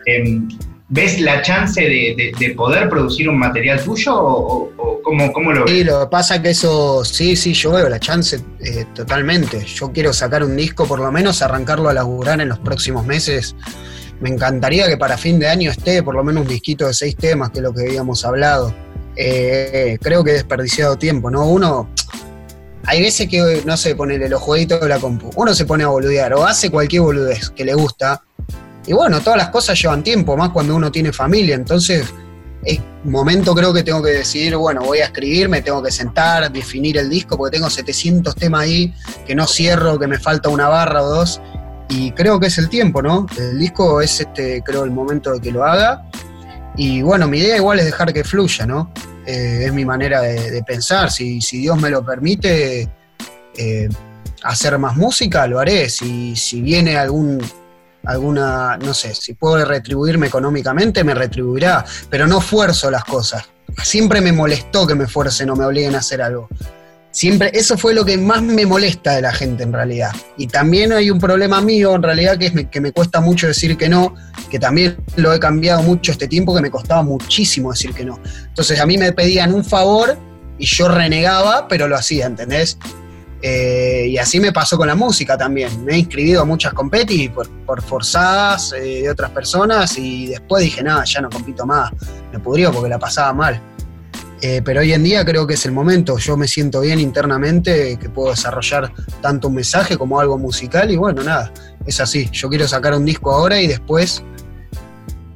Em, 0.05 0.47
¿Ves 0.89 1.19
la 1.21 1.41
chance 1.41 1.81
de, 1.81 2.53
poder 2.55 2.87
producir 2.87 3.27
un 3.27 3.39
material 3.39 3.81
tuyo 3.83 4.13
o, 4.15 5.01
cómo, 5.03 5.51
lo 5.51 5.65
ves? 5.65 5.73
Sí, 5.73 5.83
lo 5.83 6.01
que 6.01 6.07
pasa 6.11 6.35
es 6.35 6.41
que 6.41 6.49
eso, 6.51 7.03
sí, 7.03 7.35
sí, 7.35 7.53
yo 7.53 7.71
veo 7.71 7.89
la 7.89 7.99
chance 7.99 8.39
eh, 8.59 8.85
totalmente. 8.93 9.65
Yo 9.65 9.91
quiero 9.91 10.13
sacar 10.13 10.43
un 10.43 10.55
disco, 10.55 10.85
por 10.85 10.99
lo 10.99 11.11
menos 11.11 11.41
arrancarlo 11.41 11.89
a 11.89 11.93
laburar 11.93 12.41
en 12.41 12.49
los 12.49 12.59
próximos 12.59 13.05
meses 13.05 13.55
me 14.23 14.29
encantaría 14.29 14.87
que 14.87 14.95
para 14.95 15.17
fin 15.17 15.37
de 15.37 15.47
año 15.47 15.69
esté 15.69 16.01
por 16.01 16.15
lo 16.15 16.23
menos 16.23 16.43
un 16.43 16.47
disquito 16.47 16.87
de 16.87 16.93
seis 16.93 17.15
temas, 17.15 17.49
que 17.49 17.59
es 17.59 17.63
lo 17.63 17.73
que 17.73 17.81
habíamos 17.81 18.23
hablado. 18.23 18.73
Eh, 19.17 19.97
creo 20.01 20.23
que 20.23 20.31
he 20.31 20.33
desperdiciado 20.35 20.97
tiempo, 20.97 21.29
¿no? 21.29 21.45
Uno, 21.45 21.89
hay 22.85 23.01
veces 23.01 23.27
que, 23.29 23.61
no 23.65 23.77
sé, 23.77 23.95
ponerle 23.95 24.29
los 24.29 24.41
jueguitos 24.41 24.81
de 24.81 24.89
la 24.89 24.99
compu. 24.99 25.29
Uno 25.35 25.53
se 25.53 25.65
pone 25.65 25.83
a 25.83 25.87
boludear 25.87 26.33
o 26.33 26.45
hace 26.45 26.69
cualquier 26.69 27.01
boludez 27.01 27.49
que 27.49 27.65
le 27.65 27.73
gusta. 27.73 28.23
Y 28.85 28.93
bueno, 28.93 29.21
todas 29.21 29.37
las 29.37 29.49
cosas 29.49 29.81
llevan 29.81 30.03
tiempo, 30.03 30.35
más 30.35 30.49
cuando 30.49 30.75
uno 30.75 30.91
tiene 30.91 31.13
familia. 31.13 31.55
Entonces, 31.55 32.05
es 32.63 32.79
momento 33.03 33.55
creo 33.55 33.73
que 33.73 33.83
tengo 33.83 34.01
que 34.01 34.11
decidir, 34.11 34.55
bueno, 34.55 34.81
voy 34.81 34.99
a 34.99 35.05
escribir, 35.05 35.49
me 35.49 35.61
tengo 35.61 35.81
que 35.81 35.91
sentar, 35.91 36.51
definir 36.51 36.97
el 36.97 37.09
disco, 37.09 37.37
porque 37.37 37.57
tengo 37.57 37.69
700 37.69 38.35
temas 38.35 38.61
ahí 38.61 38.93
que 39.25 39.35
no 39.35 39.47
cierro, 39.47 39.97
que 39.99 40.07
me 40.07 40.19
falta 40.19 40.49
una 40.49 40.67
barra 40.67 41.03
o 41.03 41.09
dos 41.09 41.41
y 41.89 42.11
creo 42.11 42.39
que 42.39 42.47
es 42.47 42.57
el 42.57 42.69
tiempo, 42.69 43.01
¿no? 43.01 43.27
El 43.37 43.59
disco 43.59 44.01
es, 44.01 44.19
este, 44.19 44.61
creo, 44.63 44.83
el 44.83 44.91
momento 44.91 45.31
de 45.31 45.39
que 45.39 45.51
lo 45.51 45.63
haga. 45.63 46.03
Y 46.75 47.01
bueno, 47.01 47.27
mi 47.27 47.37
idea 47.37 47.57
igual 47.57 47.79
es 47.79 47.85
dejar 47.85 48.11
que 48.13 48.23
fluya, 48.23 48.65
¿no? 48.65 48.91
Eh, 49.25 49.65
es 49.65 49.73
mi 49.73 49.85
manera 49.85 50.21
de, 50.21 50.63
pensar. 50.63 51.11
Si, 51.11 51.41
si, 51.41 51.59
Dios 51.59 51.79
me 51.79 51.89
lo 51.89 52.05
permite 52.05 52.89
eh, 53.57 53.89
hacer 54.43 54.77
más 54.77 54.95
música, 54.95 55.47
lo 55.47 55.59
haré. 55.59 55.89
Si, 55.89 56.35
si 56.35 56.61
viene 56.61 56.97
algún, 56.97 57.41
alguna, 58.05 58.77
no 58.77 58.93
sé, 58.93 59.15
si 59.15 59.33
puedo 59.33 59.63
retribuirme 59.63 60.27
económicamente, 60.27 61.03
me 61.03 61.13
retribuirá. 61.13 61.85
Pero 62.09 62.27
no 62.27 62.41
fuerzo 62.41 62.91
las 62.91 63.05
cosas. 63.05 63.43
Siempre 63.81 64.21
me 64.21 64.31
molestó 64.31 64.85
que 64.85 64.95
me 64.95 65.07
fuercen 65.07 65.49
o 65.49 65.55
me 65.55 65.65
obliguen 65.65 65.95
a 65.95 65.99
hacer 65.99 66.21
algo. 66.21 66.49
Siempre, 67.13 67.51
eso 67.53 67.77
fue 67.77 67.93
lo 67.93 68.03
que 68.03 68.17
más 68.17 68.41
me 68.41 68.65
molesta 68.65 69.13
de 69.13 69.21
la 69.21 69.31
gente 69.31 69.61
en 69.61 69.71
realidad. 69.71 70.09
Y 70.35 70.47
también 70.47 70.91
hay 70.91 71.11
un 71.11 71.19
problema 71.19 71.61
mío 71.61 71.93
en 71.93 72.01
realidad 72.01 72.39
que 72.39 72.47
es 72.47 72.53
que 72.71 72.81
me 72.81 72.91
cuesta 72.91 73.21
mucho 73.21 73.45
decir 73.45 73.77
que 73.77 73.87
no, 73.87 74.15
que 74.49 74.57
también 74.57 74.97
lo 75.15 75.31
he 75.31 75.39
cambiado 75.39 75.83
mucho 75.83 76.11
este 76.11 76.27
tiempo, 76.27 76.55
que 76.55 76.61
me 76.61 76.71
costaba 76.71 77.03
muchísimo 77.03 77.71
decir 77.71 77.93
que 77.93 78.03
no. 78.03 78.19
Entonces 78.47 78.79
a 78.79 78.87
mí 78.87 78.97
me 78.97 79.11
pedían 79.11 79.53
un 79.53 79.63
favor 79.63 80.17
y 80.57 80.65
yo 80.65 80.87
renegaba, 80.87 81.67
pero 81.67 81.87
lo 81.87 81.95
hacía, 81.95 82.25
¿entendés? 82.25 82.79
Eh, 83.43 84.07
y 84.09 84.17
así 84.17 84.39
me 84.39 84.51
pasó 84.51 84.75
con 84.75 84.87
la 84.87 84.95
música 84.95 85.37
también. 85.37 85.85
Me 85.85 85.93
he 85.93 85.97
inscribido 85.99 86.41
a 86.41 86.45
muchas 86.45 86.73
competis 86.73 87.29
por, 87.29 87.47
por 87.63 87.83
forzadas 87.83 88.73
eh, 88.73 89.03
de 89.03 89.09
otras 89.11 89.29
personas 89.29 89.99
y 89.99 90.27
después 90.29 90.63
dije, 90.63 90.81
nada, 90.81 91.03
ya 91.03 91.21
no 91.21 91.29
compito 91.29 91.63
más. 91.67 91.91
Me 92.31 92.39
pudrió 92.39 92.71
porque 92.71 92.89
la 92.89 92.97
pasaba 92.97 93.33
mal. 93.33 93.61
Eh, 94.45 94.61
pero 94.61 94.81
hoy 94.81 94.91
en 94.91 95.03
día 95.03 95.23
creo 95.23 95.47
que 95.47 95.53
es 95.53 95.65
el 95.65 95.71
momento. 95.71 96.17
Yo 96.17 96.35
me 96.35 96.49
siento 96.49 96.81
bien 96.81 96.99
internamente, 96.99 97.97
que 97.97 98.09
puedo 98.09 98.31
desarrollar 98.31 98.91
tanto 99.21 99.47
un 99.47 99.55
mensaje 99.55 99.97
como 99.97 100.19
algo 100.19 100.37
musical 100.37 100.91
y 100.91 100.97
bueno, 100.97 101.23
nada, 101.23 101.49
es 101.85 102.01
así. 102.01 102.29
Yo 102.33 102.49
quiero 102.49 102.67
sacar 102.67 102.93
un 102.93 103.05
disco 103.05 103.31
ahora 103.31 103.61
y 103.61 103.67
después 103.67 104.21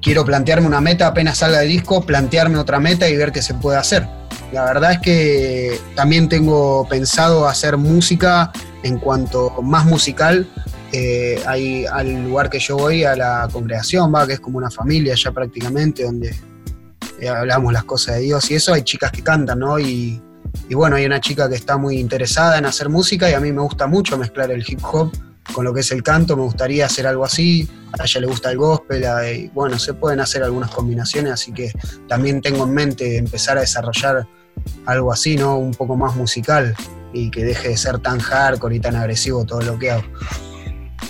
quiero 0.01 0.26
plantearme 0.26 0.68
una 0.68 0.82
meta 0.82 1.08
apenas 1.08 1.38
salga 1.38 1.64
el 1.64 1.70
disco, 1.70 2.05
plantearme 2.05 2.58
otra 2.58 2.82
meta 2.82 3.08
y 3.08 3.16
ver 3.16 3.32
qué 3.32 3.41
se 3.41 3.53
puede 3.53 3.78
hacer. 3.78 4.05
La 4.51 4.66
verdad 4.66 4.91
es 4.91 4.99
que 4.99 5.80
también 5.95 6.28
tengo 6.28 6.86
pensado 6.89 7.47
hacer 7.47 7.78
música 7.78 8.51
en 8.84 8.99
cuanto 8.99 9.62
más 9.62 9.86
musical. 9.86 10.49
Eh, 10.91 11.41
al 11.45 12.26
lugar 12.26 12.49
que 12.49 12.60
yo 12.60 12.76
voy, 12.76 13.05
a 13.05 13.16
la 13.16 13.47
congregación, 13.53 14.14
va, 14.14 14.28
que 14.28 14.34
es 14.34 14.41
como 14.41 14.58
una 14.58 14.70
familia 14.70 15.16
ya 15.16 15.32
prácticamente, 15.32 16.03
donde 16.03 16.36
eh, 17.20 17.30
hablamos 17.30 17.74
las 17.74 17.84
cosas 17.84 18.15
de 18.15 18.22
Dios 18.22 18.49
y 18.51 18.55
eso, 18.55 18.74
hay 18.74 18.84
chicas 18.84 19.11
que 19.11 19.24
cantan, 19.24 19.59
¿no? 19.59 19.80
Y, 19.80 20.22
bueno, 20.72 20.95
hay 20.95 21.05
una 21.05 21.20
chica 21.20 21.47
que 21.49 21.55
está 21.55 21.78
muy 21.78 21.99
interesada 21.99 22.57
en 22.57 22.65
hacer 22.65 22.89
música 22.89 23.30
y 23.30 23.34
a 23.34 23.39
mí 23.39 23.51
me 23.51 23.61
gusta 23.61 23.88
mucho 23.88 24.18
mezclar 24.18 24.51
el 24.51 24.63
hip 24.68 24.80
hop 24.84 25.11
con 25.53 25.63
lo 25.63 25.74
que 25.74 25.80
es 25.80 25.91
el 25.91 26.03
canto, 26.03 26.36
me 26.36 26.43
gustaría 26.43 26.86
hacer 26.86 27.07
algo 27.07 27.24
así, 27.24 27.70
a 27.97 28.03
ella 28.03 28.22
le 28.22 28.28
gusta 28.28 28.51
el 28.51 28.57
gospel, 28.57 29.05
y 29.34 29.47
bueno, 29.47 29.80
se 29.80 29.93
pueden 29.93 30.20
hacer 30.20 30.43
algunas 30.43 30.70
combinaciones, 30.72 31.32
así 31.32 31.53
que 31.53 31.72
también 32.07 32.41
tengo 32.41 32.65
en 32.65 32.74
mente 32.74 33.18
empezar 33.18 33.57
a 33.57 33.61
desarrollar 33.61 34.28
algo 34.86 35.11
así, 35.11 35.38
¿no? 35.38 35.57
Un 35.57 35.74
poco 35.74 35.95
más 35.95 36.15
musical 36.15 36.76
y 37.13 37.32
que 37.32 37.45
deje 37.45 37.70
de 37.70 37.78
ser 37.78 37.99
tan 37.99 38.20
hardcore 38.20 38.76
y 38.76 38.80
tan 38.80 38.95
agresivo 38.95 39.45
todo 39.45 39.61
lo 39.61 39.80
que 39.80 39.91
hago. 39.91 40.03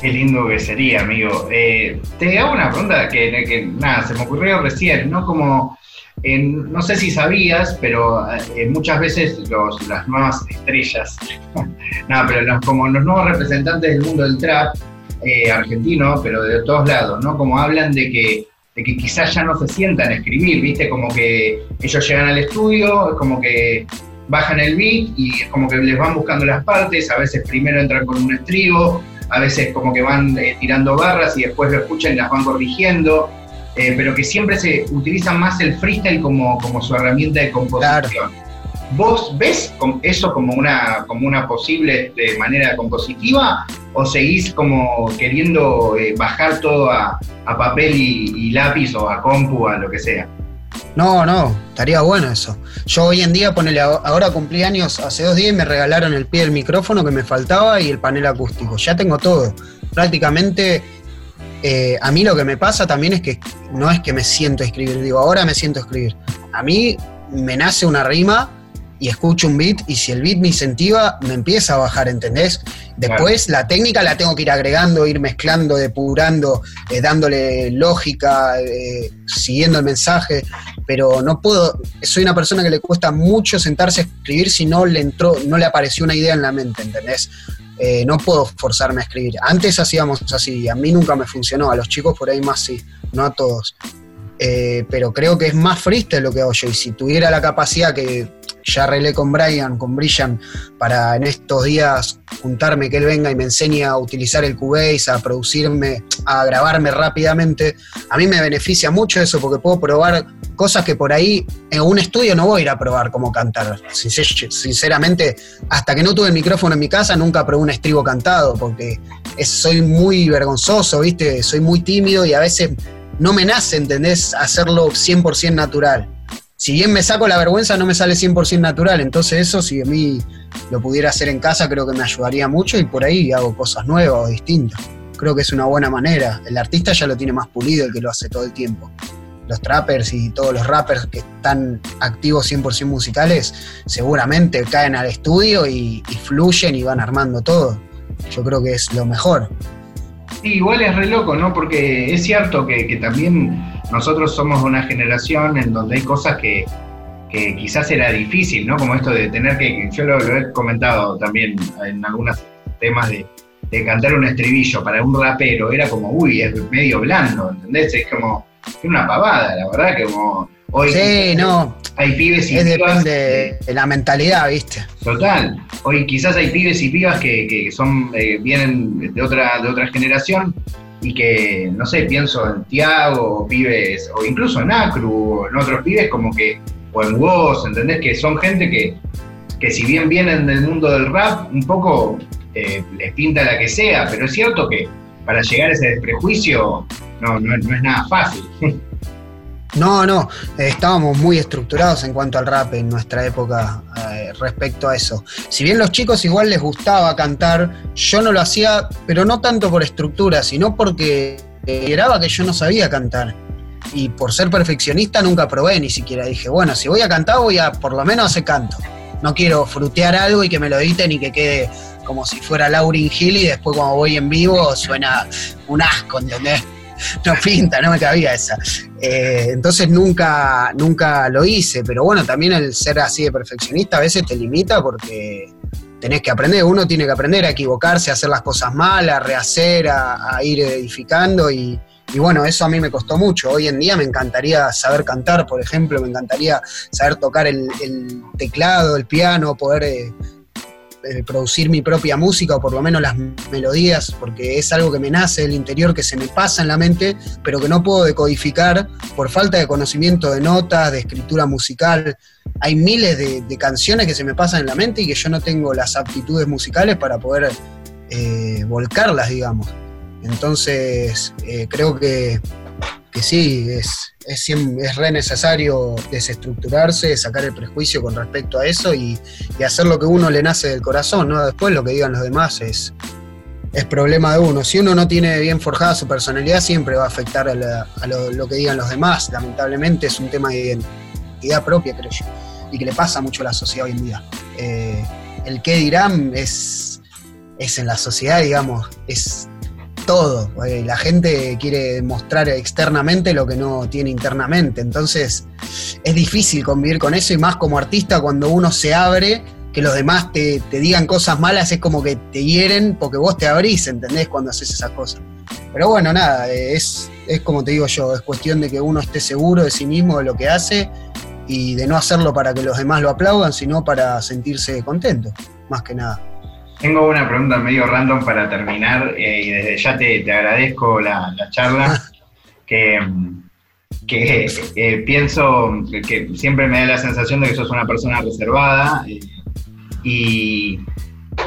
Qué 0.02 0.10
lindo 0.10 0.48
que 0.48 0.60
sería, 0.60 1.02
amigo. 1.02 1.48
Eh, 1.52 2.00
te 2.20 2.38
hago 2.38 2.54
una 2.54 2.70
pregunta 2.70 3.08
que, 3.10 3.68
nada, 3.80 4.08
se 4.08 4.14
me 4.14 4.22
ocurrió 4.22 4.62
recién, 4.62 5.10
¿no? 5.10 5.26
Como, 5.26 5.78
no 6.24 6.82
sé 6.82 6.96
si 6.96 7.12
sabías, 7.12 7.78
pero 7.80 8.26
eh, 8.56 8.70
muchas 8.70 9.00
veces 9.00 9.50
los, 9.50 9.88
las 9.88 10.08
nuevas 10.08 10.44
estrellas, 10.50 11.18
nada, 12.10 12.26
pero 12.28 12.60
como 12.66 12.88
los 12.88 13.04
nuevos 13.06 13.32
representantes 13.32 13.92
del 13.92 14.06
mundo 14.06 14.24
del 14.24 14.38
trap, 14.38 14.76
eh, 15.24 15.52
argentino, 15.52 16.22
pero 16.22 16.44
de 16.44 16.64
todos 16.64 16.88
lados, 16.88 17.24
¿no? 17.24 17.38
Como 17.38 17.58
hablan 17.58 17.92
de 17.92 18.12
que, 18.12 18.48
de 18.76 18.84
que 18.84 18.98
quizás 18.98 19.34
ya 19.34 19.44
no 19.44 19.58
se 19.58 19.68
sientan 19.68 20.12
a 20.12 20.16
escribir, 20.16 20.62
¿viste? 20.62 20.90
Como 20.90 21.08
que 21.08 21.64
ellos 21.82 22.08
llegan 22.08 22.28
al 22.28 22.38
estudio, 22.38 23.16
como 23.18 23.42
que 23.42 23.88
bajan 24.28 24.60
el 24.60 24.76
beat 24.76 25.10
y 25.18 25.32
es 25.42 25.48
como 25.50 25.68
que 25.68 25.78
les 25.78 25.98
van 25.98 26.14
buscando 26.14 26.46
las 26.46 26.64
partes, 26.64 27.10
a 27.10 27.18
veces 27.18 27.44
primero 27.48 27.80
entran 27.82 28.06
con 28.06 28.24
un 28.24 28.36
estribo, 28.36 29.02
a 29.30 29.40
veces 29.40 29.74
como 29.74 29.92
que 29.92 30.02
van 30.02 30.38
eh, 30.38 30.56
tirando 30.60 30.96
barras 30.96 31.38
y 31.38 31.44
después 31.44 31.72
lo 31.72 31.80
escuchan 31.80 32.14
y 32.14 32.16
las 32.18 32.30
van 32.30 32.44
corrigiendo, 32.44 33.30
eh, 33.78 33.94
pero 33.96 34.16
que 34.16 34.24
siempre 34.24 34.58
se 34.60 34.86
utiliza 34.92 35.34
más 35.34 35.60
el 35.62 35.78
freestyle 35.78 36.22
como, 36.22 36.58
como 36.60 36.82
su 36.82 36.96
herramienta 36.96 37.42
de 37.42 37.52
composición. 37.52 38.32
¿Vos 38.92 39.38
ves 39.38 39.74
eso 40.02 40.34
como 40.34 40.54
una, 40.54 41.04
como 41.08 41.28
una 41.28 41.48
posible 41.48 42.14
de 42.16 42.38
manera 42.38 42.76
compositiva 42.78 43.66
o 43.94 44.06
seguís 44.06 44.54
como 44.54 45.12
queriendo 45.18 45.98
eh, 45.98 46.16
bajar 46.18 46.62
todo 46.62 46.90
a, 46.90 47.20
papel 47.46 47.94
y, 47.96 48.52
lápiz 48.52 48.96
o 48.96 49.10
a 49.10 49.22
compu, 49.22 49.68
a 49.68 49.78
lo 49.78 49.90
que 49.90 50.00
sea? 50.00 50.28
No, 50.96 51.26
no, 51.26 51.56
estaría 51.70 52.02
bueno 52.02 52.32
eso. 52.32 52.58
Yo 52.86 53.06
hoy 53.06 53.22
en 53.22 53.34
día, 53.34 53.54
ponele, 53.54 53.82
ahora 53.82 54.32
cumplí 54.32 54.64
años 54.64 55.00
hace 55.00 55.24
dos 55.24 55.36
días 55.36 55.52
y 55.52 55.56
me 55.56 55.66
regalaron 55.66 56.14
el 56.14 56.26
pie 56.26 56.42
del 56.42 56.52
micrófono 56.52 57.04
que 57.04 57.12
me 57.12 57.24
faltaba 57.24 57.82
y 57.82 57.90
el 57.90 58.00
panel 58.00 58.26
acústico. 58.26 58.78
Ya 58.78 58.96
tengo 58.96 59.18
todo. 59.18 59.54
Prácticamente, 59.94 60.82
eh, 61.70 62.00
a 62.02 62.14
mí 62.14 62.24
lo 62.24 62.34
que 62.34 62.46
me 62.46 62.56
pasa 62.56 62.88
también 62.88 63.12
es 63.12 63.22
que 63.22 63.42
no 63.74 63.92
es 63.92 64.00
que 64.00 64.14
me 64.14 64.24
siento 64.24 64.64
a 64.64 64.66
escribir, 64.66 65.02
digo, 65.02 65.20
ahora 65.20 65.44
me 65.44 65.54
siento 65.54 65.82
a 65.82 65.84
escribir. 65.84 66.16
A 66.54 66.64
mí 66.64 66.96
me 67.30 67.58
nace 67.58 67.86
una 67.86 68.06
rima 68.06 68.50
y 69.00 69.10
escucho 69.10 69.48
un 69.48 69.58
beat 69.58 69.82
y 69.86 69.98
si 69.98 70.14
el 70.14 70.22
beat 70.22 70.38
me 70.38 70.48
incentiva, 70.48 71.20
me 71.24 71.34
empieza 71.34 71.74
a 71.74 71.78
bajar, 71.80 72.08
¿entendés? 72.08 72.62
Después 72.96 73.50
la 73.50 73.68
técnica 73.68 74.02
la 74.02 74.16
tengo 74.16 74.34
que 74.34 74.44
ir 74.44 74.52
agregando, 74.52 75.06
ir 75.06 75.20
mezclando, 75.20 75.76
depurando, 75.76 76.62
eh, 76.90 77.02
dándole 77.02 77.70
lógica, 77.72 78.62
eh, 78.62 79.12
siguiendo 79.26 79.80
el 79.80 79.84
mensaje, 79.84 80.46
pero 80.86 81.22
no 81.22 81.42
puedo, 81.42 81.82
soy 82.02 82.24
una 82.24 82.34
persona 82.34 82.64
que 82.64 82.70
le 82.70 82.80
cuesta 82.80 83.12
mucho 83.12 83.60
sentarse 83.60 84.00
a 84.00 84.04
escribir 84.06 84.50
si 84.50 84.66
no 84.66 84.86
le 84.86 85.02
entró, 85.02 85.36
no 85.46 85.58
le 85.58 85.66
apareció 85.66 86.06
una 86.06 86.16
idea 86.16 86.34
en 86.34 86.44
la 86.44 86.54
mente, 86.54 86.82
¿entendés? 86.82 87.30
Eh, 87.80 88.06
no 88.06 88.18
puedo 88.18 88.46
forzarme 88.46 89.02
a 89.02 89.04
escribir. 89.04 89.36
Antes 89.42 89.80
hacíamos 89.80 90.22
así, 90.34 90.68
a 90.68 90.76
mí 90.76 90.92
nunca 90.92 91.16
me 91.16 91.26
funcionó, 91.26 91.72
a 91.72 91.76
los 91.76 91.88
chicos 91.88 92.18
por 92.18 92.30
ahí 92.30 92.42
más 92.42 92.60
sí, 92.60 92.84
no 93.14 93.24
a 93.24 93.32
todos. 93.32 93.76
Pero 94.38 95.14
creo 95.14 95.38
que 95.38 95.48
es 95.48 95.54
más 95.54 95.80
freestyle 95.80 96.24
lo 96.24 96.32
que 96.32 96.42
hago 96.42 96.54
yo. 96.54 96.68
Y 96.70 96.74
si 96.74 96.92
tuviera 96.92 97.30
la 97.30 97.42
capacidad 97.42 97.94
que 97.94 98.32
ya 98.68 98.84
arreglé 98.84 99.14
con 99.14 99.32
Brian, 99.32 99.78
con 99.78 99.96
Brilliant, 99.96 100.42
para 100.78 101.16
en 101.16 101.24
estos 101.24 101.64
días 101.64 102.20
juntarme, 102.42 102.90
que 102.90 102.98
él 102.98 103.06
venga 103.06 103.32
y 103.32 103.36
me 103.36 103.46
enseñe 103.46 103.84
a 103.84 103.98
utilizar 103.98 104.44
el 104.44 104.56
Cubase, 104.58 105.10
a 105.10 105.20
producirme, 105.20 106.04
a 106.26 106.44
grabarme 106.46 106.92
rápidamente. 106.92 107.78
A 108.10 108.18
mí 108.18 108.28
me 108.28 108.42
beneficia 108.42 108.92
mucho 108.92 109.22
eso 109.22 109.40
porque 109.40 109.62
puedo 109.62 109.80
probar 109.80 110.28
cosas 110.56 110.84
que 110.84 110.96
por 110.96 111.14
ahí 111.14 111.46
en 111.72 111.82
un 111.82 111.98
estudio 111.98 112.36
no 112.36 112.48
voy 112.48 112.60
a 112.60 112.64
ir 112.64 112.70
a 112.70 112.78
probar 112.78 113.10
como 113.10 113.32
cantar. 113.32 113.80
Sinceramente, 113.94 115.38
hasta 115.70 115.96
que 115.96 116.04
no 116.04 116.14
tuve 116.14 116.28
el 116.28 116.34
micrófono 116.34 116.74
en 116.74 116.80
mi 116.80 116.90
casa, 116.90 117.16
nunca 117.16 117.46
probé 117.46 117.64
un 117.64 117.70
estribo 117.70 118.04
cantado 118.04 118.56
porque 118.56 119.00
soy 119.44 119.82
muy 119.82 120.28
vergonzoso, 120.28 121.00
¿viste? 121.00 121.42
Soy 121.42 121.62
muy 121.62 121.82
tímido 121.82 122.26
y 122.26 122.34
a 122.34 122.40
veces 122.40 122.72
no 123.20 123.34
me 123.34 123.46
nace, 123.46 123.78
¿entendés? 123.78 124.34
Hacerlo 124.34 124.88
100% 124.90 125.54
natural 125.54 126.08
si 126.60 126.74
bien 126.74 126.92
me 126.92 127.04
saco 127.04 127.28
la 127.28 127.38
vergüenza, 127.38 127.78
no 127.78 127.86
me 127.86 127.94
sale 127.94 128.16
100% 128.16 128.60
natural. 128.60 129.00
Entonces 129.00 129.48
eso, 129.48 129.62
si 129.62 129.80
a 129.80 129.86
mí 129.86 130.20
lo 130.72 130.82
pudiera 130.82 131.10
hacer 131.10 131.30
en 131.30 131.40
casa, 131.40 131.70
creo 131.70 131.86
que 131.86 131.96
me 131.96 132.04
ayudaría 132.04 132.48
mucho 132.48 132.80
y 132.80 132.84
por 132.84 133.04
ahí 133.04 133.32
hago 133.32 133.56
cosas 133.56 133.86
nuevas 133.86 134.26
o 134.26 134.28
distintas. 134.28 134.82
Creo 135.18 135.36
que 135.36 135.44
es 135.44 135.54
una 135.54 135.66
buena 135.66 135.92
manera. 135.92 136.42
El 136.48 136.58
artista 136.58 136.94
ya 136.94 137.06
lo 137.06 137.16
tiene 137.16 137.32
más 137.32 137.48
pulido 137.48 137.86
el 137.86 137.94
que 137.94 138.02
lo 138.02 138.10
hace 138.10 138.28
todo 138.28 138.44
el 138.44 138.54
tiempo. 138.54 138.92
Los 139.48 139.62
trappers 139.62 140.12
y 140.14 140.32
todos 140.32 140.54
los 140.54 140.66
rappers 140.66 141.06
que 141.06 141.20
están 141.20 141.80
activos 142.00 142.52
100% 142.52 142.86
musicales, 142.86 143.54
seguramente 143.86 144.64
caen 144.64 144.96
al 144.96 145.06
estudio 145.06 145.68
y, 145.68 146.04
fluyen 146.24 146.76
y 146.76 146.82
van 146.82 147.00
armando 147.00 147.42
todo. 147.42 147.80
Yo 148.32 148.44
creo 148.44 148.64
que 148.64 148.74
es 148.74 148.92
lo 148.94 149.06
mejor. 149.06 149.50
Sí, 150.48 150.54
igual 150.54 150.82
es 150.82 150.96
re 150.96 151.08
loco, 151.08 151.36
¿no? 151.36 151.54
Porque 151.54 152.14
es 152.14 152.24
cierto 152.24 152.66
que, 152.66 152.88
que 152.88 152.96
también 152.96 153.62
nosotros 153.92 154.34
somos 154.34 154.64
una 154.64 154.82
generación 154.84 155.58
en 155.58 155.74
donde 155.74 155.98
hay 155.98 156.02
cosas 156.04 156.38
que, 156.38 156.64
quizás 157.30 157.92
era 157.92 158.14
difícil, 158.14 158.66
¿no? 158.66 158.78
Como 158.78 158.96
esto 158.96 159.10
de 159.10 159.28
tener 159.28 159.58
que, 159.58 159.90
yo 159.92 160.06
lo, 160.06 160.18
he 160.20 160.54
comentado 160.54 161.18
también 161.18 161.58
en 161.86 162.06
algunos 162.06 162.42
temas 162.80 163.10
de, 163.10 163.26
cantar 163.86 164.14
un 164.14 164.24
estribillo 164.24 164.82
para 164.82 165.04
un 165.04 165.22
rapero, 165.22 165.70
era 165.70 165.90
como, 165.90 166.12
uy, 166.12 166.42
es 166.42 166.56
medio 166.72 167.02
blando, 167.02 167.50
¿entendés? 167.50 167.94
Es 167.94 168.08
como, 168.08 168.46
es 168.66 168.80
una 168.86 169.06
pavada, 169.06 169.54
la 169.54 169.70
verdad, 169.70 169.98
que 169.98 170.04
como 170.06 170.50
hoy... 170.72 170.94
Sí, 170.94 171.36
no. 171.36 171.76
Hay 171.98 172.14
pibes 172.14 172.52
y 172.52 172.58
es 172.58 172.66
depende 172.66 173.58
de 173.66 173.74
la 173.74 173.88
mentalidad, 173.88 174.50
¿viste? 174.50 174.86
Total. 175.04 175.58
Hoy 175.84 176.06
quizás 176.06 176.36
hay 176.36 176.50
pibes 176.52 176.82
y 176.82 176.90
pibas 176.90 177.20
que, 177.20 177.70
son, 177.72 178.12
eh, 178.14 178.38
vienen 178.40 179.14
de 179.14 179.22
otra, 179.22 179.60
de 179.62 179.70
otra 179.70 179.88
generación 179.88 180.54
y 181.02 181.14
que, 181.14 181.72
no 181.76 181.86
sé, 181.88 182.04
pienso 182.04 182.48
en 182.48 182.64
Tiago, 182.66 183.40
o 183.40 183.48
pibes, 183.48 184.12
o 184.16 184.24
incluso 184.24 184.62
en 184.62 184.72
Acru, 184.72 185.42
o 185.42 185.50
en 185.50 185.56
otros 185.56 185.84
pibes 185.84 186.10
como 186.10 186.32
que, 186.36 186.60
o 186.94 187.04
en 187.04 187.16
Woz, 187.16 187.66
¿entendés? 187.66 188.00
Que 188.02 188.16
son 188.16 188.38
gente 188.38 188.70
que, 188.70 188.96
que 189.60 189.72
si 189.72 189.84
bien 189.86 190.08
vienen 190.08 190.46
del 190.46 190.62
mundo 190.62 190.92
del 190.92 191.12
rap, 191.12 191.52
un 191.52 191.64
poco 191.64 192.20
eh, 192.54 192.84
les 192.96 193.14
pinta 193.14 193.44
la 193.44 193.58
que 193.58 193.68
sea, 193.68 194.08
pero 194.10 194.26
es 194.26 194.34
cierto 194.34 194.70
que 194.70 194.88
para 195.26 195.42
llegar 195.42 195.72
a 195.72 195.74
ese 195.74 195.90
desprejuicio 195.90 196.86
no, 197.22 197.40
no, 197.40 197.58
no 197.58 197.76
es 197.76 197.82
nada 197.82 198.08
fácil. 198.08 198.44
No, 199.78 200.06
no, 200.06 200.28
estábamos 200.58 201.18
muy 201.18 201.38
estructurados 201.38 202.04
en 202.04 202.14
cuanto 202.14 202.40
al 202.40 202.48
rap 202.48 202.74
en 202.74 202.90
nuestra 202.90 203.26
época 203.26 203.84
eh, 204.12 204.34
respecto 204.40 204.90
a 204.90 204.96
eso. 204.96 205.24
Si 205.50 205.64
bien 205.64 205.78
los 205.78 205.92
chicos 205.92 206.26
igual 206.26 206.50
les 206.50 206.60
gustaba 206.60 207.16
cantar, 207.16 207.84
yo 207.94 208.22
no 208.22 208.32
lo 208.32 208.42
hacía, 208.42 208.90
pero 209.06 209.24
no 209.24 209.40
tanto 209.40 209.70
por 209.70 209.84
estructura, 209.84 210.42
sino 210.42 210.76
porque 210.76 211.38
esperaba 211.66 212.20
que 212.20 212.28
yo 212.28 212.44
no 212.44 212.54
sabía 212.54 212.90
cantar. 212.90 213.36
Y 213.94 214.10
por 214.10 214.34
ser 214.34 214.50
perfeccionista 214.50 215.22
nunca 215.22 215.48
probé 215.48 215.80
ni 215.80 215.90
siquiera. 215.90 216.26
Dije, 216.26 216.50
bueno, 216.50 216.76
si 216.76 216.88
voy 216.88 217.02
a 217.02 217.08
cantar, 217.08 217.40
voy 217.40 217.60
a 217.60 217.72
por 217.72 217.94
lo 217.94 218.04
menos 218.04 218.26
hacer 218.26 218.44
canto. 218.44 218.78
No 219.22 219.34
quiero 219.34 219.66
frutear 219.66 220.16
algo 220.16 220.44
y 220.44 220.50
que 220.50 220.60
me 220.60 220.70
lo 220.70 220.80
editen 220.80 221.12
y 221.12 221.20
que 221.20 221.32
quede 221.32 221.70
como 222.04 222.26
si 222.26 222.40
fuera 222.40 222.70
Lauryn 222.70 223.12
Hill 223.12 223.38
y 223.38 223.48
después 223.48 223.78
cuando 223.78 223.96
voy 223.96 224.18
en 224.18 224.30
vivo 224.30 224.76
suena 224.76 225.28
un 225.68 225.82
asco, 225.82 226.20
¿entendés? 226.20 226.64
no 227.26 227.34
pinta, 227.44 227.82
no 227.82 227.92
me 227.92 228.00
cabía 228.00 228.34
esa. 228.34 228.58
Eh, 229.00 229.50
entonces 229.52 229.90
nunca, 229.90 230.74
nunca 230.78 231.30
lo 231.30 231.46
hice, 231.46 231.84
pero 231.84 232.04
bueno, 232.04 232.26
también 232.26 232.54
el 232.54 232.74
ser 232.74 233.00
así 233.00 233.24
de 233.24 233.32
perfeccionista 233.32 233.98
a 233.98 234.02
veces 234.02 234.26
te 234.26 234.36
limita 234.36 234.82
porque 234.82 235.54
tenés 236.00 236.22
que 236.22 236.32
aprender, 236.32 236.64
uno 236.64 236.88
tiene 236.88 237.06
que 237.06 237.12
aprender 237.12 237.46
a 237.46 237.50
equivocarse, 237.50 238.10
a 238.10 238.14
hacer 238.14 238.30
las 238.30 238.42
cosas 238.42 238.74
mal, 238.74 239.10
a 239.10 239.20
rehacer, 239.20 239.90
a, 239.90 240.40
ir 240.44 240.60
edificando 240.62 241.50
y, 241.50 241.80
bueno, 242.16 242.46
eso 242.46 242.66
a 242.66 242.70
mí 242.70 242.80
me 242.80 242.90
costó 242.90 243.18
mucho. 243.18 243.52
Hoy 243.52 243.68
en 243.68 243.80
día 243.80 243.98
me 243.98 244.04
encantaría 244.04 244.72
saber 244.72 245.04
cantar, 245.04 245.46
por 245.46 245.62
ejemplo, 245.62 246.02
me 246.02 246.08
encantaría 246.08 246.62
saber 246.92 247.16
tocar 247.18 247.48
el, 247.48 247.68
teclado, 248.38 248.96
el 248.96 249.06
piano, 249.06 249.56
poder 249.56 249.84
eh, 249.84 250.14
eh, 251.10 251.24
producir 251.24 251.70
mi 251.70 251.82
propia 251.82 252.18
música 252.18 252.56
o 252.56 252.62
por 252.62 252.74
lo 252.74 252.82
menos 252.82 253.02
las 253.02 253.16
melodías, 253.52 254.16
porque 254.20 254.58
es 254.58 254.72
algo 254.72 254.92
que 254.92 255.00
me 255.00 255.10
nace 255.10 255.44
del 255.44 255.54
interior, 255.54 255.94
que 255.94 256.04
se 256.04 256.18
me 256.18 256.28
pasa 256.28 256.62
en 256.62 256.68
la 256.68 256.78
mente, 256.78 257.16
pero 257.44 257.60
que 257.60 257.70
no 257.70 257.84
puedo 257.84 258.04
decodificar 258.04 258.88
por 259.16 259.30
falta 259.30 259.58
de 259.58 259.68
conocimiento 259.68 260.32
de 260.32 260.42
notas, 260.42 260.92
de 260.92 261.00
escritura 261.00 261.46
musical. 261.46 262.18
Hay 262.60 262.76
miles 262.76 263.18
de, 263.18 263.58
canciones 263.58 264.08
que 264.08 264.14
se 264.14 264.24
me 264.24 264.36
pasan 264.36 264.62
en 264.62 264.66
la 264.68 264.76
mente 264.76 265.02
y 265.02 265.08
que 265.08 265.16
yo 265.16 265.30
no 265.30 265.42
tengo 265.42 265.74
las 265.74 265.96
aptitudes 265.96 266.48
musicales 266.48 266.98
para 266.98 267.18
poder 267.18 267.52
eh, 268.10 268.64
volcarlas, 268.68 269.30
digamos. 269.30 269.68
Entonces, 270.24 271.34
eh, 271.46 271.68
creo 271.70 271.98
que 272.00 272.40
sí, 273.22 273.70
es, 273.70 274.14
es, 274.26 274.96
re 274.96 275.12
necesario 275.12 275.96
desestructurarse, 276.12 277.16
sacar 277.16 277.46
el 277.46 277.54
prejuicio 277.54 278.02
con 278.02 278.16
respecto 278.16 278.60
a 278.60 278.66
eso 278.66 278.94
y, 278.94 279.18
hacer 279.66 279.86
lo 279.86 279.98
que 279.98 280.06
uno 280.06 280.30
le 280.30 280.44
nace 280.44 280.70
del 280.70 280.82
corazón, 280.82 281.30
¿no? 281.30 281.46
Después 281.46 281.74
lo 281.74 281.84
que 281.84 281.92
digan 281.92 282.12
los 282.12 282.22
demás 282.22 282.62
es, 282.62 282.94
es 283.74 283.86
problema 283.86 284.34
de 284.34 284.40
uno. 284.40 284.64
Si 284.64 284.80
uno 284.80 284.94
no 284.94 285.08
tiene 285.08 285.40
bien 285.40 285.60
forjada 285.60 285.96
su 285.96 286.08
personalidad, 286.08 286.62
siempre 286.62 286.96
va 286.96 287.06
a 287.06 287.08
afectar 287.08 287.48
a, 287.50 287.56
lo, 288.08 288.48
que 288.48 288.56
digan 288.56 288.78
los 288.78 288.90
demás. 288.90 289.30
Lamentablemente 289.32 290.08
es 290.08 290.20
un 290.20 290.30
tema 290.30 290.50
de 290.50 290.78
identidad 291.40 291.64
propia, 291.64 291.96
creo 291.96 292.12
yo, 292.12 292.26
y 292.72 292.78
que 292.78 292.86
le 292.86 292.94
pasa 292.94 293.22
mucho 293.22 293.44
a 293.44 293.46
la 293.46 293.54
sociedad 293.54 293.86
hoy 293.86 293.92
en 293.92 294.06
día. 294.06 294.24
Eh, 294.58 295.06
el 295.46 295.62
qué 295.62 295.78
dirán 295.78 296.32
es, 296.36 297.02
es 297.58 297.80
en 297.80 297.88
la 297.88 297.98
sociedad, 297.98 298.42
digamos, 298.42 298.90
es 299.08 299.48
todo. 300.08 300.50
La 300.84 300.98
gente 300.98 301.56
quiere 301.60 302.02
mostrar 302.02 302.50
externamente 302.50 303.36
lo 303.36 303.46
que 303.46 303.56
no 303.56 303.88
tiene 303.88 304.10
internamente. 304.10 304.82
Entonces 304.82 305.46
es 306.04 306.16
difícil 306.16 306.64
convivir 306.64 306.98
con 306.98 307.14
eso 307.14 307.36
y 307.36 307.38
más 307.38 307.58
como 307.58 307.78
artista 307.78 308.20
cuando 308.20 308.50
uno 308.50 308.72
se 308.72 308.96
abre, 308.96 309.44
que 309.72 309.84
los 309.84 309.94
demás 309.94 310.32
te, 310.32 310.60
digan 310.72 311.06
cosas 311.06 311.40
malas 311.40 311.72
es 311.72 311.80
como 311.80 312.02
que 312.02 312.16
te 312.32 312.44
hieren 312.44 312.98
porque 313.00 313.18
vos 313.18 313.38
te 313.38 313.48
abrís, 313.48 313.86
¿entendés? 313.88 314.28
Cuando 314.28 314.50
haces 314.50 314.72
esas 314.72 314.90
cosas. 314.92 315.22
Pero 315.72 315.90
bueno, 315.90 316.12
nada, 316.12 316.50
es, 316.50 317.12
es 317.28 317.42
como 317.42 317.64
te 317.64 317.72
digo 317.72 317.86
yo, 317.86 318.16
es 318.16 318.22
cuestión 318.22 318.62
de 318.62 318.72
que 318.72 318.82
uno 318.82 319.00
esté 319.00 319.20
seguro 319.20 319.64
de 319.64 319.70
sí 319.70 319.86
mismo, 319.86 320.18
de 320.18 320.24
lo 320.24 320.36
que 320.36 320.50
hace 320.50 320.90
y 321.48 321.76
de 321.76 321.86
no 321.86 321.96
hacerlo 321.96 322.34
para 322.34 322.56
que 322.56 322.64
los 322.64 322.78
demás 322.78 323.02
lo 323.02 323.10
aplaudan, 323.10 323.54
sino 323.54 323.84
para 323.84 324.20
sentirse 324.24 324.82
contento, 324.82 325.32
más 325.70 325.84
que 325.84 325.94
nada. 325.94 326.20
Tengo 326.80 327.08
una 327.08 327.28
pregunta 327.28 327.58
medio 327.58 327.88
random 327.88 328.24
para 328.24 328.50
terminar 328.50 329.16
eh, 329.18 329.42
y 329.44 329.50
desde 329.50 329.78
ya 329.78 329.98
te, 329.98 330.32
agradezco 330.32 331.02
la, 331.02 331.34
charla, 331.50 332.04
que, 332.68 333.00
eh, 334.10 335.04
pienso 335.06 335.84
que 336.08 336.30
siempre 336.36 336.68
me 336.68 336.82
da 336.82 336.86
la 336.86 336.98
sensación 337.00 337.42
de 337.42 337.48
que 337.48 337.56
sos 337.56 337.72
una 337.72 337.86
persona 337.86 338.22
reservada 338.22 339.06
eh, 339.08 339.20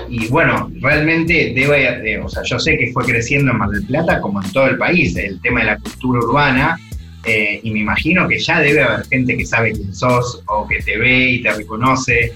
y, 0.08 0.28
bueno, 0.28 0.70
realmente 0.80 1.52
debe, 1.54 2.18
o 2.18 2.28
sea, 2.28 2.42
yo 2.42 2.58
sé 2.58 2.76
que 2.76 2.92
fue 2.92 3.04
creciendo 3.04 3.52
en 3.52 3.58
Mar 3.58 3.70
del 3.70 3.86
Plata 3.86 4.20
como 4.20 4.42
en 4.42 4.50
todo 4.52 4.66
el 4.66 4.78
país, 4.78 5.16
el 5.16 5.40
tema 5.40 5.60
de 5.60 5.66
la 5.66 5.78
cultura 5.78 6.20
urbana, 6.20 6.78
y 7.62 7.70
me 7.70 7.80
imagino 7.80 8.26
que 8.28 8.38
ya 8.38 8.60
debe 8.60 8.82
haber 8.82 9.06
gente 9.06 9.36
que 9.36 9.46
sabe 9.46 9.72
quién 9.72 9.94
sos 9.94 10.42
o 10.46 10.66
que 10.66 10.80
te 10.82 10.98
ve 10.98 11.30
y 11.30 11.42
te 11.42 11.52
reconoce. 11.52 12.32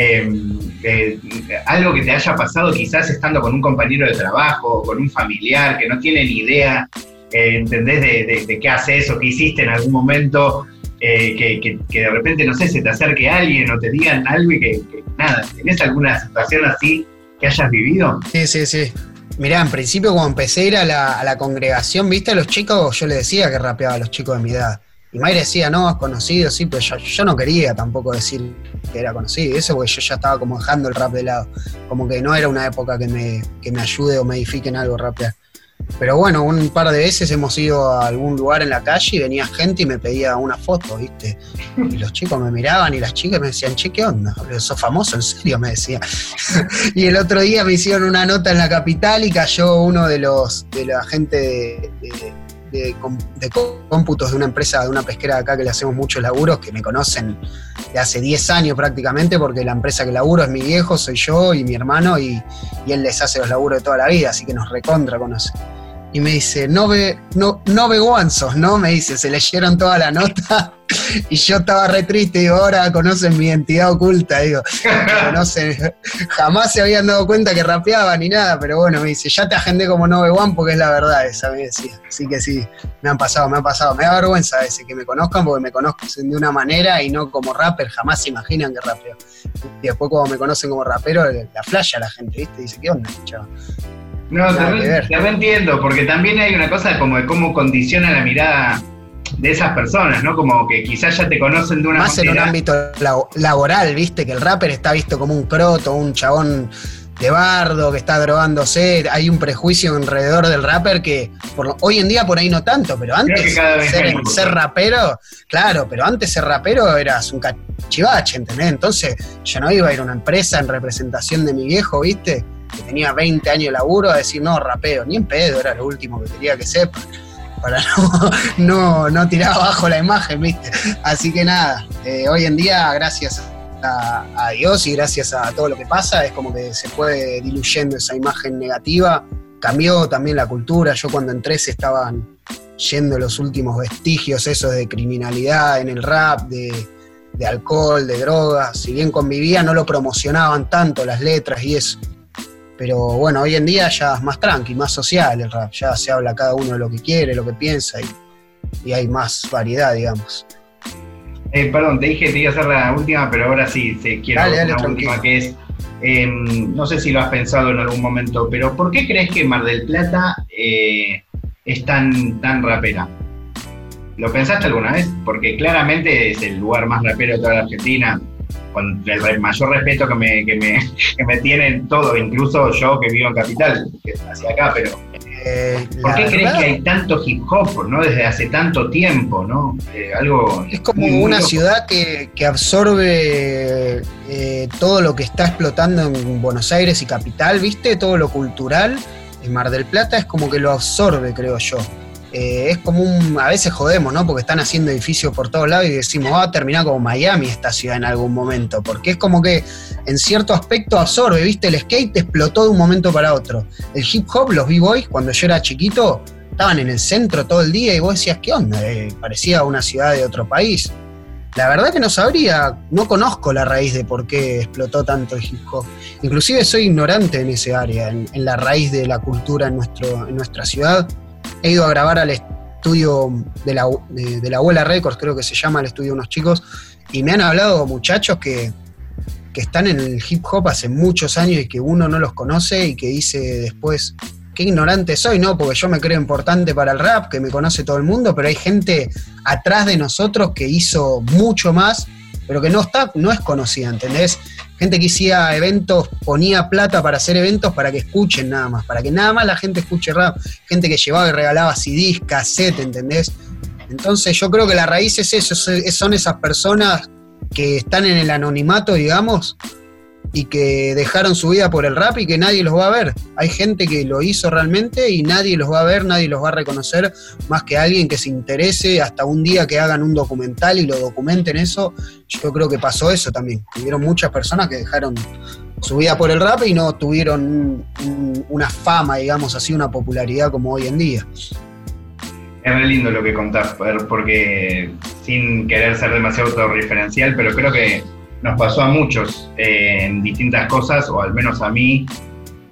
Em, 0.00 0.60
eh, 0.84 1.18
algo 1.66 1.92
que 1.92 2.02
te 2.02 2.12
haya 2.12 2.36
pasado 2.36 2.72
quizás 2.72 3.10
estando 3.10 3.40
con 3.40 3.52
un 3.52 3.60
compañero 3.60 4.06
de 4.06 4.12
trabajo, 4.12 4.84
con 4.84 4.98
un 4.98 5.10
familiar 5.10 5.76
que 5.76 5.88
no 5.88 5.98
tiene 5.98 6.22
ni 6.22 6.38
idea, 6.38 6.88
eh, 7.32 7.56
¿entendés? 7.56 8.46
De, 8.46 8.58
qué 8.60 8.68
haces 8.68 9.10
o 9.10 9.18
qué 9.18 9.26
hiciste 9.26 9.62
en 9.62 9.70
algún 9.70 9.90
momento, 9.90 10.68
eh, 11.00 11.34
que, 11.60 12.00
de 12.00 12.10
repente, 12.10 12.44
no 12.44 12.54
sé, 12.54 12.68
se 12.68 12.80
te 12.80 12.88
acerque 12.88 13.28
alguien 13.28 13.68
o 13.72 13.78
te 13.80 13.90
digan 13.90 14.24
algo 14.28 14.52
y 14.52 14.60
que, 14.60 14.80
nada, 15.16 15.44
¿tenés 15.56 15.80
alguna 15.80 16.20
situación 16.20 16.64
así 16.66 17.04
que 17.40 17.48
hayas 17.48 17.68
vivido? 17.68 18.20
Sí, 18.30 18.46
sí, 18.46 18.66
sí. 18.66 18.92
Mirá, 19.36 19.60
en 19.60 19.70
principio 19.70 20.12
cuando 20.12 20.28
empecé 20.28 20.60
a 20.60 20.64
ir 20.64 20.76
a 20.76 20.84
la, 20.84 21.36
congregación, 21.38 22.08
viste, 22.08 22.30
a 22.30 22.34
los 22.36 22.46
chicos, 22.46 22.96
yo 23.00 23.08
les 23.08 23.18
decía 23.18 23.50
que 23.50 23.58
rapeaba 23.58 23.94
a 23.94 23.98
los 23.98 24.12
chicos 24.12 24.36
de 24.36 24.44
mi 24.44 24.52
edad. 24.52 24.80
Y 25.12 25.18
Mayre 25.18 25.40
decía, 25.40 25.70
no, 25.70 25.88
es 25.88 25.96
conocido, 25.96 26.50
sí, 26.50 26.66
pero 26.66 26.82
yo, 26.82 27.24
no 27.24 27.34
quería 27.34 27.74
tampoco 27.74 28.12
decir 28.12 28.54
que 28.92 29.00
era 29.00 29.12
conocido. 29.14 29.56
Eso 29.56 29.74
porque 29.74 29.90
yo 29.90 30.00
ya 30.00 30.14
estaba 30.16 30.38
como 30.38 30.58
dejando 30.58 30.88
el 30.88 30.94
rap 30.94 31.12
de 31.12 31.22
lado. 31.22 31.48
Como 31.88 32.06
que 32.06 32.20
no 32.20 32.34
era 32.34 32.48
una 32.48 32.66
época 32.66 32.98
que 32.98 33.08
me, 33.08 33.42
que 33.62 33.72
me 33.72 33.80
ayude 33.80 34.18
o 34.18 34.24
me 34.24 34.36
edifique 34.36 34.68
en 34.68 34.76
algo 34.76 34.96
rapear. 34.96 35.34
Pero 35.98 36.16
bueno, 36.16 36.44
un 36.44 36.68
par 36.68 36.90
de 36.90 36.98
veces 36.98 37.30
hemos 37.30 37.56
ido 37.58 37.90
a 37.90 38.06
algún 38.06 38.36
lugar 38.36 38.62
en 38.62 38.70
la 38.70 38.82
calle 38.82 39.16
y 39.16 39.18
venía 39.18 39.46
gente 39.46 39.82
y 39.82 39.86
me 39.86 39.98
pedía 39.98 40.36
una 40.36 40.56
foto, 40.56 40.96
¿viste? 40.96 41.38
Y 41.76 41.96
los 41.96 42.12
chicos 42.12 42.38
me 42.40 42.52
miraban 42.52 42.94
y 42.94 43.00
las 43.00 43.14
chicas 43.14 43.40
me 43.40 43.48
decían, 43.48 43.74
che, 43.74 43.90
¿qué 43.90 44.04
onda? 44.04 44.34
¿Sos 44.58 44.78
famoso? 44.78 45.16
¿En 45.16 45.22
serio? 45.22 45.58
Me 45.58 45.70
decía. 45.70 45.98
y 46.94 47.06
el 47.06 47.16
otro 47.16 47.40
día 47.40 47.64
me 47.64 47.72
hicieron 47.72 48.04
una 48.04 48.26
nota 48.26 48.50
en 48.50 48.58
la 48.58 48.68
capital 48.68 49.24
y 49.24 49.30
cayó 49.30 49.82
uno 49.82 50.06
de 50.06 50.18
los 50.18 50.66
de 50.70 50.84
la 50.84 51.02
gente 51.04 51.36
de, 52.00 52.32
cómputos 53.88 54.30
de 54.30 54.36
una 54.36 54.46
empresa, 54.46 54.82
de 54.82 54.88
una 54.88 55.02
pesquera 55.02 55.36
de 55.36 55.40
acá 55.40 55.56
que 55.56 55.64
le 55.64 55.70
hacemos 55.70 55.94
muchos 55.94 56.22
laburos, 56.22 56.58
que 56.58 56.72
me 56.72 56.82
conocen 56.82 57.38
de 57.92 57.98
hace 57.98 58.20
10 58.20 58.50
años 58.50 58.76
prácticamente, 58.76 59.38
porque 59.38 59.64
la 59.64 59.72
empresa 59.72 60.04
que 60.04 60.12
laburo 60.12 60.42
es 60.42 60.50
mi 60.50 60.60
viejo, 60.60 60.98
soy 60.98 61.16
yo 61.16 61.54
y 61.54 61.64
mi 61.64 61.74
hermano, 61.74 62.18
y, 62.18 62.42
él 62.86 63.02
les 63.02 63.20
hace 63.20 63.38
los 63.38 63.48
laburos 63.48 63.80
de 63.80 63.84
toda 63.84 63.98
la 63.98 64.08
vida, 64.08 64.30
así 64.30 64.46
que 64.46 64.54
nos 64.54 64.70
recontra 64.70 65.18
conocen 65.18 65.52
y 66.12 66.20
me 66.20 66.30
dice, 66.30 66.68
no 66.68 66.88
ve, 66.88 67.18
no, 67.34 67.62
no 67.66 67.88
ve 67.88 67.98
guanzos, 67.98 68.56
¿no? 68.56 68.78
Me 68.78 68.90
dice, 68.90 69.18
se 69.18 69.30
leyeron 69.30 69.76
toda 69.76 69.98
la 69.98 70.10
nota 70.10 70.72
y 71.28 71.36
yo 71.36 71.56
estaba 71.58 71.86
re 71.88 72.02
triste, 72.02 72.40
digo, 72.40 72.56
ahora 72.56 72.90
conocen 72.92 73.36
mi 73.36 73.48
identidad 73.48 73.92
oculta, 73.92 74.40
digo, 74.40 74.62
conocen, 75.26 75.76
jamás 76.30 76.72
se 76.72 76.80
habían 76.80 77.06
dado 77.06 77.26
cuenta 77.26 77.54
que 77.54 77.62
rapeaba 77.62 78.16
ni 78.16 78.30
nada, 78.30 78.58
pero 78.58 78.78
bueno, 78.78 79.00
me 79.00 79.08
dice, 79.08 79.28
ya 79.28 79.48
te 79.48 79.54
agendé 79.54 79.86
como 79.86 80.06
no 80.06 80.22
ve 80.22 80.30
one 80.30 80.54
porque 80.54 80.72
es 80.72 80.78
la 80.78 80.90
verdad 80.90 81.26
esa, 81.26 81.50
me 81.50 81.64
decía. 81.64 82.00
Así 82.08 82.26
que 82.26 82.40
sí, 82.40 82.66
me 83.02 83.10
han 83.10 83.18
pasado, 83.18 83.48
me 83.50 83.58
han 83.58 83.62
pasado, 83.62 83.94
me 83.94 84.04
da 84.04 84.14
vergüenza 84.14 84.58
a 84.58 84.62
veces 84.62 84.84
que 84.86 84.94
me 84.94 85.04
conozcan 85.04 85.44
porque 85.44 85.62
me 85.62 85.70
conocen 85.70 86.30
de 86.30 86.36
una 86.36 86.50
manera 86.50 87.02
y 87.02 87.10
no 87.10 87.30
como 87.30 87.52
rapper, 87.52 87.88
jamás 87.88 88.22
se 88.22 88.30
imaginan 88.30 88.72
que 88.72 88.80
rapeo. 88.80 89.16
Y 89.82 89.88
después 89.88 90.08
cuando 90.08 90.30
me 90.30 90.38
conocen 90.38 90.70
como 90.70 90.84
rapero, 90.84 91.24
la 91.30 91.62
flasha 91.62 91.98
la 91.98 92.08
gente, 92.08 92.38
¿viste? 92.38 92.62
Dice, 92.62 92.78
¿qué 92.80 92.90
onda, 92.90 93.10
chaval? 93.24 93.48
No, 94.30 94.46
te, 94.54 95.14
entiendo, 95.14 95.80
porque 95.80 96.04
también 96.04 96.38
hay 96.38 96.54
una 96.54 96.68
cosa 96.68 96.98
como 96.98 97.16
de 97.16 97.24
cómo 97.24 97.54
condiciona 97.54 98.10
la 98.10 98.22
mirada 98.22 98.82
de 99.38 99.50
esas 99.50 99.74
personas, 99.74 100.22
¿no? 100.22 100.36
Como 100.36 100.66
que 100.68 100.82
quizás 100.82 101.16
ya 101.16 101.28
te 101.28 101.38
conocen 101.38 101.82
de 101.82 101.88
una 101.88 102.00
Más 102.00 102.18
en 102.18 102.30
un 102.30 102.38
ámbito 102.38 102.74
laboral, 103.36 103.94
¿viste? 103.94 104.26
Que 104.26 104.32
el 104.32 104.40
rapper 104.40 104.70
está 104.70 104.92
visto 104.92 105.18
como 105.18 105.34
un 105.34 105.44
croto, 105.44 105.94
un 105.94 106.12
chabón 106.12 106.70
de 107.20 107.30
bardo 107.30 107.90
que 107.90 107.98
está 107.98 108.18
drogándose. 108.18 109.04
Hay 109.10 109.30
un 109.30 109.38
prejuicio 109.38 109.96
alrededor 109.96 110.46
del 110.46 110.62
rapper 110.62 111.02
que 111.02 111.30
por 111.56 111.76
hoy 111.80 111.98
en 111.98 112.08
día 112.08 112.26
por 112.26 112.38
ahí 112.38 112.50
no 112.50 112.62
tanto, 112.62 112.98
pero 112.98 113.16
antes 113.16 113.54
ser, 113.54 114.14
ser, 114.26 114.48
rapero, 114.50 115.18
claro, 115.48 115.86
pero 115.88 116.04
antes 116.04 116.32
ser 116.32 116.44
rapero 116.44 116.96
eras 116.96 117.32
un 117.32 117.40
cachivache, 117.40 118.36
¿entendés? 118.36 118.68
Entonces 118.68 119.16
yo 119.44 119.60
no 119.60 119.70
iba 119.70 119.88
a 119.88 119.92
ir 119.92 120.00
a 120.00 120.02
una 120.02 120.12
empresa 120.12 120.58
en 120.58 120.68
representación 120.68 121.46
de 121.46 121.54
mi 121.54 121.66
viejo, 121.66 122.00
¿viste? 122.00 122.44
Que 122.68 122.82
tenía 122.82 123.12
20 123.12 123.48
años 123.50 123.64
de 123.66 123.72
laburo, 123.72 124.10
a 124.10 124.16
decir, 124.16 124.42
no, 124.42 124.58
rapeo, 124.58 125.04
ni 125.04 125.16
en 125.16 125.24
pedo, 125.24 125.60
era 125.60 125.74
lo 125.74 125.86
último 125.86 126.22
que 126.22 126.30
quería 126.30 126.56
que 126.56 126.66
sepa, 126.66 127.00
para 127.60 127.82
no, 128.58 129.10
no, 129.10 129.28
tirar 129.28 129.52
abajo 129.52 129.88
la 129.88 129.98
imagen, 129.98 130.40
¿viste? 130.40 130.70
Así 131.02 131.32
que 131.32 131.44
nada, 131.44 131.86
eh, 132.04 132.28
hoy 132.28 132.44
en 132.44 132.56
día, 132.56 132.92
gracias 132.94 133.42
a, 133.82 134.50
Dios 134.56 134.86
y 134.86 134.94
gracias 134.94 135.32
a 135.32 135.52
todo 135.52 135.68
lo 135.68 135.76
que 135.76 135.86
pasa, 135.86 136.24
es 136.24 136.32
como 136.32 136.52
que 136.52 136.74
se 136.74 136.88
fue 136.88 137.40
diluyendo 137.42 137.96
esa 137.96 138.16
imagen 138.16 138.58
negativa. 138.58 139.24
Cambió 139.60 140.08
también 140.08 140.36
la 140.36 140.46
cultura. 140.46 140.94
Yo 140.94 141.08
cuando 141.08 141.32
entré 141.32 141.58
se 141.58 141.72
estaban 141.72 142.38
yendo 142.76 143.18
los 143.18 143.38
últimos 143.38 143.76
vestigios 143.76 144.46
esos 144.46 144.72
de 144.72 144.88
criminalidad 144.88 145.80
en 145.80 145.88
el 145.88 146.02
rap, 146.02 146.42
de, 146.48 146.72
de 147.32 147.46
alcohol, 147.46 148.06
de 148.06 148.18
drogas. 148.18 148.78
Si 148.78 148.92
bien 148.92 149.10
convivía, 149.10 149.62
no 149.62 149.74
lo 149.74 149.84
promocionaban 149.84 150.70
tanto 150.70 151.04
las 151.04 151.20
letras 151.20 151.62
y 151.62 151.76
eso. 151.76 151.98
Pero 152.78 152.96
bueno, 152.96 153.42
hoy 153.42 153.56
en 153.56 153.66
día 153.66 153.88
ya 153.88 154.14
es 154.14 154.22
más 154.22 154.38
tranqui, 154.38 154.74
más 154.76 154.92
social 154.92 155.40
el 155.40 155.50
rap. 155.50 155.72
Ya 155.72 155.96
se 155.96 156.12
habla 156.12 156.32
cada 156.34 156.54
uno 156.54 156.74
de 156.74 156.78
lo 156.78 156.88
que 156.88 157.00
quiere, 157.00 157.34
lo 157.34 157.44
que 157.44 157.52
piensa 157.52 157.98
y, 158.00 158.92
hay 158.92 159.08
más 159.08 159.48
variedad, 159.50 159.94
digamos. 159.94 160.46
Eh, 161.52 161.66
perdón, 161.72 161.98
te 161.98 162.06
dije 162.06 162.26
que 162.26 162.32
te 162.32 162.38
iba 162.38 162.50
a 162.50 162.52
hacer 162.52 162.66
la 162.66 162.92
última, 162.92 163.30
pero 163.30 163.46
ahora 163.46 163.66
sí, 163.66 163.98
te 164.00 164.20
quiero 164.20 164.42
hacer 164.42 164.68
la 164.68 164.86
última 164.86 165.20
que 165.20 165.38
es, 165.38 165.54
em, 166.02 166.74
no 166.74 166.86
sé 166.86 167.00
si 167.00 167.10
lo 167.10 167.20
has 167.20 167.28
pensado 167.28 167.70
en 167.70 167.80
algún 167.80 168.00
momento, 168.00 168.48
pero 168.50 168.76
¿por 168.76 168.90
qué 168.90 169.06
crees 169.06 169.30
que 169.30 169.44
Mar 169.44 169.64
del 169.64 169.84
Plata 169.86 170.36
eh, 170.56 171.22
es 171.64 171.84
tan, 171.84 172.40
tan 172.40 172.62
rapera? 172.62 173.08
¿Lo 174.18 174.30
pensaste 174.30 174.66
alguna 174.66 174.92
vez? 174.92 175.08
Porque 175.24 175.56
claramente 175.56 176.30
es 176.30 176.42
el 176.42 176.58
lugar 176.58 176.86
más 176.86 177.02
rapero 177.02 177.34
de 177.34 177.38
toda 177.38 177.54
la 177.54 177.60
Argentina, 177.60 178.20
con 178.72 179.02
el 179.06 179.40
mayor 179.40 179.70
respeto 179.70 180.08
que 180.08 180.14
me, 180.14 180.44
que 180.44 180.56
me, 180.56 180.78
que 181.16 181.24
me 181.24 181.38
tienen 181.38 181.88
todos, 181.88 182.16
incluso 182.18 182.70
yo 182.72 182.98
que 183.00 183.12
vivo 183.12 183.28
en 183.28 183.34
Capital, 183.34 183.86
que 184.04 184.14
hacia 184.30 184.50
acá, 184.50 184.72
pero 184.74 184.98
eh, 185.44 185.88
¿Por 186.02 186.14
qué 186.14 186.26
crees 186.26 186.52
que 186.52 186.64
hay 186.64 186.80
tanto 186.80 187.22
hip 187.24 187.42
hop, 187.50 187.88
¿no? 187.88 188.02
Desde 188.02 188.24
hace 188.24 188.46
tanto 188.46 188.90
tiempo, 188.90 189.44
¿no? 189.46 189.76
Eh, 189.94 190.12
algo. 190.18 190.66
Es 190.70 190.80
como 190.80 191.06
una 191.06 191.40
ciudad 191.40 191.86
que, 191.86 192.28
absorbe 192.46 194.02
eh, 194.28 194.68
todo 194.78 195.00
lo 195.00 195.14
que 195.14 195.22
está 195.22 195.46
explotando 195.46 196.02
en 196.02 196.42
Buenos 196.42 196.72
Aires 196.72 197.02
y 197.02 197.06
Capital, 197.06 197.60
¿viste? 197.60 197.96
Todo 197.96 198.16
lo 198.16 198.28
cultural. 198.28 198.98
En 199.42 199.52
Mar 199.52 199.70
del 199.70 199.84
Plata 199.84 200.18
es 200.18 200.24
como 200.24 200.50
que 200.50 200.58
lo 200.58 200.72
absorbe, 200.72 201.32
creo 201.32 201.58
yo. 201.58 201.78
Eh, 202.32 202.70
es 202.70 202.78
como 202.78 203.02
un, 203.02 203.40
a 203.40 203.48
veces 203.48 203.72
jodemos, 203.72 204.12
¿no? 204.12 204.26
Porque 204.26 204.40
están 204.40 204.60
haciendo 204.60 204.90
edificios 204.90 205.34
por 205.34 205.48
todos 205.48 205.68
lados 205.68 205.86
y 205.86 205.92
decimos, 205.92 206.32
va 206.32 206.42
a 206.42 206.50
terminar 206.50 206.84
como 206.84 206.98
Miami 206.98 207.46
esta 207.46 207.72
ciudad 207.72 207.96
en 207.96 208.04
algún 208.04 208.34
momento, 208.34 208.82
porque 208.82 209.12
es 209.12 209.16
como 209.16 209.40
que 209.40 209.64
en 210.04 210.18
cierto 210.18 210.52
aspecto 210.52 210.98
absorbe, 210.98 211.42
¿viste? 211.42 211.68
El 211.68 211.80
skate 211.80 212.16
explotó 212.18 212.64
de 212.64 212.70
un 212.70 212.76
momento 212.76 213.12
para 213.12 213.32
otro. 213.32 213.66
El 213.94 214.04
hip 214.12 214.28
hop, 214.34 214.52
los 214.52 214.68
b-boys, 214.68 215.08
cuando 215.08 215.32
yo 215.32 215.46
era 215.46 215.62
chiquito, 215.62 216.22
estaban 216.50 216.78
en 216.78 216.90
el 216.90 216.98
centro 216.98 217.46
todo 217.46 217.62
el 217.62 217.72
día 217.72 217.94
y 217.94 218.00
vos 218.00 218.14
decías, 218.14 218.38
¿qué 218.42 218.52
onda? 218.52 218.78
Eh, 218.82 219.08
parecía 219.20 219.62
una 219.64 219.80
ciudad 219.80 220.12
de 220.12 220.24
otro 220.24 220.46
país. 220.46 220.92
La 221.56 221.70
verdad 221.70 221.92
que 221.92 221.98
no 221.98 222.10
sabría, 222.10 222.78
no 222.90 223.08
conozco 223.08 223.54
la 223.54 223.64
raíz 223.64 223.94
de 223.94 224.04
por 224.04 224.26
qué 224.26 224.60
explotó 224.60 225.02
tanto 225.02 225.34
el 225.36 225.42
hip 225.42 225.60
hop. 225.72 225.86
Inclusive 226.22 226.62
soy 226.62 226.82
ignorante 226.82 227.40
en 227.40 227.48
ese 227.48 227.74
área, 227.74 228.10
en, 228.10 228.28
en 228.34 228.44
la 228.44 228.56
raíz 228.56 228.92
de 228.92 229.06
la 229.06 229.18
cultura 229.18 229.68
en, 229.68 229.76
nuestro, 229.76 230.28
en 230.28 230.36
nuestra 230.36 230.66
ciudad 230.66 231.08
he 231.62 231.70
ido 231.70 231.84
a 231.84 231.88
grabar 231.88 232.18
al 232.18 232.30
estudio 232.30 233.44
de 233.64 233.74
la, 233.74 233.86
de, 234.10 234.50
la 234.50 234.58
Abuela 234.58 234.84
Records, 234.84 235.16
creo 235.18 235.34
que 235.36 235.42
se 235.42 235.54
llama 235.54 235.80
el 235.80 235.86
estudio 235.86 236.10
de 236.10 236.14
unos 236.14 236.28
chicos, 236.28 236.62
y 237.12 237.22
me 237.22 237.32
han 237.32 237.40
hablado 237.40 237.86
muchachos 237.86 238.38
que, 238.38 238.72
que 239.52 239.60
están 239.60 239.86
en 239.86 239.98
el 239.98 240.22
hip 240.28 240.44
hop 240.50 240.68
hace 240.68 240.88
muchos 240.88 241.38
años 241.38 241.60
y 241.60 241.68
que 241.68 241.80
uno 241.80 242.08
no 242.08 242.18
los 242.18 242.32
conoce 242.34 242.86
y 242.86 242.96
que 242.96 243.08
dice 243.08 243.38
después, 243.38 244.14
qué 244.54 244.64
ignorante 244.64 245.16
soy, 245.16 245.38
¿no? 245.38 245.56
Porque 245.56 245.74
yo 245.74 245.88
me 245.88 246.00
creo 246.00 246.20
importante 246.20 246.74
para 246.74 246.92
el 246.92 246.98
rap, 246.98 247.30
que 247.30 247.40
me 247.40 247.48
conoce 247.48 247.84
todo 247.84 247.96
el 247.96 248.02
mundo, 248.02 248.34
pero 248.34 248.48
hay 248.48 248.56
gente 248.56 249.10
atrás 249.44 249.86
de 249.86 249.96
nosotros 249.96 250.52
que 250.54 250.66
hizo 250.66 251.20
mucho 251.20 251.72
más, 251.72 252.06
pero 252.48 252.62
que 252.62 252.70
no 252.70 252.80
está, 252.80 253.12
no 253.14 253.30
es 253.30 253.38
conocida, 253.40 253.90
¿entendés? 253.90 254.38
Gente 254.78 254.98
que 254.98 255.06
hacía 255.06 255.54
eventos, 255.54 256.08
ponía 256.24 256.68
plata 256.70 257.02
para 257.02 257.18
hacer 257.18 257.36
eventos 257.36 257.74
para 257.74 257.92
que 257.92 257.98
escuchen 257.98 258.48
nada 258.48 258.70
más, 258.70 258.86
para 258.86 259.02
que 259.02 259.10
nada 259.10 259.34
más 259.34 259.44
la 259.44 259.56
gente 259.56 259.80
escuche 259.80 260.14
rap. 260.14 260.38
Gente 260.66 260.88
que 260.88 260.96
llevaba 260.96 261.28
y 261.28 261.32
regalaba 261.32 261.76
CDs, 261.76 262.20
cassette, 262.26 262.80
¿entendés? 262.80 263.30
Entonces 263.90 264.34
yo 264.38 264.50
creo 264.50 264.66
que 264.66 264.74
la 264.74 264.86
raíz 264.86 265.18
es 265.18 265.32
eso, 265.34 265.54
son 265.54 266.14
esas 266.14 266.34
personas 266.36 267.08
que 267.54 267.76
están 267.76 268.06
en 268.06 268.16
el 268.16 268.30
anonimato, 268.30 268.94
digamos, 268.94 269.56
y 270.32 270.44
que 270.44 270.94
dejaron 270.94 271.34
su 271.34 271.50
vida 271.50 271.70
por 271.70 271.86
el 271.86 271.96
rap 271.96 272.18
y 272.18 272.26
que 272.26 272.38
nadie 272.38 272.62
los 272.62 272.74
va 272.74 272.88
a 272.88 272.90
ver. 272.90 273.14
Hay 273.36 273.48
gente 273.48 273.86
que 273.86 274.04
lo 274.04 274.22
hizo 274.22 274.50
realmente 274.50 275.10
y 275.10 275.22
nadie 275.22 275.56
los 275.56 275.70
va 275.70 275.80
a 275.80 275.84
ver, 275.84 276.04
nadie 276.04 276.28
los 276.28 276.42
va 276.42 276.48
a 276.48 276.52
reconocer, 276.52 277.12
más 277.48 277.62
que 277.62 277.76
alguien 277.76 278.08
que 278.08 278.18
se 278.18 278.28
interese 278.28 279.00
hasta 279.00 279.24
un 279.24 279.42
día 279.42 279.66
que 279.66 279.78
hagan 279.78 280.02
un 280.02 280.14
documental 280.14 280.78
y 280.78 280.86
lo 280.86 280.98
documenten 280.98 281.56
eso. 281.56 281.94
Yo 282.28 282.52
creo 282.52 282.68
que 282.68 282.78
pasó 282.78 283.10
eso 283.10 283.30
también. 283.30 283.64
Hubieron 283.80 284.02
muchas 284.02 284.30
personas 284.30 284.68
que 284.68 284.76
dejaron 284.76 285.14
su 285.80 285.96
vida 285.96 286.18
por 286.18 286.30
el 286.30 286.40
rap 286.40 286.62
y 286.66 286.74
no 286.74 286.94
tuvieron 286.94 287.84
una 288.48 288.68
fama, 288.68 289.16
digamos 289.16 289.54
así, 289.54 289.72
una 289.72 289.90
popularidad 289.90 290.50
como 290.50 290.72
hoy 290.72 290.86
en 290.88 290.98
día. 290.98 291.26
Es 292.62 292.74
re 292.74 292.86
lindo 292.86 293.10
lo 293.10 293.22
que 293.22 293.32
contás, 293.32 293.76
porque 294.08 294.90
sin 295.22 295.66
querer 295.68 295.96
ser 295.96 296.12
demasiado 296.12 296.50
autorreferencial, 296.50 297.34
pero 297.34 297.54
creo 297.54 297.72
que 297.72 298.02
nos 298.42 298.58
pasó 298.58 298.82
a 298.82 298.88
muchos 298.88 299.50
eh, 299.56 299.98
en 300.02 300.22
distintas 300.22 300.68
cosas, 300.68 301.08
o 301.08 301.20
al 301.20 301.34
menos 301.34 301.60
a 301.62 301.70
mí. 301.70 302.06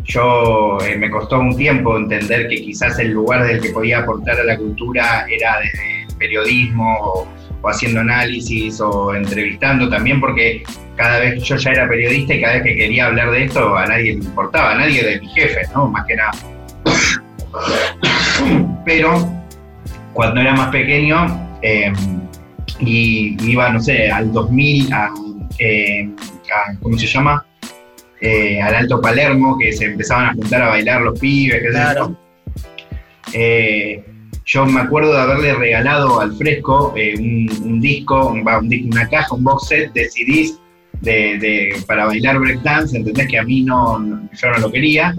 Yo 0.04 0.78
eh, 0.86 0.96
me 0.96 1.10
costó 1.10 1.40
un 1.40 1.56
tiempo 1.56 1.96
entender 1.96 2.48
que 2.48 2.62
quizás 2.62 2.98
el 3.00 3.10
lugar 3.10 3.44
del 3.44 3.60
que 3.60 3.70
podía 3.70 3.98
aportar 3.98 4.38
a 4.38 4.44
la 4.44 4.56
cultura 4.56 5.26
era 5.28 5.58
desde 5.58 6.02
el 6.02 6.16
periodismo 6.16 6.96
o, 7.00 7.28
haciendo 7.68 8.00
análisis 8.00 8.80
o 8.80 9.12
entrevistando 9.12 9.88
también, 9.88 10.20
porque 10.20 10.62
cada 10.94 11.18
vez 11.18 11.42
yo 11.42 11.56
ya 11.56 11.72
era 11.72 11.88
periodista 11.88 12.34
y 12.34 12.40
cada 12.40 12.54
vez 12.54 12.62
que 12.62 12.76
quería 12.76 13.06
hablar 13.06 13.32
de 13.32 13.44
esto 13.44 13.76
a 13.76 13.86
nadie 13.86 14.14
le 14.14 14.24
importaba, 14.24 14.72
a 14.72 14.74
nadie 14.76 15.02
de 15.02 15.20
mi 15.20 15.26
jefe, 15.30 15.62
¿no? 15.74 15.88
Más 15.88 16.06
que 16.06 16.14
nada. 16.14 16.30
Pero 18.84 19.28
cuando 20.12 20.40
era 20.40 20.54
más 20.54 20.68
pequeño 20.68 21.58
eh, 21.62 21.92
y 22.78 23.36
iba, 23.50 23.70
no 23.70 23.80
sé, 23.80 24.10
al 24.10 24.32
2000 24.32 24.92
a 24.92 25.10
eh, 25.58 26.08
¿cómo 26.82 26.98
se 26.98 27.06
llama? 27.06 27.44
Eh, 28.20 28.60
al 28.60 28.74
Alto 28.74 29.00
Palermo, 29.00 29.58
que 29.58 29.72
se 29.72 29.86
empezaban 29.86 30.26
a 30.26 30.34
juntar 30.34 30.62
a 30.62 30.68
bailar 30.68 31.02
los 31.02 31.18
pibes, 31.18 31.62
eh, 33.32 34.02
yo 34.44 34.64
me 34.64 34.80
acuerdo 34.80 35.12
de 35.12 35.20
haberle 35.20 35.54
regalado 35.54 36.20
al 36.20 36.34
fresco 36.36 36.94
un, 36.94 37.80
disco, 37.80 38.28
una 38.28 39.08
caja, 39.08 39.34
un 39.34 39.42
box 39.42 39.68
set 39.68 39.92
de 39.92 40.08
CDs 40.08 40.60
de, 41.00 41.76
para 41.86 42.06
bailar 42.06 42.38
breakdance, 42.38 42.96
entendés 42.96 43.26
que 43.26 43.38
a 43.38 43.42
mí 43.42 43.62
no, 43.62 44.28
yo 44.32 44.50
no 44.50 44.58
lo 44.58 44.70
quería. 44.70 45.14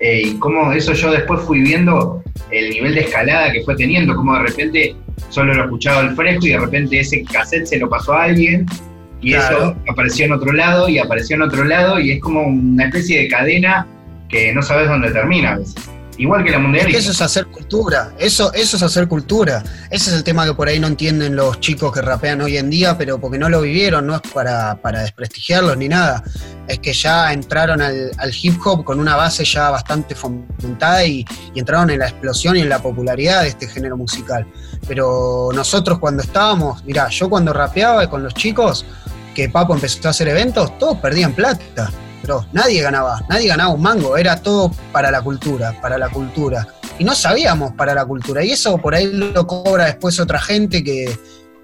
y 0.00 0.34
cómo 0.38 0.72
eso 0.72 0.94
yo 0.94 1.12
después 1.12 1.42
fui 1.42 1.60
viendo 1.60 2.24
el 2.50 2.70
nivel 2.70 2.94
de 2.94 3.02
escalada 3.02 3.52
que 3.52 3.62
fue 3.62 3.76
teniendo, 3.76 4.16
como 4.16 4.34
de 4.34 4.42
repente 4.44 4.96
solo 5.28 5.54
lo 5.54 5.64
escuchaba 5.64 6.00
al 6.00 6.16
fresco 6.16 6.46
y 6.46 6.50
de 6.50 6.58
repente 6.58 7.00
ese 7.00 7.22
cassette 7.24 7.66
se 7.66 7.78
lo 7.78 7.90
pasó 7.90 8.14
a 8.14 8.24
alguien 8.24 8.66
y 9.22 9.34
eso 9.34 9.76
apareció 9.88 10.26
en 10.26 10.32
otro 10.32 10.52
lado 10.52 10.88
y 10.88 10.98
apareció 10.98 11.36
en 11.36 11.42
otro 11.42 11.64
lado 11.64 12.00
y 12.00 12.12
es 12.12 12.20
como 12.20 12.42
una 12.42 12.86
especie 12.86 13.20
de 13.20 13.28
cadena 13.28 13.86
que 14.28 14.52
no 14.52 14.62
sabes 14.62 14.88
dónde 14.88 15.10
termina 15.10 15.52
a 15.52 15.58
veces. 15.58 15.76
Igual 16.18 16.44
que 16.44 16.50
la 16.50 16.58
mundial. 16.58 16.94
eso 16.94 17.10
es 17.10 17.22
hacer 17.22 17.46
cultura, 17.46 18.12
eso, 18.18 18.52
eso 18.52 18.76
es 18.76 18.82
hacer 18.82 19.08
cultura. 19.08 19.62
Ese 19.90 20.10
es 20.10 20.16
el 20.16 20.24
tema 20.24 20.44
que 20.44 20.52
por 20.52 20.68
ahí 20.68 20.78
no 20.78 20.86
entienden 20.86 21.34
los 21.34 21.58
chicos 21.58 21.90
que 21.90 22.02
rapean 22.02 22.42
hoy 22.42 22.58
en 22.58 22.68
día, 22.68 22.98
pero 22.98 23.18
porque 23.18 23.38
no 23.38 23.48
lo 23.48 23.62
vivieron, 23.62 24.06
no 24.06 24.16
es 24.16 24.20
para, 24.32 24.76
desprestigiarlos 25.00 25.76
ni 25.78 25.88
nada. 25.88 26.22
Es 26.68 26.80
que 26.80 26.92
ya 26.92 27.32
entraron 27.32 27.80
al, 27.80 28.10
hip 28.42 28.60
hop 28.64 28.84
con 28.84 29.00
una 29.00 29.16
base 29.16 29.44
ya 29.44 29.70
bastante 29.70 30.14
fomentada 30.14 31.04
y, 31.04 31.24
y 31.54 31.58
entraron 31.58 31.88
en 31.88 32.00
la 32.00 32.08
explosión 32.08 32.56
y 32.56 32.60
en 32.60 32.68
la 32.68 32.82
popularidad 32.82 33.42
de 33.42 33.48
este 33.48 33.66
género 33.66 33.96
musical. 33.96 34.46
Pero 34.86 35.48
nosotros 35.54 35.98
cuando 35.98 36.22
estábamos, 36.22 36.84
mirá, 36.84 37.08
yo 37.08 37.30
cuando 37.30 37.54
rapeaba 37.54 38.08
con 38.10 38.22
los 38.22 38.34
chicos, 38.34 38.84
que 39.34 39.48
Papo 39.48 39.74
empezó 39.74 40.08
a 40.08 40.10
hacer 40.10 40.28
eventos, 40.28 40.78
todos 40.78 40.98
perdían 40.98 41.34
plata. 41.34 41.92
Pero 42.20 42.46
nadie 42.52 42.80
ganaba, 42.80 43.20
nadie 43.28 43.48
ganaba 43.48 43.74
un 43.74 43.82
mango, 43.82 44.16
era 44.16 44.36
todo 44.36 44.70
para 44.92 45.10
la 45.10 45.22
cultura, 45.22 45.76
para 45.80 45.98
la 45.98 46.08
cultura. 46.08 46.68
Y 46.98 47.04
no 47.04 47.14
sabíamos 47.14 47.72
para 47.72 47.94
la 47.94 48.04
cultura. 48.04 48.44
Y 48.44 48.52
eso 48.52 48.78
por 48.78 48.94
ahí 48.94 49.06
lo 49.12 49.46
cobra 49.46 49.86
después 49.86 50.20
otra 50.20 50.40
gente 50.40 50.84
que, 50.84 51.18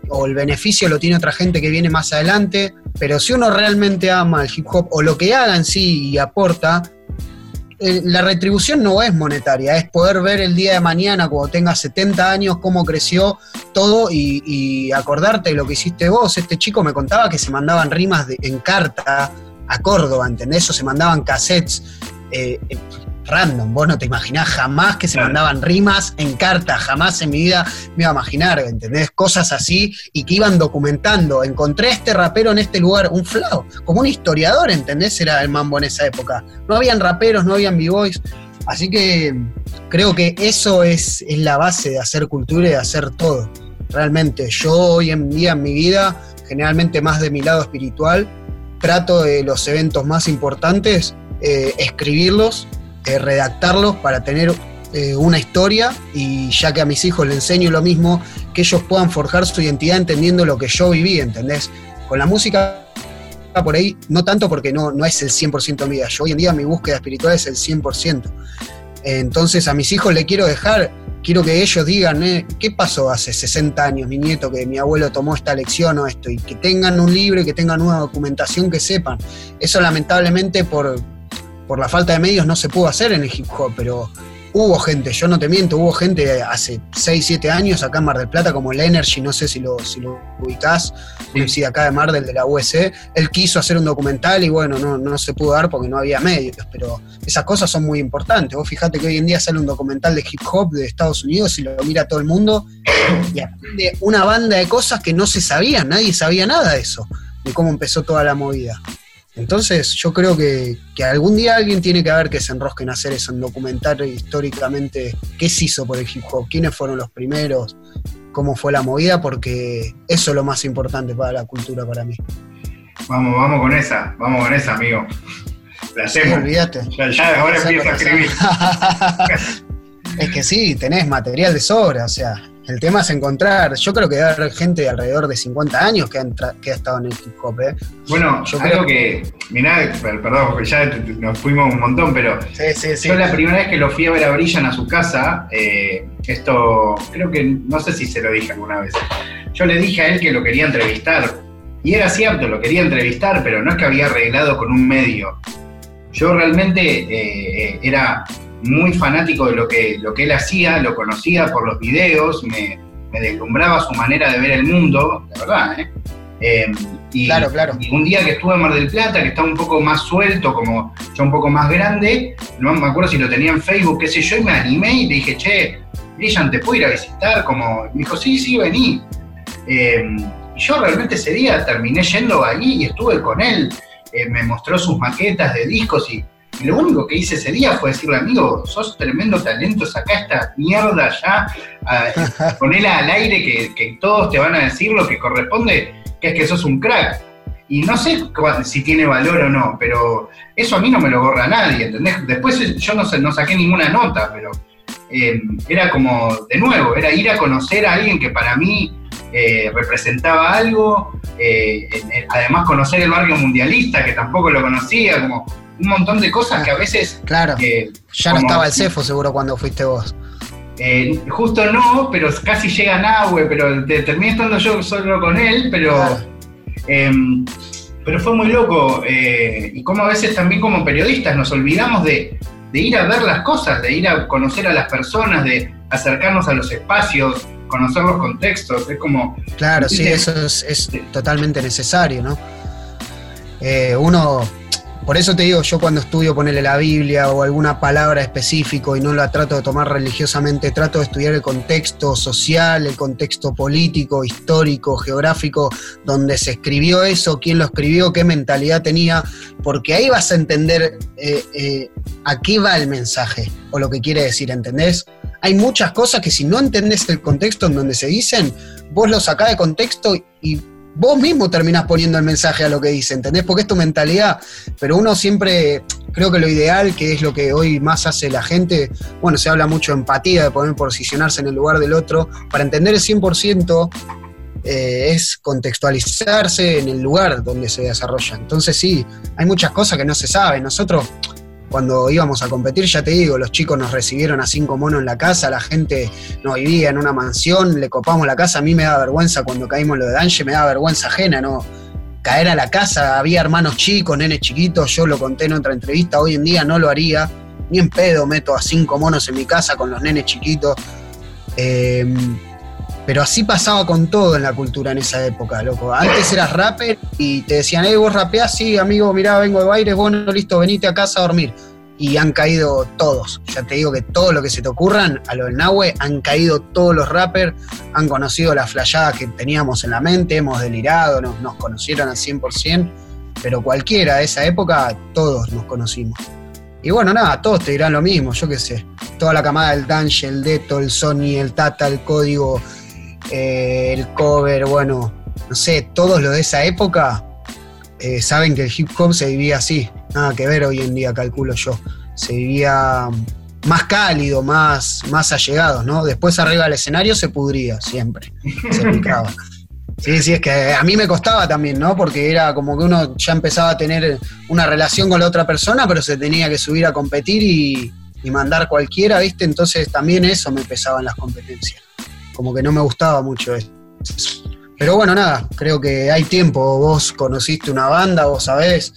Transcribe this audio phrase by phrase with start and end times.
[0.09, 2.75] o el beneficio lo tiene otra gente que viene más adelante.
[2.99, 6.19] Pero si uno realmente ama el hip hop o lo que haga en sí y
[6.19, 6.83] aporta,
[7.81, 11.81] eh, la retribución no es monetaria, es poder ver el día de mañana, cuando tengas
[11.81, 13.39] 70 años, cómo creció
[13.73, 16.37] todo y, acordarte de lo que hiciste vos.
[16.39, 19.31] Este chico me contaba que se mandaban rimas en carta
[19.69, 20.69] a Córdoba, ¿entendés?
[20.71, 21.83] O se mandaban cassettes.
[22.33, 22.59] Eh,
[23.29, 23.73] random.
[23.73, 27.65] Vos no te imaginás jamás que se mandaban rimas en carta, jamás en mi vida
[27.97, 29.11] me iba a imaginar, ¿entendés?
[29.11, 31.45] Cosas así y que iban documentando.
[31.45, 35.21] Encontré a este rapero en este lugar, un flow, como un historiador, ¿entendés?
[35.21, 36.45] Era el mambo en esa época.
[36.69, 38.21] No habían raperos, no habían b-boys.
[38.67, 39.35] Así que
[39.89, 43.51] creo que eso es, es la base de hacer cultura y de hacer todo.
[43.91, 48.29] Realmente, yo hoy en día en mi vida, generalmente más de mi lado espiritual,
[48.81, 52.69] trato de los eventos más importantes, eh, escribirlos
[53.09, 54.53] eh, redactarlos para tener
[54.93, 58.23] eh, una historia y ya que a mis hijos les enseño lo mismo,
[58.55, 61.71] que ellos puedan forjar su identidad entendiendo lo que yo viví, ¿entendés?
[62.09, 62.85] Con la música
[63.65, 66.53] por ahí, no tanto porque no, no es el 100% mía, yo hoy en día
[66.53, 68.31] mi búsqueda espiritual es el 100%.
[69.05, 70.91] Entonces a mis hijos le quiero dejar,
[71.23, 75.11] quiero que ellos digan, eh, ¿qué pasó hace 60 años, mi nieto, que mi abuelo
[75.11, 76.31] tomó esta lección o esto?
[76.31, 79.19] Y que tengan un libro que tengan una documentación que sepan.
[79.59, 81.01] Eso lamentablemente por,
[81.69, 84.11] por la falta de medios no se pudo hacer en el hip hop, pero
[84.55, 88.19] hubo gente, yo no te miento, hubo gente hace 6, 7 años acá en Mar
[88.19, 90.93] del Plata, como el Energy, no sé si lo, si lo ubicás,
[91.47, 91.65] sí.
[91.65, 94.99] acá de Mar del de la USC, él quiso hacer un documental y bueno, no,
[94.99, 98.57] no se pudo dar porque no había medios, pero esas cosas son muy importantes.
[98.57, 101.59] Vos fijate que hoy en día sale un documental de hip hop de Estados Unidos
[101.59, 102.67] y lo mira todo el mundo
[103.35, 107.07] y aprende una banda de cosas que no se sabían, nadie sabía nada de eso,
[107.45, 108.81] de cómo empezó toda la movida.
[109.39, 110.77] Entonces yo creo que,
[111.09, 115.17] algún día alguien tiene que ver que se enrosquen a hacer eso, en documentar históricamente
[115.39, 117.77] qué se hizo por el hip hop, quiénes fueron los primeros,
[118.33, 122.17] cómo fue la movida, porque eso es lo más importante para la cultura para mí.
[123.09, 125.07] Vamos, vamos con esa, vamos con esa, amigo.
[125.95, 126.39] La hacemos.
[126.39, 126.81] olvídate.
[126.97, 128.31] Ya, ahora empiezo a escribir.
[130.19, 132.35] es que sí, tenés material de sobra, o sea,
[132.69, 136.11] El tema es encontrar, yo creo que debe haber gente de alrededor de 50 años
[136.11, 136.21] que,
[136.61, 137.59] que ha estado en el hip hop.
[137.63, 137.75] ¿eh?
[138.09, 140.85] Bueno, yo algo creo que, mirá, perdón, ya
[141.19, 142.39] nos fuimos un montón, pero
[143.03, 146.07] yo la primera vez que lo fui a ver a Brillan a su casa, eh,
[146.27, 148.93] esto creo que, no sé si se lo dije alguna vez,
[149.55, 151.41] yo le dije a él que lo quería entrevistar,
[151.83, 155.39] y era cierto, lo quería entrevistar, pero no es que había arreglado con un medio.
[156.13, 158.25] Yo realmente eh, era
[158.63, 162.79] muy fanático de lo que, lo que él hacía, lo conocía por los videos, me,
[163.13, 165.91] deslumbraba su manera de ver el mundo, la verdad, ¿eh?
[166.41, 166.73] Em,
[167.13, 167.77] y, claro, claro.
[167.81, 170.55] y un día que estuve en Mar del Plata, que estaba un poco más suelto,
[170.55, 174.07] como ya un poco más grande, no me acuerdo si lo tenía en Facebook, qué
[174.07, 175.79] sé yo, y me animé y le dije, che,
[176.17, 177.45] Brillan, ¿te puedo ir a visitar?
[177.45, 179.03] Como, me dijo, sí, sí, vení.
[179.67, 180.17] Em,
[180.57, 183.69] y yo realmente ese día terminé yendo allí y estuve con él,
[184.13, 186.25] eh, me mostró sus maquetas de discos y
[186.61, 190.55] y lo único que hice ese día fue decirle, amigo, sos tremendo talento, saca esta
[190.57, 196.29] mierda ya, ponela al aire que, todos te van a decir lo que corresponde, que
[196.29, 197.23] es que sos un crack.
[197.71, 198.25] Y no sé
[198.65, 202.27] si tiene valor o no, pero eso a mí no me lo borra nadie, ¿entendés?
[202.27, 204.51] Después yo no, no saqué ninguna nota, pero
[205.11, 208.93] eh, era como, de nuevo, era ir a conocer a alguien que para mí
[209.33, 211.89] eh, representaba algo, eh,
[212.31, 215.47] además conocer el barrio mundialista, que tampoco lo conocía, como
[215.81, 217.21] un montón de cosas que a veces...
[217.25, 217.57] Claro,
[218.13, 220.15] ya no estaba el cefo seguro cuando fuiste vos.
[220.79, 226.19] Eh, justo no, pero casi llega Nahue, pero terminé estando yo solo con él, pero...
[226.87, 227.45] Em,
[228.09, 229.03] pero fue muy loco.
[229.07, 232.39] Eh, y como a veces también como periodistas nos olvidamos de,
[232.73, 236.55] ir a ver las cosas, de ir a conocer a las personas, de acercarnos a
[236.55, 238.89] los espacios, conocer los contextos.
[238.89, 239.37] Es como.
[239.59, 242.39] Claro, sí, eso es, totalmente necesario, ¿no?
[243.61, 244.41] Eh, uno
[245.09, 249.01] por eso te digo, yo cuando estudio ponerle la Biblia o alguna palabra específico y
[249.01, 254.23] no la trato de tomar religiosamente, trato de estudiar el contexto social, el contexto político,
[254.23, 255.71] histórico, geográfico,
[256.05, 259.25] donde se escribió eso, quién lo escribió, qué mentalidad tenía,
[259.63, 261.91] porque ahí vas a entender eh, eh,
[262.27, 265.07] a qué va el mensaje o lo que quiere decir, ¿entendés?
[265.41, 268.53] Hay muchas cosas que si no entendés el contexto en donde se dicen,
[268.93, 270.61] vos lo sacás de contexto y
[270.99, 273.45] vos mismo terminás poniendo el mensaje a lo que dice, ¿entendés?
[273.45, 274.41] Porque es tu mentalidad,
[274.81, 278.43] pero uno siempre, creo que lo ideal, que es lo que hoy más hace la
[278.43, 278.91] gente,
[279.23, 282.65] bueno, se habla mucho de empatía, de poder posicionarse en el lugar del otro, para
[282.65, 283.91] entender el 100%
[284.65, 288.37] eh, es contextualizarse en el lugar donde se desarrolla.
[288.37, 290.65] Entonces sí, hay muchas cosas que no se saben.
[290.65, 291.09] Nosotros
[291.71, 295.07] cuando íbamos a competir, ya te digo, los chicos nos recibieron a cinco monos en
[295.07, 296.11] la casa, la gente
[296.43, 299.69] no vivía en una mansión, le copamos la casa, a mí me da vergüenza cuando
[299.69, 301.65] caímos lo de Danje, me da vergüenza ajena, ¿no?
[302.23, 306.21] Caer a la casa, había hermanos chicos, nenes chiquitos, yo lo conté en otra entrevista,
[306.21, 307.31] hoy en día no lo haría,
[307.71, 310.75] ni en pedo meto a cinco monos en mi casa con los nenes chiquitos.
[311.57, 312.07] Eh,
[313.09, 315.95] pero así pasaba con todo en la cultura en esa época, loco.
[315.95, 319.95] Antes eras rapper y te decían, hey, vos rapeás, sí, amigo, mirá, vengo de baile,
[319.95, 321.55] bueno, listo, venite a casa a dormir.
[321.97, 323.41] Y han caído todos.
[323.47, 326.21] Ya te digo que todo lo que se te ocurran, a lo del Nahue, han
[326.21, 327.55] caído todos los rappers,
[327.95, 332.93] han conocido la flayada que teníamos en la mente, hemos delirado, nos, conocieron al 100%,
[333.43, 336.19] pero cualquiera de esa época, todos nos conocimos.
[336.83, 338.85] Y bueno, nada, todos te dirán lo mismo, yo qué sé.
[339.19, 342.61] Toda la camada del Danje, el Deto, el Sony, el Tata, el Código,
[343.31, 345.13] eh, el cover, bueno,
[345.49, 347.25] no sé, todos los de esa época
[348.01, 351.13] eh, saben que el hip hop se vivía así, nada que ver hoy en día,
[351.13, 351.79] calculo yo.
[352.15, 353.09] Se vivía
[353.67, 356.05] más cálido, más, más allegados, ¿no?
[356.05, 358.33] Después arriba del escenario se pudría siempre,
[358.71, 359.33] se picaba.
[359.99, 361.97] Sí, sí, es que a mí me costaba también, ¿no?
[361.97, 364.19] Porque era como que uno ya empezaba a tener
[364.49, 368.31] una relación con la otra persona, pero se tenía que subir a competir y, y
[368.31, 369.45] mandar cualquiera, ¿viste?
[369.45, 371.88] Entonces también eso me pesaba en las competencias
[372.39, 373.69] como que no me gustaba mucho eso.
[374.79, 378.95] Pero bueno, nada, creo que hay tiempo, vos conociste una banda, vos sabés,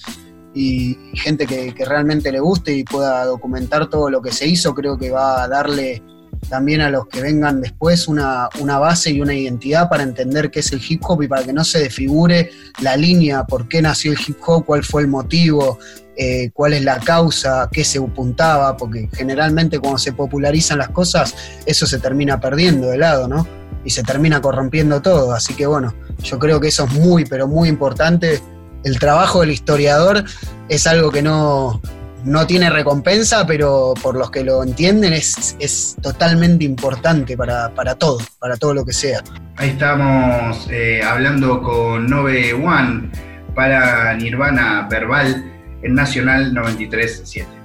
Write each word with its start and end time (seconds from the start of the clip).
y 0.53 0.95
gente 1.15 1.47
que, 1.47 1.73
realmente 1.83 2.31
le 2.31 2.39
guste 2.39 2.71
y 2.71 2.83
pueda 2.83 3.25
documentar 3.25 3.89
todo 3.89 4.11
lo 4.11 4.21
que 4.21 4.31
se 4.31 4.45
hizo, 4.45 4.75
creo 4.75 4.95
que 4.95 5.09
va 5.09 5.41
a 5.41 5.47
darle 5.47 6.03
también 6.49 6.81
a 6.81 6.91
los 6.91 7.07
que 7.07 7.19
vengan 7.19 7.61
después 7.61 8.07
una, 8.07 8.47
una, 8.59 8.77
base 8.77 9.09
y 9.09 9.21
una 9.21 9.33
identidad 9.33 9.89
para 9.89 10.03
entender 10.03 10.51
qué 10.51 10.59
es 10.59 10.71
el 10.71 10.81
hip 10.87 11.01
hop 11.07 11.23
y 11.23 11.27
para 11.27 11.43
que 11.43 11.53
no 11.53 11.63
se 11.63 11.79
desfigure 11.79 12.51
la 12.81 12.95
línea, 12.95 13.43
por 13.45 13.67
qué 13.67 13.81
nació 13.81 14.11
el 14.11 14.19
hip 14.19 14.37
hop, 14.45 14.65
cuál 14.65 14.83
fue 14.83 15.01
el 15.01 15.07
motivo, 15.07 15.79
eh, 16.23 16.51
cuál 16.53 16.73
es 16.73 16.83
la 16.83 16.99
causa, 16.99 17.67
qué 17.71 17.83
se 17.83 17.97
apuntaba, 17.97 18.77
porque 18.77 19.09
generalmente 19.11 19.79
cuando 19.79 19.97
se 19.97 20.13
popularizan 20.13 20.77
las 20.77 20.89
cosas, 20.89 21.33
eso 21.65 21.87
se 21.87 21.97
termina 21.97 22.39
perdiendo 22.39 22.89
de 22.89 22.99
lado, 22.99 23.27
¿no? 23.27 23.47
Y 23.83 23.89
se 23.89 24.03
termina 24.03 24.39
corrompiendo 24.39 25.01
todo. 25.01 25.33
Así 25.33 25.55
que 25.55 25.65
bueno, 25.65 25.95
yo 26.21 26.37
creo 26.37 26.59
que 26.59 26.67
eso 26.67 26.83
es 26.83 26.93
muy, 26.93 27.25
pero 27.25 27.47
muy 27.47 27.69
importante. 27.69 28.39
El 28.83 28.99
trabajo 28.99 29.39
del 29.39 29.49
historiador 29.49 30.23
es 30.69 30.85
algo 30.85 31.09
que 31.09 31.23
no, 31.23 31.81
no 32.23 32.45
tiene 32.45 32.69
recompensa, 32.69 33.47
pero 33.47 33.95
por 34.03 34.15
los 34.15 34.29
que 34.29 34.43
lo 34.43 34.61
entienden 34.61 35.13
es, 35.13 35.55
es 35.57 35.95
totalmente 36.03 36.65
importante 36.65 37.35
para, 37.35 37.95
todo, 37.95 38.19
para 38.37 38.57
todo 38.57 38.75
lo 38.75 38.85
que 38.85 38.93
sea. 38.93 39.23
Ahí 39.55 39.69
estamos 39.69 40.67
eh, 40.69 41.01
hablando 41.03 41.63
con 41.63 42.05
Nove 42.05 42.53
One 42.53 43.09
para 43.55 44.13
Nirvana 44.13 44.87
Verbal 44.87 45.51
en 45.81 45.93
Nacional 45.93 46.53
93.7. 46.53 47.60